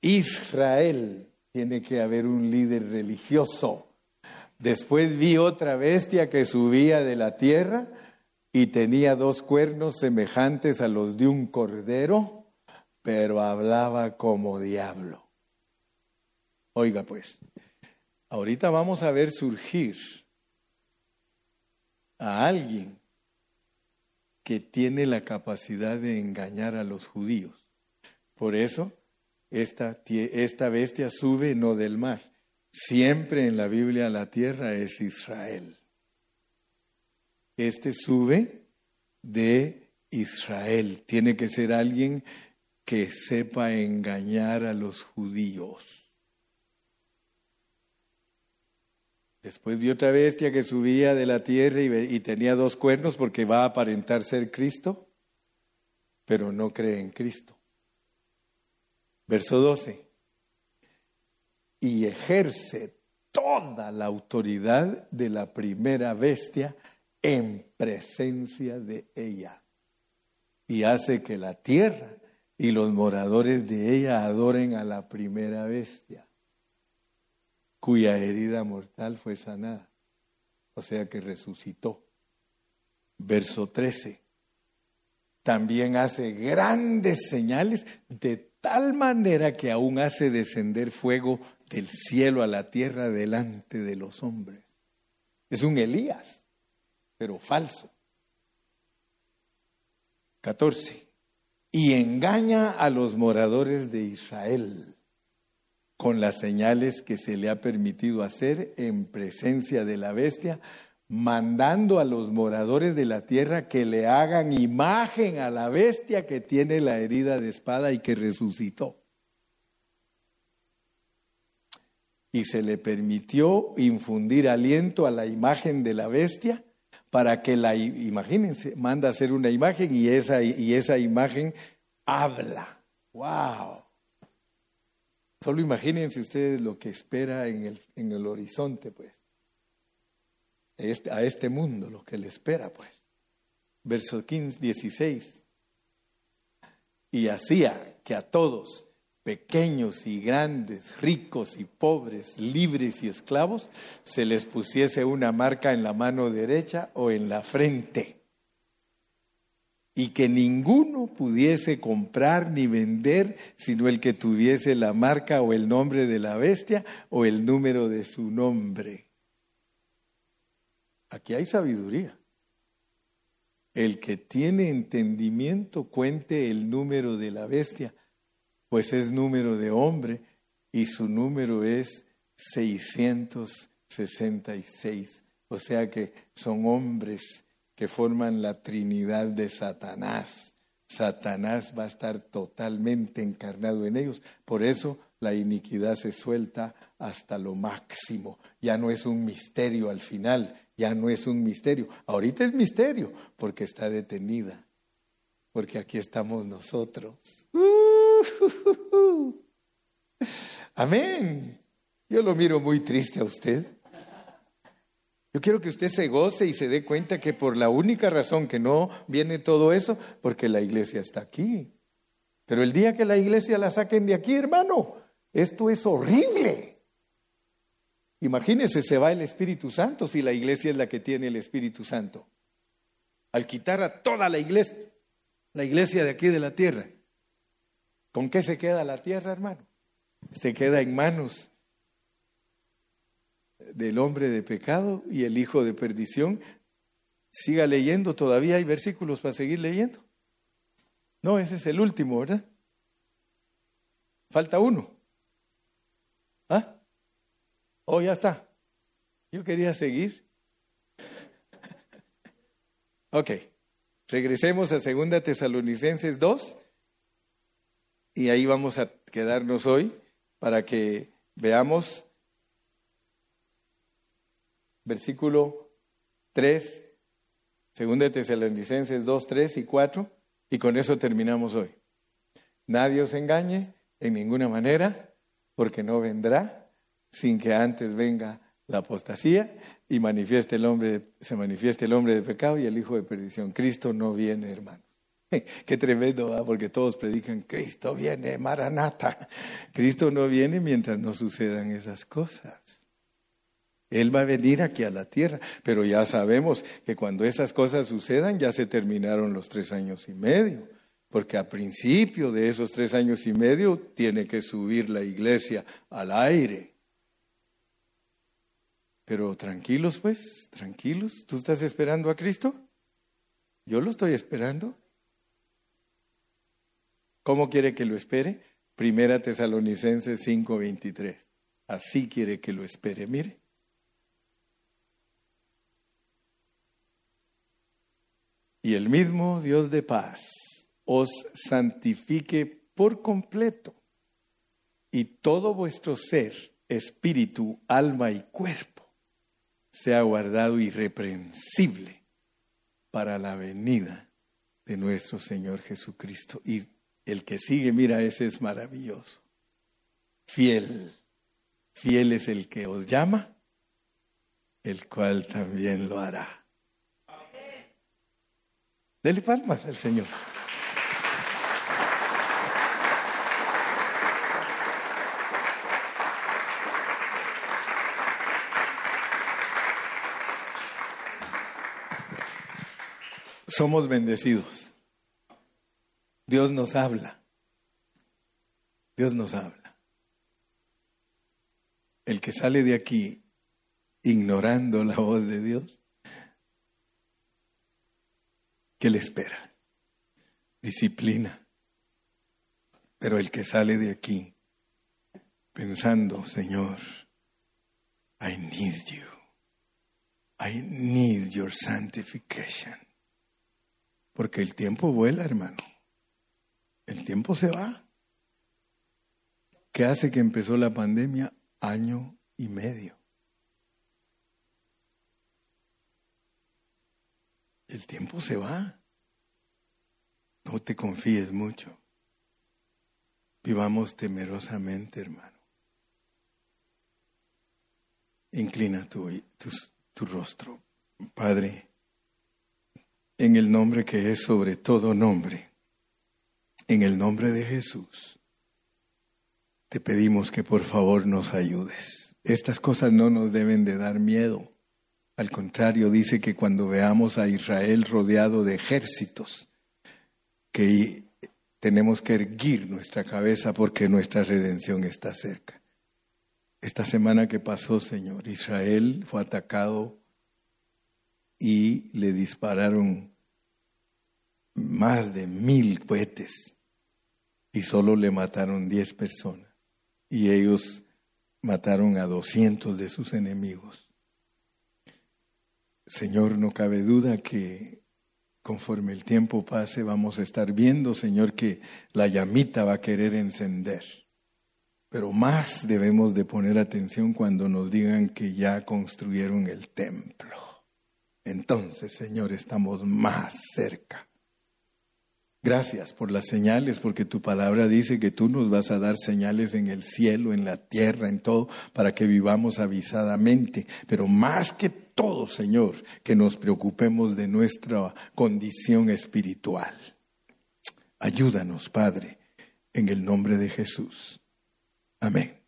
Israel, 0.00 1.28
tiene 1.52 1.82
que 1.82 2.00
haber 2.00 2.26
un 2.26 2.50
líder 2.50 2.88
religioso. 2.88 3.94
Después 4.58 5.18
vi 5.18 5.36
otra 5.36 5.76
bestia 5.76 6.30
que 6.30 6.44
subía 6.44 7.02
de 7.02 7.16
la 7.16 7.36
tierra 7.36 7.88
y 8.52 8.68
tenía 8.68 9.16
dos 9.16 9.42
cuernos 9.42 9.98
semejantes 9.98 10.80
a 10.80 10.88
los 10.88 11.16
de 11.16 11.26
un 11.26 11.46
cordero, 11.46 12.46
pero 13.02 13.40
hablaba 13.40 14.16
como 14.16 14.60
diablo. 14.60 15.28
Oiga 16.74 17.02
pues, 17.02 17.38
ahorita 18.30 18.70
vamos 18.70 19.02
a 19.02 19.10
ver 19.10 19.30
surgir 19.30 19.96
a 22.18 22.46
alguien 22.46 23.01
que 24.42 24.60
tiene 24.60 25.06
la 25.06 25.24
capacidad 25.24 25.98
de 25.98 26.18
engañar 26.18 26.74
a 26.74 26.84
los 26.84 27.06
judíos. 27.06 27.64
Por 28.34 28.54
eso 28.54 28.92
esta, 29.50 30.02
esta 30.06 30.68
bestia 30.68 31.10
sube 31.10 31.54
no 31.54 31.74
del 31.74 31.98
mar. 31.98 32.22
Siempre 32.72 33.46
en 33.46 33.56
la 33.56 33.68
Biblia 33.68 34.08
la 34.08 34.30
tierra 34.30 34.74
es 34.74 35.00
Israel. 35.00 35.76
Este 37.56 37.92
sube 37.92 38.62
de 39.20 39.88
Israel. 40.10 41.02
Tiene 41.06 41.36
que 41.36 41.48
ser 41.48 41.72
alguien 41.72 42.24
que 42.84 43.10
sepa 43.12 43.74
engañar 43.74 44.64
a 44.64 44.72
los 44.72 45.02
judíos. 45.02 46.01
Después 49.42 49.76
vi 49.78 49.90
otra 49.90 50.12
bestia 50.12 50.52
que 50.52 50.62
subía 50.62 51.16
de 51.16 51.26
la 51.26 51.42
tierra 51.42 51.82
y, 51.82 52.20
tenía 52.20 52.54
dos 52.54 52.76
cuernos 52.76 53.16
porque 53.16 53.44
va 53.44 53.62
a 53.62 53.66
aparentar 53.66 54.22
ser 54.22 54.52
Cristo, 54.52 55.08
pero 56.24 56.52
no 56.52 56.72
cree 56.72 57.00
en 57.00 57.10
Cristo. 57.10 57.58
Verso 59.26 59.58
12. 59.58 60.06
Y 61.80 62.06
ejerce 62.06 62.94
toda 63.32 63.90
la 63.90 64.04
autoridad 64.04 65.10
de 65.10 65.28
la 65.28 65.52
primera 65.52 66.14
bestia 66.14 66.76
en 67.20 67.66
presencia 67.76 68.78
de 68.78 69.06
ella. 69.16 69.60
Y 70.68 70.84
hace 70.84 71.22
que 71.24 71.36
la 71.36 71.54
tierra 71.54 72.16
y 72.56 72.70
los 72.70 72.92
moradores 72.92 73.66
de 73.66 73.96
ella 73.96 74.24
adoren 74.24 74.74
a 74.74 74.84
la 74.84 75.08
primera 75.08 75.64
bestia, 75.64 76.28
cuya 77.82 78.16
herida 78.16 78.62
mortal 78.62 79.18
fue 79.18 79.34
sanada. 79.34 79.90
O 80.74 80.82
sea 80.82 81.08
que 81.08 81.20
resucitó. 81.20 82.06
Verso 83.18 83.70
13. 83.70 84.22
También 85.42 85.96
hace 85.96 86.30
grandes 86.30 87.28
señales 87.28 87.84
de 88.08 88.36
tal 88.60 88.94
manera 88.94 89.56
que 89.56 89.72
aún 89.72 89.98
hace 89.98 90.30
descender 90.30 90.92
fuego 90.92 91.40
del 91.70 91.88
cielo 91.88 92.44
a 92.44 92.46
la 92.46 92.70
tierra 92.70 93.10
delante 93.10 93.78
de 93.78 93.96
los 93.96 94.22
hombres. 94.22 94.62
Es 95.50 95.64
un 95.64 95.76
Elías, 95.76 96.44
pero 97.18 97.40
falso. 97.40 97.90
14. 100.40 101.08
Y 101.72 101.94
engaña 101.94 102.70
a 102.70 102.90
los 102.90 103.16
moradores 103.16 103.90
de 103.90 104.02
Israel 104.02 104.94
con 105.96 106.20
las 106.20 106.38
señales 106.38 107.02
que 107.02 107.16
se 107.16 107.36
le 107.36 107.48
ha 107.48 107.60
permitido 107.60 108.22
hacer 108.22 108.74
en 108.76 109.04
presencia 109.04 109.84
de 109.84 109.96
la 109.96 110.12
bestia 110.12 110.60
mandando 111.12 111.98
a 111.98 112.06
los 112.06 112.30
moradores 112.30 112.96
de 112.96 113.04
la 113.04 113.26
tierra 113.26 113.68
que 113.68 113.84
le 113.84 114.06
hagan 114.06 114.50
imagen 114.50 115.40
a 115.40 115.50
la 115.50 115.68
bestia 115.68 116.26
que 116.26 116.40
tiene 116.40 116.80
la 116.80 117.00
herida 117.00 117.38
de 117.38 117.50
espada 117.50 117.92
y 117.92 117.98
que 117.98 118.14
resucitó. 118.14 118.96
Y 122.32 122.44
se 122.46 122.62
le 122.62 122.78
permitió 122.78 123.74
infundir 123.76 124.48
aliento 124.48 125.04
a 125.04 125.10
la 125.10 125.26
imagen 125.26 125.84
de 125.84 125.92
la 125.92 126.08
bestia 126.08 126.64
para 127.10 127.42
que 127.42 127.58
la, 127.58 127.76
imagínense, 127.76 128.74
manda 128.74 129.08
a 129.08 129.10
hacer 129.10 129.34
una 129.34 129.50
imagen 129.50 129.94
y 129.94 130.08
esa, 130.08 130.42
y 130.42 130.72
esa 130.72 130.96
imagen 130.96 131.52
habla. 132.06 132.82
¡Wow! 133.12 133.81
Solo 135.42 135.60
imagínense 135.60 136.20
ustedes 136.20 136.60
lo 136.60 136.78
que 136.78 136.90
espera 136.90 137.48
en 137.48 137.66
el, 137.66 137.80
en 137.96 138.12
el 138.12 138.26
horizonte, 138.26 138.90
pues. 138.90 139.12
Este, 140.76 141.10
a 141.10 141.22
este 141.22 141.48
mundo, 141.48 141.90
lo 141.90 142.04
que 142.04 142.16
le 142.16 142.28
espera, 142.28 142.72
pues. 142.72 142.90
Verso 143.82 144.24
15, 144.24 144.60
16. 144.60 145.42
Y 147.10 147.28
hacía 147.28 147.98
que 148.04 148.14
a 148.14 148.22
todos, 148.22 148.86
pequeños 149.24 150.06
y 150.06 150.20
grandes, 150.20 151.00
ricos 151.00 151.58
y 151.58 151.64
pobres, 151.64 152.38
libres 152.38 153.02
y 153.02 153.08
esclavos, 153.08 153.70
se 154.04 154.24
les 154.24 154.46
pusiese 154.46 155.04
una 155.04 155.32
marca 155.32 155.72
en 155.72 155.82
la 155.82 155.92
mano 155.92 156.30
derecha 156.30 156.90
o 156.94 157.10
en 157.10 157.28
la 157.28 157.42
frente 157.42 158.21
y 159.94 160.08
que 160.08 160.28
ninguno 160.28 161.06
pudiese 161.06 161.80
comprar 161.80 162.50
ni 162.50 162.66
vender 162.66 163.36
sino 163.56 163.88
el 163.88 164.00
que 164.00 164.12
tuviese 164.14 164.74
la 164.74 164.92
marca 164.92 165.40
o 165.42 165.52
el 165.52 165.68
nombre 165.68 166.06
de 166.06 166.18
la 166.18 166.36
bestia 166.36 166.84
o 167.10 167.24
el 167.26 167.44
número 167.44 167.88
de 167.88 168.04
su 168.04 168.28
nombre. 168.30 169.06
Aquí 171.10 171.34
hay 171.34 171.44
sabiduría. 171.44 172.16
El 173.74 174.00
que 174.00 174.16
tiene 174.16 174.70
entendimiento 174.70 175.84
cuente 175.84 176.50
el 176.50 176.70
número 176.70 177.16
de 177.16 177.30
la 177.30 177.46
bestia, 177.46 177.94
pues 178.68 178.92
es 178.92 179.12
número 179.12 179.56
de 179.56 179.70
hombre 179.70 180.20
y 180.72 180.86
su 180.86 181.08
número 181.08 181.62
es 181.64 182.04
666. 182.36 185.24
O 185.48 185.58
sea 185.58 185.90
que 185.90 186.12
son 186.34 186.66
hombres 186.66 187.44
que 187.74 187.88
forman 187.88 188.42
la 188.42 188.62
Trinidad 188.62 189.26
de 189.26 189.48
Satanás. 189.48 190.54
Satanás 190.88 191.72
va 191.76 191.84
a 191.84 191.86
estar 191.86 192.20
totalmente 192.20 193.22
encarnado 193.22 193.86
en 193.86 193.96
ellos. 193.96 194.22
Por 194.44 194.62
eso 194.62 194.98
la 195.20 195.32
iniquidad 195.34 195.94
se 195.94 196.12
suelta 196.12 196.74
hasta 196.98 197.38
lo 197.38 197.54
máximo. 197.54 198.38
Ya 198.60 198.76
no 198.76 198.90
es 198.90 199.06
un 199.06 199.24
misterio 199.24 199.88
al 199.88 200.00
final, 200.00 200.54
ya 200.76 200.94
no 200.94 201.08
es 201.08 201.26
un 201.26 201.42
misterio. 201.42 201.88
Ahorita 202.06 202.44
es 202.44 202.52
misterio 202.52 203.12
porque 203.36 203.64
está 203.64 203.88
detenida, 203.88 204.66
porque 205.52 205.78
aquí 205.78 205.96
estamos 205.96 206.44
nosotros. 206.44 207.48
Amén. 210.74 211.58
Yo 212.08 212.20
lo 212.20 212.34
miro 212.34 212.60
muy 212.60 212.80
triste 212.80 213.20
a 213.20 213.24
usted. 213.24 213.64
Yo 215.34 215.40
quiero 215.40 215.60
que 215.60 215.70
usted 215.70 215.88
se 215.88 216.08
goce 216.08 216.46
y 216.46 216.52
se 216.52 216.68
dé 216.68 216.84
cuenta 216.84 217.18
que 217.18 217.32
por 217.32 217.56
la 217.56 217.70
única 217.70 218.10
razón 218.10 218.48
que 218.48 218.58
no 218.58 218.90
viene 219.08 219.38
todo 219.38 219.72
eso, 219.72 219.96
porque 220.20 220.48
la 220.48 220.60
iglesia 220.60 221.00
está 221.00 221.20
aquí. 221.20 221.72
Pero 222.44 222.62
el 222.62 222.72
día 222.72 222.94
que 222.94 223.06
la 223.06 223.16
iglesia 223.16 223.56
la 223.56 223.70
saquen 223.70 224.04
de 224.04 224.14
aquí, 224.14 224.34
hermano, 224.34 224.96
esto 225.32 225.70
es 225.70 225.86
horrible. 225.86 226.82
Imagínese, 228.20 228.82
se 228.82 228.98
va 228.98 229.10
el 229.10 229.22
Espíritu 229.22 229.70
Santo 229.70 230.06
si 230.06 230.20
la 230.20 230.32
iglesia 230.32 230.70
es 230.70 230.76
la 230.76 230.88
que 230.88 231.00
tiene 231.00 231.28
el 231.28 231.36
Espíritu 231.36 231.84
Santo. 231.84 232.26
Al 233.32 233.46
quitar 233.46 233.82
a 233.82 234.02
toda 234.02 234.28
la 234.28 234.38
iglesia, 234.38 234.76
la 235.54 235.64
iglesia 235.64 236.04
de 236.04 236.10
aquí 236.10 236.28
de 236.28 236.40
la 236.40 236.54
tierra, 236.54 236.86
¿con 238.12 238.28
qué 238.28 238.42
se 238.42 238.58
queda 238.58 238.84
la 238.84 238.98
tierra, 238.98 239.32
hermano? 239.32 239.66
Se 240.32 240.52
queda 240.52 240.82
en 240.82 240.94
manos 240.94 241.51
del 243.74 243.98
hombre 243.98 244.28
de 244.28 244.42
pecado 244.42 245.02
y 245.10 245.24
el 245.24 245.38
hijo 245.38 245.64
de 245.64 245.74
perdición. 245.74 246.40
Siga 247.30 247.66
leyendo, 247.66 248.14
todavía 248.14 248.56
hay 248.56 248.64
versículos 248.64 249.20
para 249.20 249.32
seguir 249.32 249.58
leyendo. 249.58 250.04
No, 251.22 251.38
ese 251.38 251.56
es 251.56 251.66
el 251.66 251.80
último, 251.80 252.18
¿verdad? 252.18 252.44
Falta 254.30 254.58
uno. 254.58 254.90
¿Ah? 256.48 256.74
Oh, 257.84 258.00
ya 258.00 258.12
está. 258.12 258.46
Yo 259.30 259.44
quería 259.44 259.72
seguir. 259.72 260.24
ok. 263.10 263.30
Regresemos 264.08 264.72
a 264.72 264.80
Segunda 264.80 265.22
Tesalonicenses 265.22 266.18
2 266.18 266.56
y 268.14 268.28
ahí 268.28 268.44
vamos 268.44 268.76
a 268.76 268.90
quedarnos 269.10 269.64
hoy 269.64 269.90
para 270.38 270.66
que 270.66 271.12
veamos 271.34 272.04
versículo 274.84 275.70
3, 276.32 276.84
segunda 277.74 278.04
de 278.04 278.10
Tesalonicenses 278.10 279.04
2, 279.04 279.26
3 279.26 279.56
y 279.58 279.64
4, 279.64 280.10
y 280.50 280.58
con 280.58 280.76
eso 280.76 280.98
terminamos 280.98 281.54
hoy. 281.54 281.74
Nadie 282.66 283.02
os 283.02 283.14
engañe 283.14 283.74
en 284.00 284.14
ninguna 284.14 284.48
manera, 284.48 285.14
porque 285.54 285.82
no 285.82 286.00
vendrá 286.00 286.70
sin 287.10 287.38
que 287.38 287.54
antes 287.54 287.94
venga 287.94 288.40
la 288.66 288.78
apostasía 288.78 289.54
y 289.88 290.00
manifieste 290.00 290.56
el 290.56 290.64
hombre, 290.64 291.12
se 291.20 291.36
manifieste 291.36 291.84
el 291.84 291.92
hombre 291.92 292.14
de 292.14 292.22
pecado 292.22 292.58
y 292.58 292.66
el 292.66 292.78
hijo 292.78 292.96
de 292.96 293.02
perdición. 293.02 293.52
Cristo 293.52 293.92
no 293.92 294.14
viene, 294.14 294.50
hermano. 294.50 294.82
Qué 295.66 295.76
tremendo, 295.76 296.42
porque 296.44 296.68
todos 296.68 296.96
predican, 296.96 297.42
Cristo 297.42 297.94
viene, 297.94 298.38
Maranata. 298.38 299.28
Cristo 299.72 300.10
no 300.10 300.28
viene 300.28 300.60
mientras 300.60 300.98
no 300.98 301.12
sucedan 301.12 301.70
esas 301.72 302.04
cosas. 302.04 302.81
Él 303.92 304.14
va 304.14 304.22
a 304.22 304.24
venir 304.24 304.62
aquí 304.62 304.84
a 304.84 304.90
la 304.90 305.04
tierra, 305.04 305.38
pero 305.62 305.84
ya 305.84 306.06
sabemos 306.06 306.64
que 306.86 306.96
cuando 306.96 307.24
esas 307.24 307.52
cosas 307.52 307.88
sucedan 307.88 308.38
ya 308.38 308.52
se 308.52 308.66
terminaron 308.66 309.34
los 309.34 309.48
tres 309.48 309.70
años 309.70 310.08
y 310.08 310.14
medio, 310.14 310.68
porque 311.08 311.36
a 311.36 311.48
principio 311.48 312.32
de 312.32 312.48
esos 312.48 312.72
tres 312.72 312.94
años 312.94 313.26
y 313.26 313.34
medio 313.34 313.78
tiene 313.94 314.26
que 314.26 314.40
subir 314.40 314.88
la 314.88 315.02
iglesia 315.02 315.64
al 315.90 316.10
aire. 316.10 316.72
Pero 319.04 319.36
tranquilos 319.36 319.98
pues, 319.98 320.48
tranquilos, 320.50 321.24
¿tú 321.26 321.36
estás 321.36 321.60
esperando 321.60 322.08
a 322.08 322.16
Cristo? 322.16 322.54
Yo 323.66 323.80
lo 323.80 323.90
estoy 323.90 324.14
esperando. 324.14 324.74
¿Cómo 327.22 327.50
quiere 327.50 327.74
que 327.74 327.84
lo 327.84 327.94
espere? 327.94 328.40
Primera 328.74 329.20
Tesalonicenses 329.20 330.26
5:23. 330.26 331.16
Así 331.66 332.08
quiere 332.08 332.40
que 332.40 332.52
lo 332.52 332.64
espere. 332.64 333.06
Mire. 333.06 333.41
Y 338.62 338.74
el 338.74 338.88
mismo 338.88 339.40
Dios 339.42 339.70
de 339.70 339.82
paz 339.82 340.70
os 340.84 341.10
santifique 341.34 342.46
por 342.46 343.02
completo 343.02 343.74
y 344.90 345.04
todo 345.04 345.54
vuestro 345.54 345.96
ser, 345.96 346.54
espíritu, 346.68 347.60
alma 347.66 348.10
y 348.12 348.22
cuerpo 348.30 348.72
sea 349.72 350.02
guardado 350.02 350.60
irreprensible 350.60 352.02
para 352.90 353.18
la 353.18 353.34
venida 353.34 354.10
de 354.66 354.76
nuestro 354.76 355.18
Señor 355.18 355.60
Jesucristo. 355.62 356.40
Y 356.44 356.64
el 357.06 357.24
que 357.24 357.38
sigue, 357.38 357.72
mira, 357.72 358.02
ese 358.02 358.26
es 358.26 358.40
maravilloso. 358.42 359.22
Fiel, 360.26 360.92
fiel 361.72 362.12
es 362.12 362.28
el 362.28 362.48
que 362.48 362.66
os 362.66 362.86
llama, 362.86 363.34
el 364.62 364.86
cual 364.88 365.26
también 365.26 365.88
lo 365.88 365.98
hará. 365.98 366.41
Dele 369.02 369.20
palmas 369.20 369.64
al 369.64 369.76
Señor. 369.76 370.06
Somos 383.48 383.88
bendecidos. 383.88 384.72
Dios 386.26 386.52
nos 386.52 386.76
habla. 386.76 387.20
Dios 388.96 389.14
nos 389.14 389.34
habla. 389.34 389.76
El 392.04 392.20
que 392.20 392.32
sale 392.32 392.62
de 392.62 392.74
aquí 392.74 393.24
ignorando 394.02 394.84
la 394.84 394.94
voz 394.94 395.26
de 395.26 395.40
Dios 395.40 395.81
¿Qué 398.82 398.90
le 398.90 398.98
espera? 398.98 399.54
Disciplina. 400.60 401.46
Pero 402.98 403.16
el 403.16 403.30
que 403.30 403.44
sale 403.44 403.78
de 403.78 403.92
aquí 403.92 404.34
pensando, 405.52 406.24
Señor, 406.24 406.80
I 408.20 408.36
need 408.38 408.82
you. 408.86 409.06
I 410.40 410.62
need 410.62 411.28
your 411.28 411.52
sanctification. 411.54 412.74
Porque 414.14 414.42
el 414.42 414.56
tiempo 414.56 414.92
vuela, 414.92 415.24
hermano. 415.24 415.62
El 416.84 417.04
tiempo 417.04 417.36
se 417.36 417.52
va. 417.52 417.84
¿Qué 419.70 419.84
hace 419.84 420.10
que 420.10 420.18
empezó 420.18 420.56
la 420.56 420.74
pandemia? 420.74 421.32
Año 421.60 422.18
y 422.36 422.48
medio. 422.48 423.01
El 427.72 427.86
tiempo 427.86 428.20
se 428.20 428.36
va. 428.36 428.78
No 430.44 430.60
te 430.60 430.76
confíes 430.76 431.32
mucho. 431.32 431.76
Vivamos 433.42 433.96
temerosamente, 433.96 435.00
hermano. 435.00 435.38
Inclina 438.32 438.88
tu, 438.88 439.10
rostro, 439.96 440.62
Padre, 441.14 441.68
en 443.18 443.36
el 443.36 443.50
nombre 443.50 443.84
que 443.84 444.10
es 444.10 444.22
sobre 444.22 444.56
todo 444.56 444.94
nombre, 444.94 445.50
en 446.66 446.82
el 446.82 446.96
nombre 446.96 447.30
de 447.30 447.44
Jesús. 447.44 448.18
Te 449.68 449.80
pedimos 449.80 450.30
que 450.30 450.44
por 450.44 450.62
favor 450.62 451.06
nos 451.06 451.34
ayudes. 451.34 452.16
Estas 452.24 452.60
cosas 452.60 452.92
no 452.92 453.10
nos 453.10 453.32
deben 453.32 453.64
de 453.64 453.76
dar 453.76 453.98
miedo. 453.98 454.51
Al 455.16 455.30
contrario, 455.30 455.90
dice 455.90 456.20
que 456.20 456.34
cuando 456.34 456.68
veamos 456.68 457.18
a 457.18 457.28
Israel 457.28 457.84
rodeado 457.84 458.44
de 458.44 458.54
ejércitos, 458.54 459.48
que 460.52 461.04
tenemos 461.60 462.02
que 462.02 462.14
erguir 462.14 462.68
nuestra 462.68 463.04
cabeza 463.04 463.52
porque 463.52 463.88
nuestra 463.88 464.24
redención 464.24 464.84
está 464.84 465.14
cerca. 465.14 465.62
Esta 466.60 466.84
semana 466.84 467.28
que 467.28 467.40
pasó, 467.40 467.80
Señor, 467.80 468.28
Israel 468.28 469.04
fue 469.06 469.20
atacado 469.20 469.98
y 471.38 471.90
le 471.98 472.12
dispararon 472.12 473.12
más 474.54 475.14
de 475.14 475.26
mil 475.26 475.84
cohetes 475.84 476.56
y 477.52 477.62
solo 477.62 477.96
le 477.96 478.10
mataron 478.10 478.68
diez 478.68 478.94
personas 478.94 479.52
y 480.08 480.30
ellos 480.30 480.82
mataron 481.42 481.96
a 481.96 482.06
doscientos 482.06 482.78
de 482.78 482.88
sus 482.88 483.12
enemigos. 483.12 483.91
Señor, 485.92 486.38
no 486.38 486.52
cabe 486.52 486.82
duda 486.82 487.18
que 487.18 487.82
conforme 488.42 488.92
el 488.94 489.04
tiempo 489.04 489.44
pase 489.44 489.82
vamos 489.82 490.18
a 490.18 490.22
estar 490.22 490.54
viendo, 490.54 490.94
Señor, 490.94 491.34
que 491.34 491.60
la 491.92 492.06
llamita 492.06 492.64
va 492.64 492.72
a 492.72 492.80
querer 492.80 493.12
encender. 493.12 493.84
Pero 494.88 495.12
más 495.12 495.68
debemos 495.68 496.14
de 496.14 496.24
poner 496.24 496.58
atención 496.58 497.12
cuando 497.12 497.46
nos 497.46 497.70
digan 497.70 498.08
que 498.08 498.32
ya 498.32 498.64
construyeron 498.64 499.48
el 499.48 499.68
templo. 499.68 500.34
Entonces, 501.26 501.92
Señor, 501.92 502.32
estamos 502.32 502.82
más 502.86 503.34
cerca. 503.52 504.08
Gracias 505.42 505.92
por 505.92 506.10
las 506.10 506.26
señales, 506.26 506.78
porque 506.78 507.04
tu 507.04 507.20
palabra 507.20 507.68
dice 507.68 508.00
que 508.00 508.10
tú 508.10 508.30
nos 508.30 508.48
vas 508.48 508.70
a 508.70 508.78
dar 508.78 508.96
señales 508.96 509.52
en 509.52 509.66
el 509.66 509.82
cielo, 509.82 510.32
en 510.32 510.46
la 510.46 510.56
tierra, 510.56 511.10
en 511.10 511.20
todo, 511.20 511.48
para 511.74 511.94
que 511.94 512.06
vivamos 512.06 512.60
avisadamente. 512.60 513.66
Pero 513.86 514.06
más 514.06 514.54
que 514.54 514.70
todo, 514.94 515.26
Señor, 515.26 515.74
que 516.02 516.16
nos 516.16 516.36
preocupemos 516.36 517.16
de 517.16 517.28
nuestra 517.28 517.94
condición 518.14 518.90
espiritual. 518.90 519.74
Ayúdanos, 520.98 521.68
Padre, 521.68 522.18
en 522.72 522.88
el 522.88 523.04
nombre 523.04 523.36
de 523.36 523.50
Jesús. 523.50 524.20
Amén. 525.00 525.41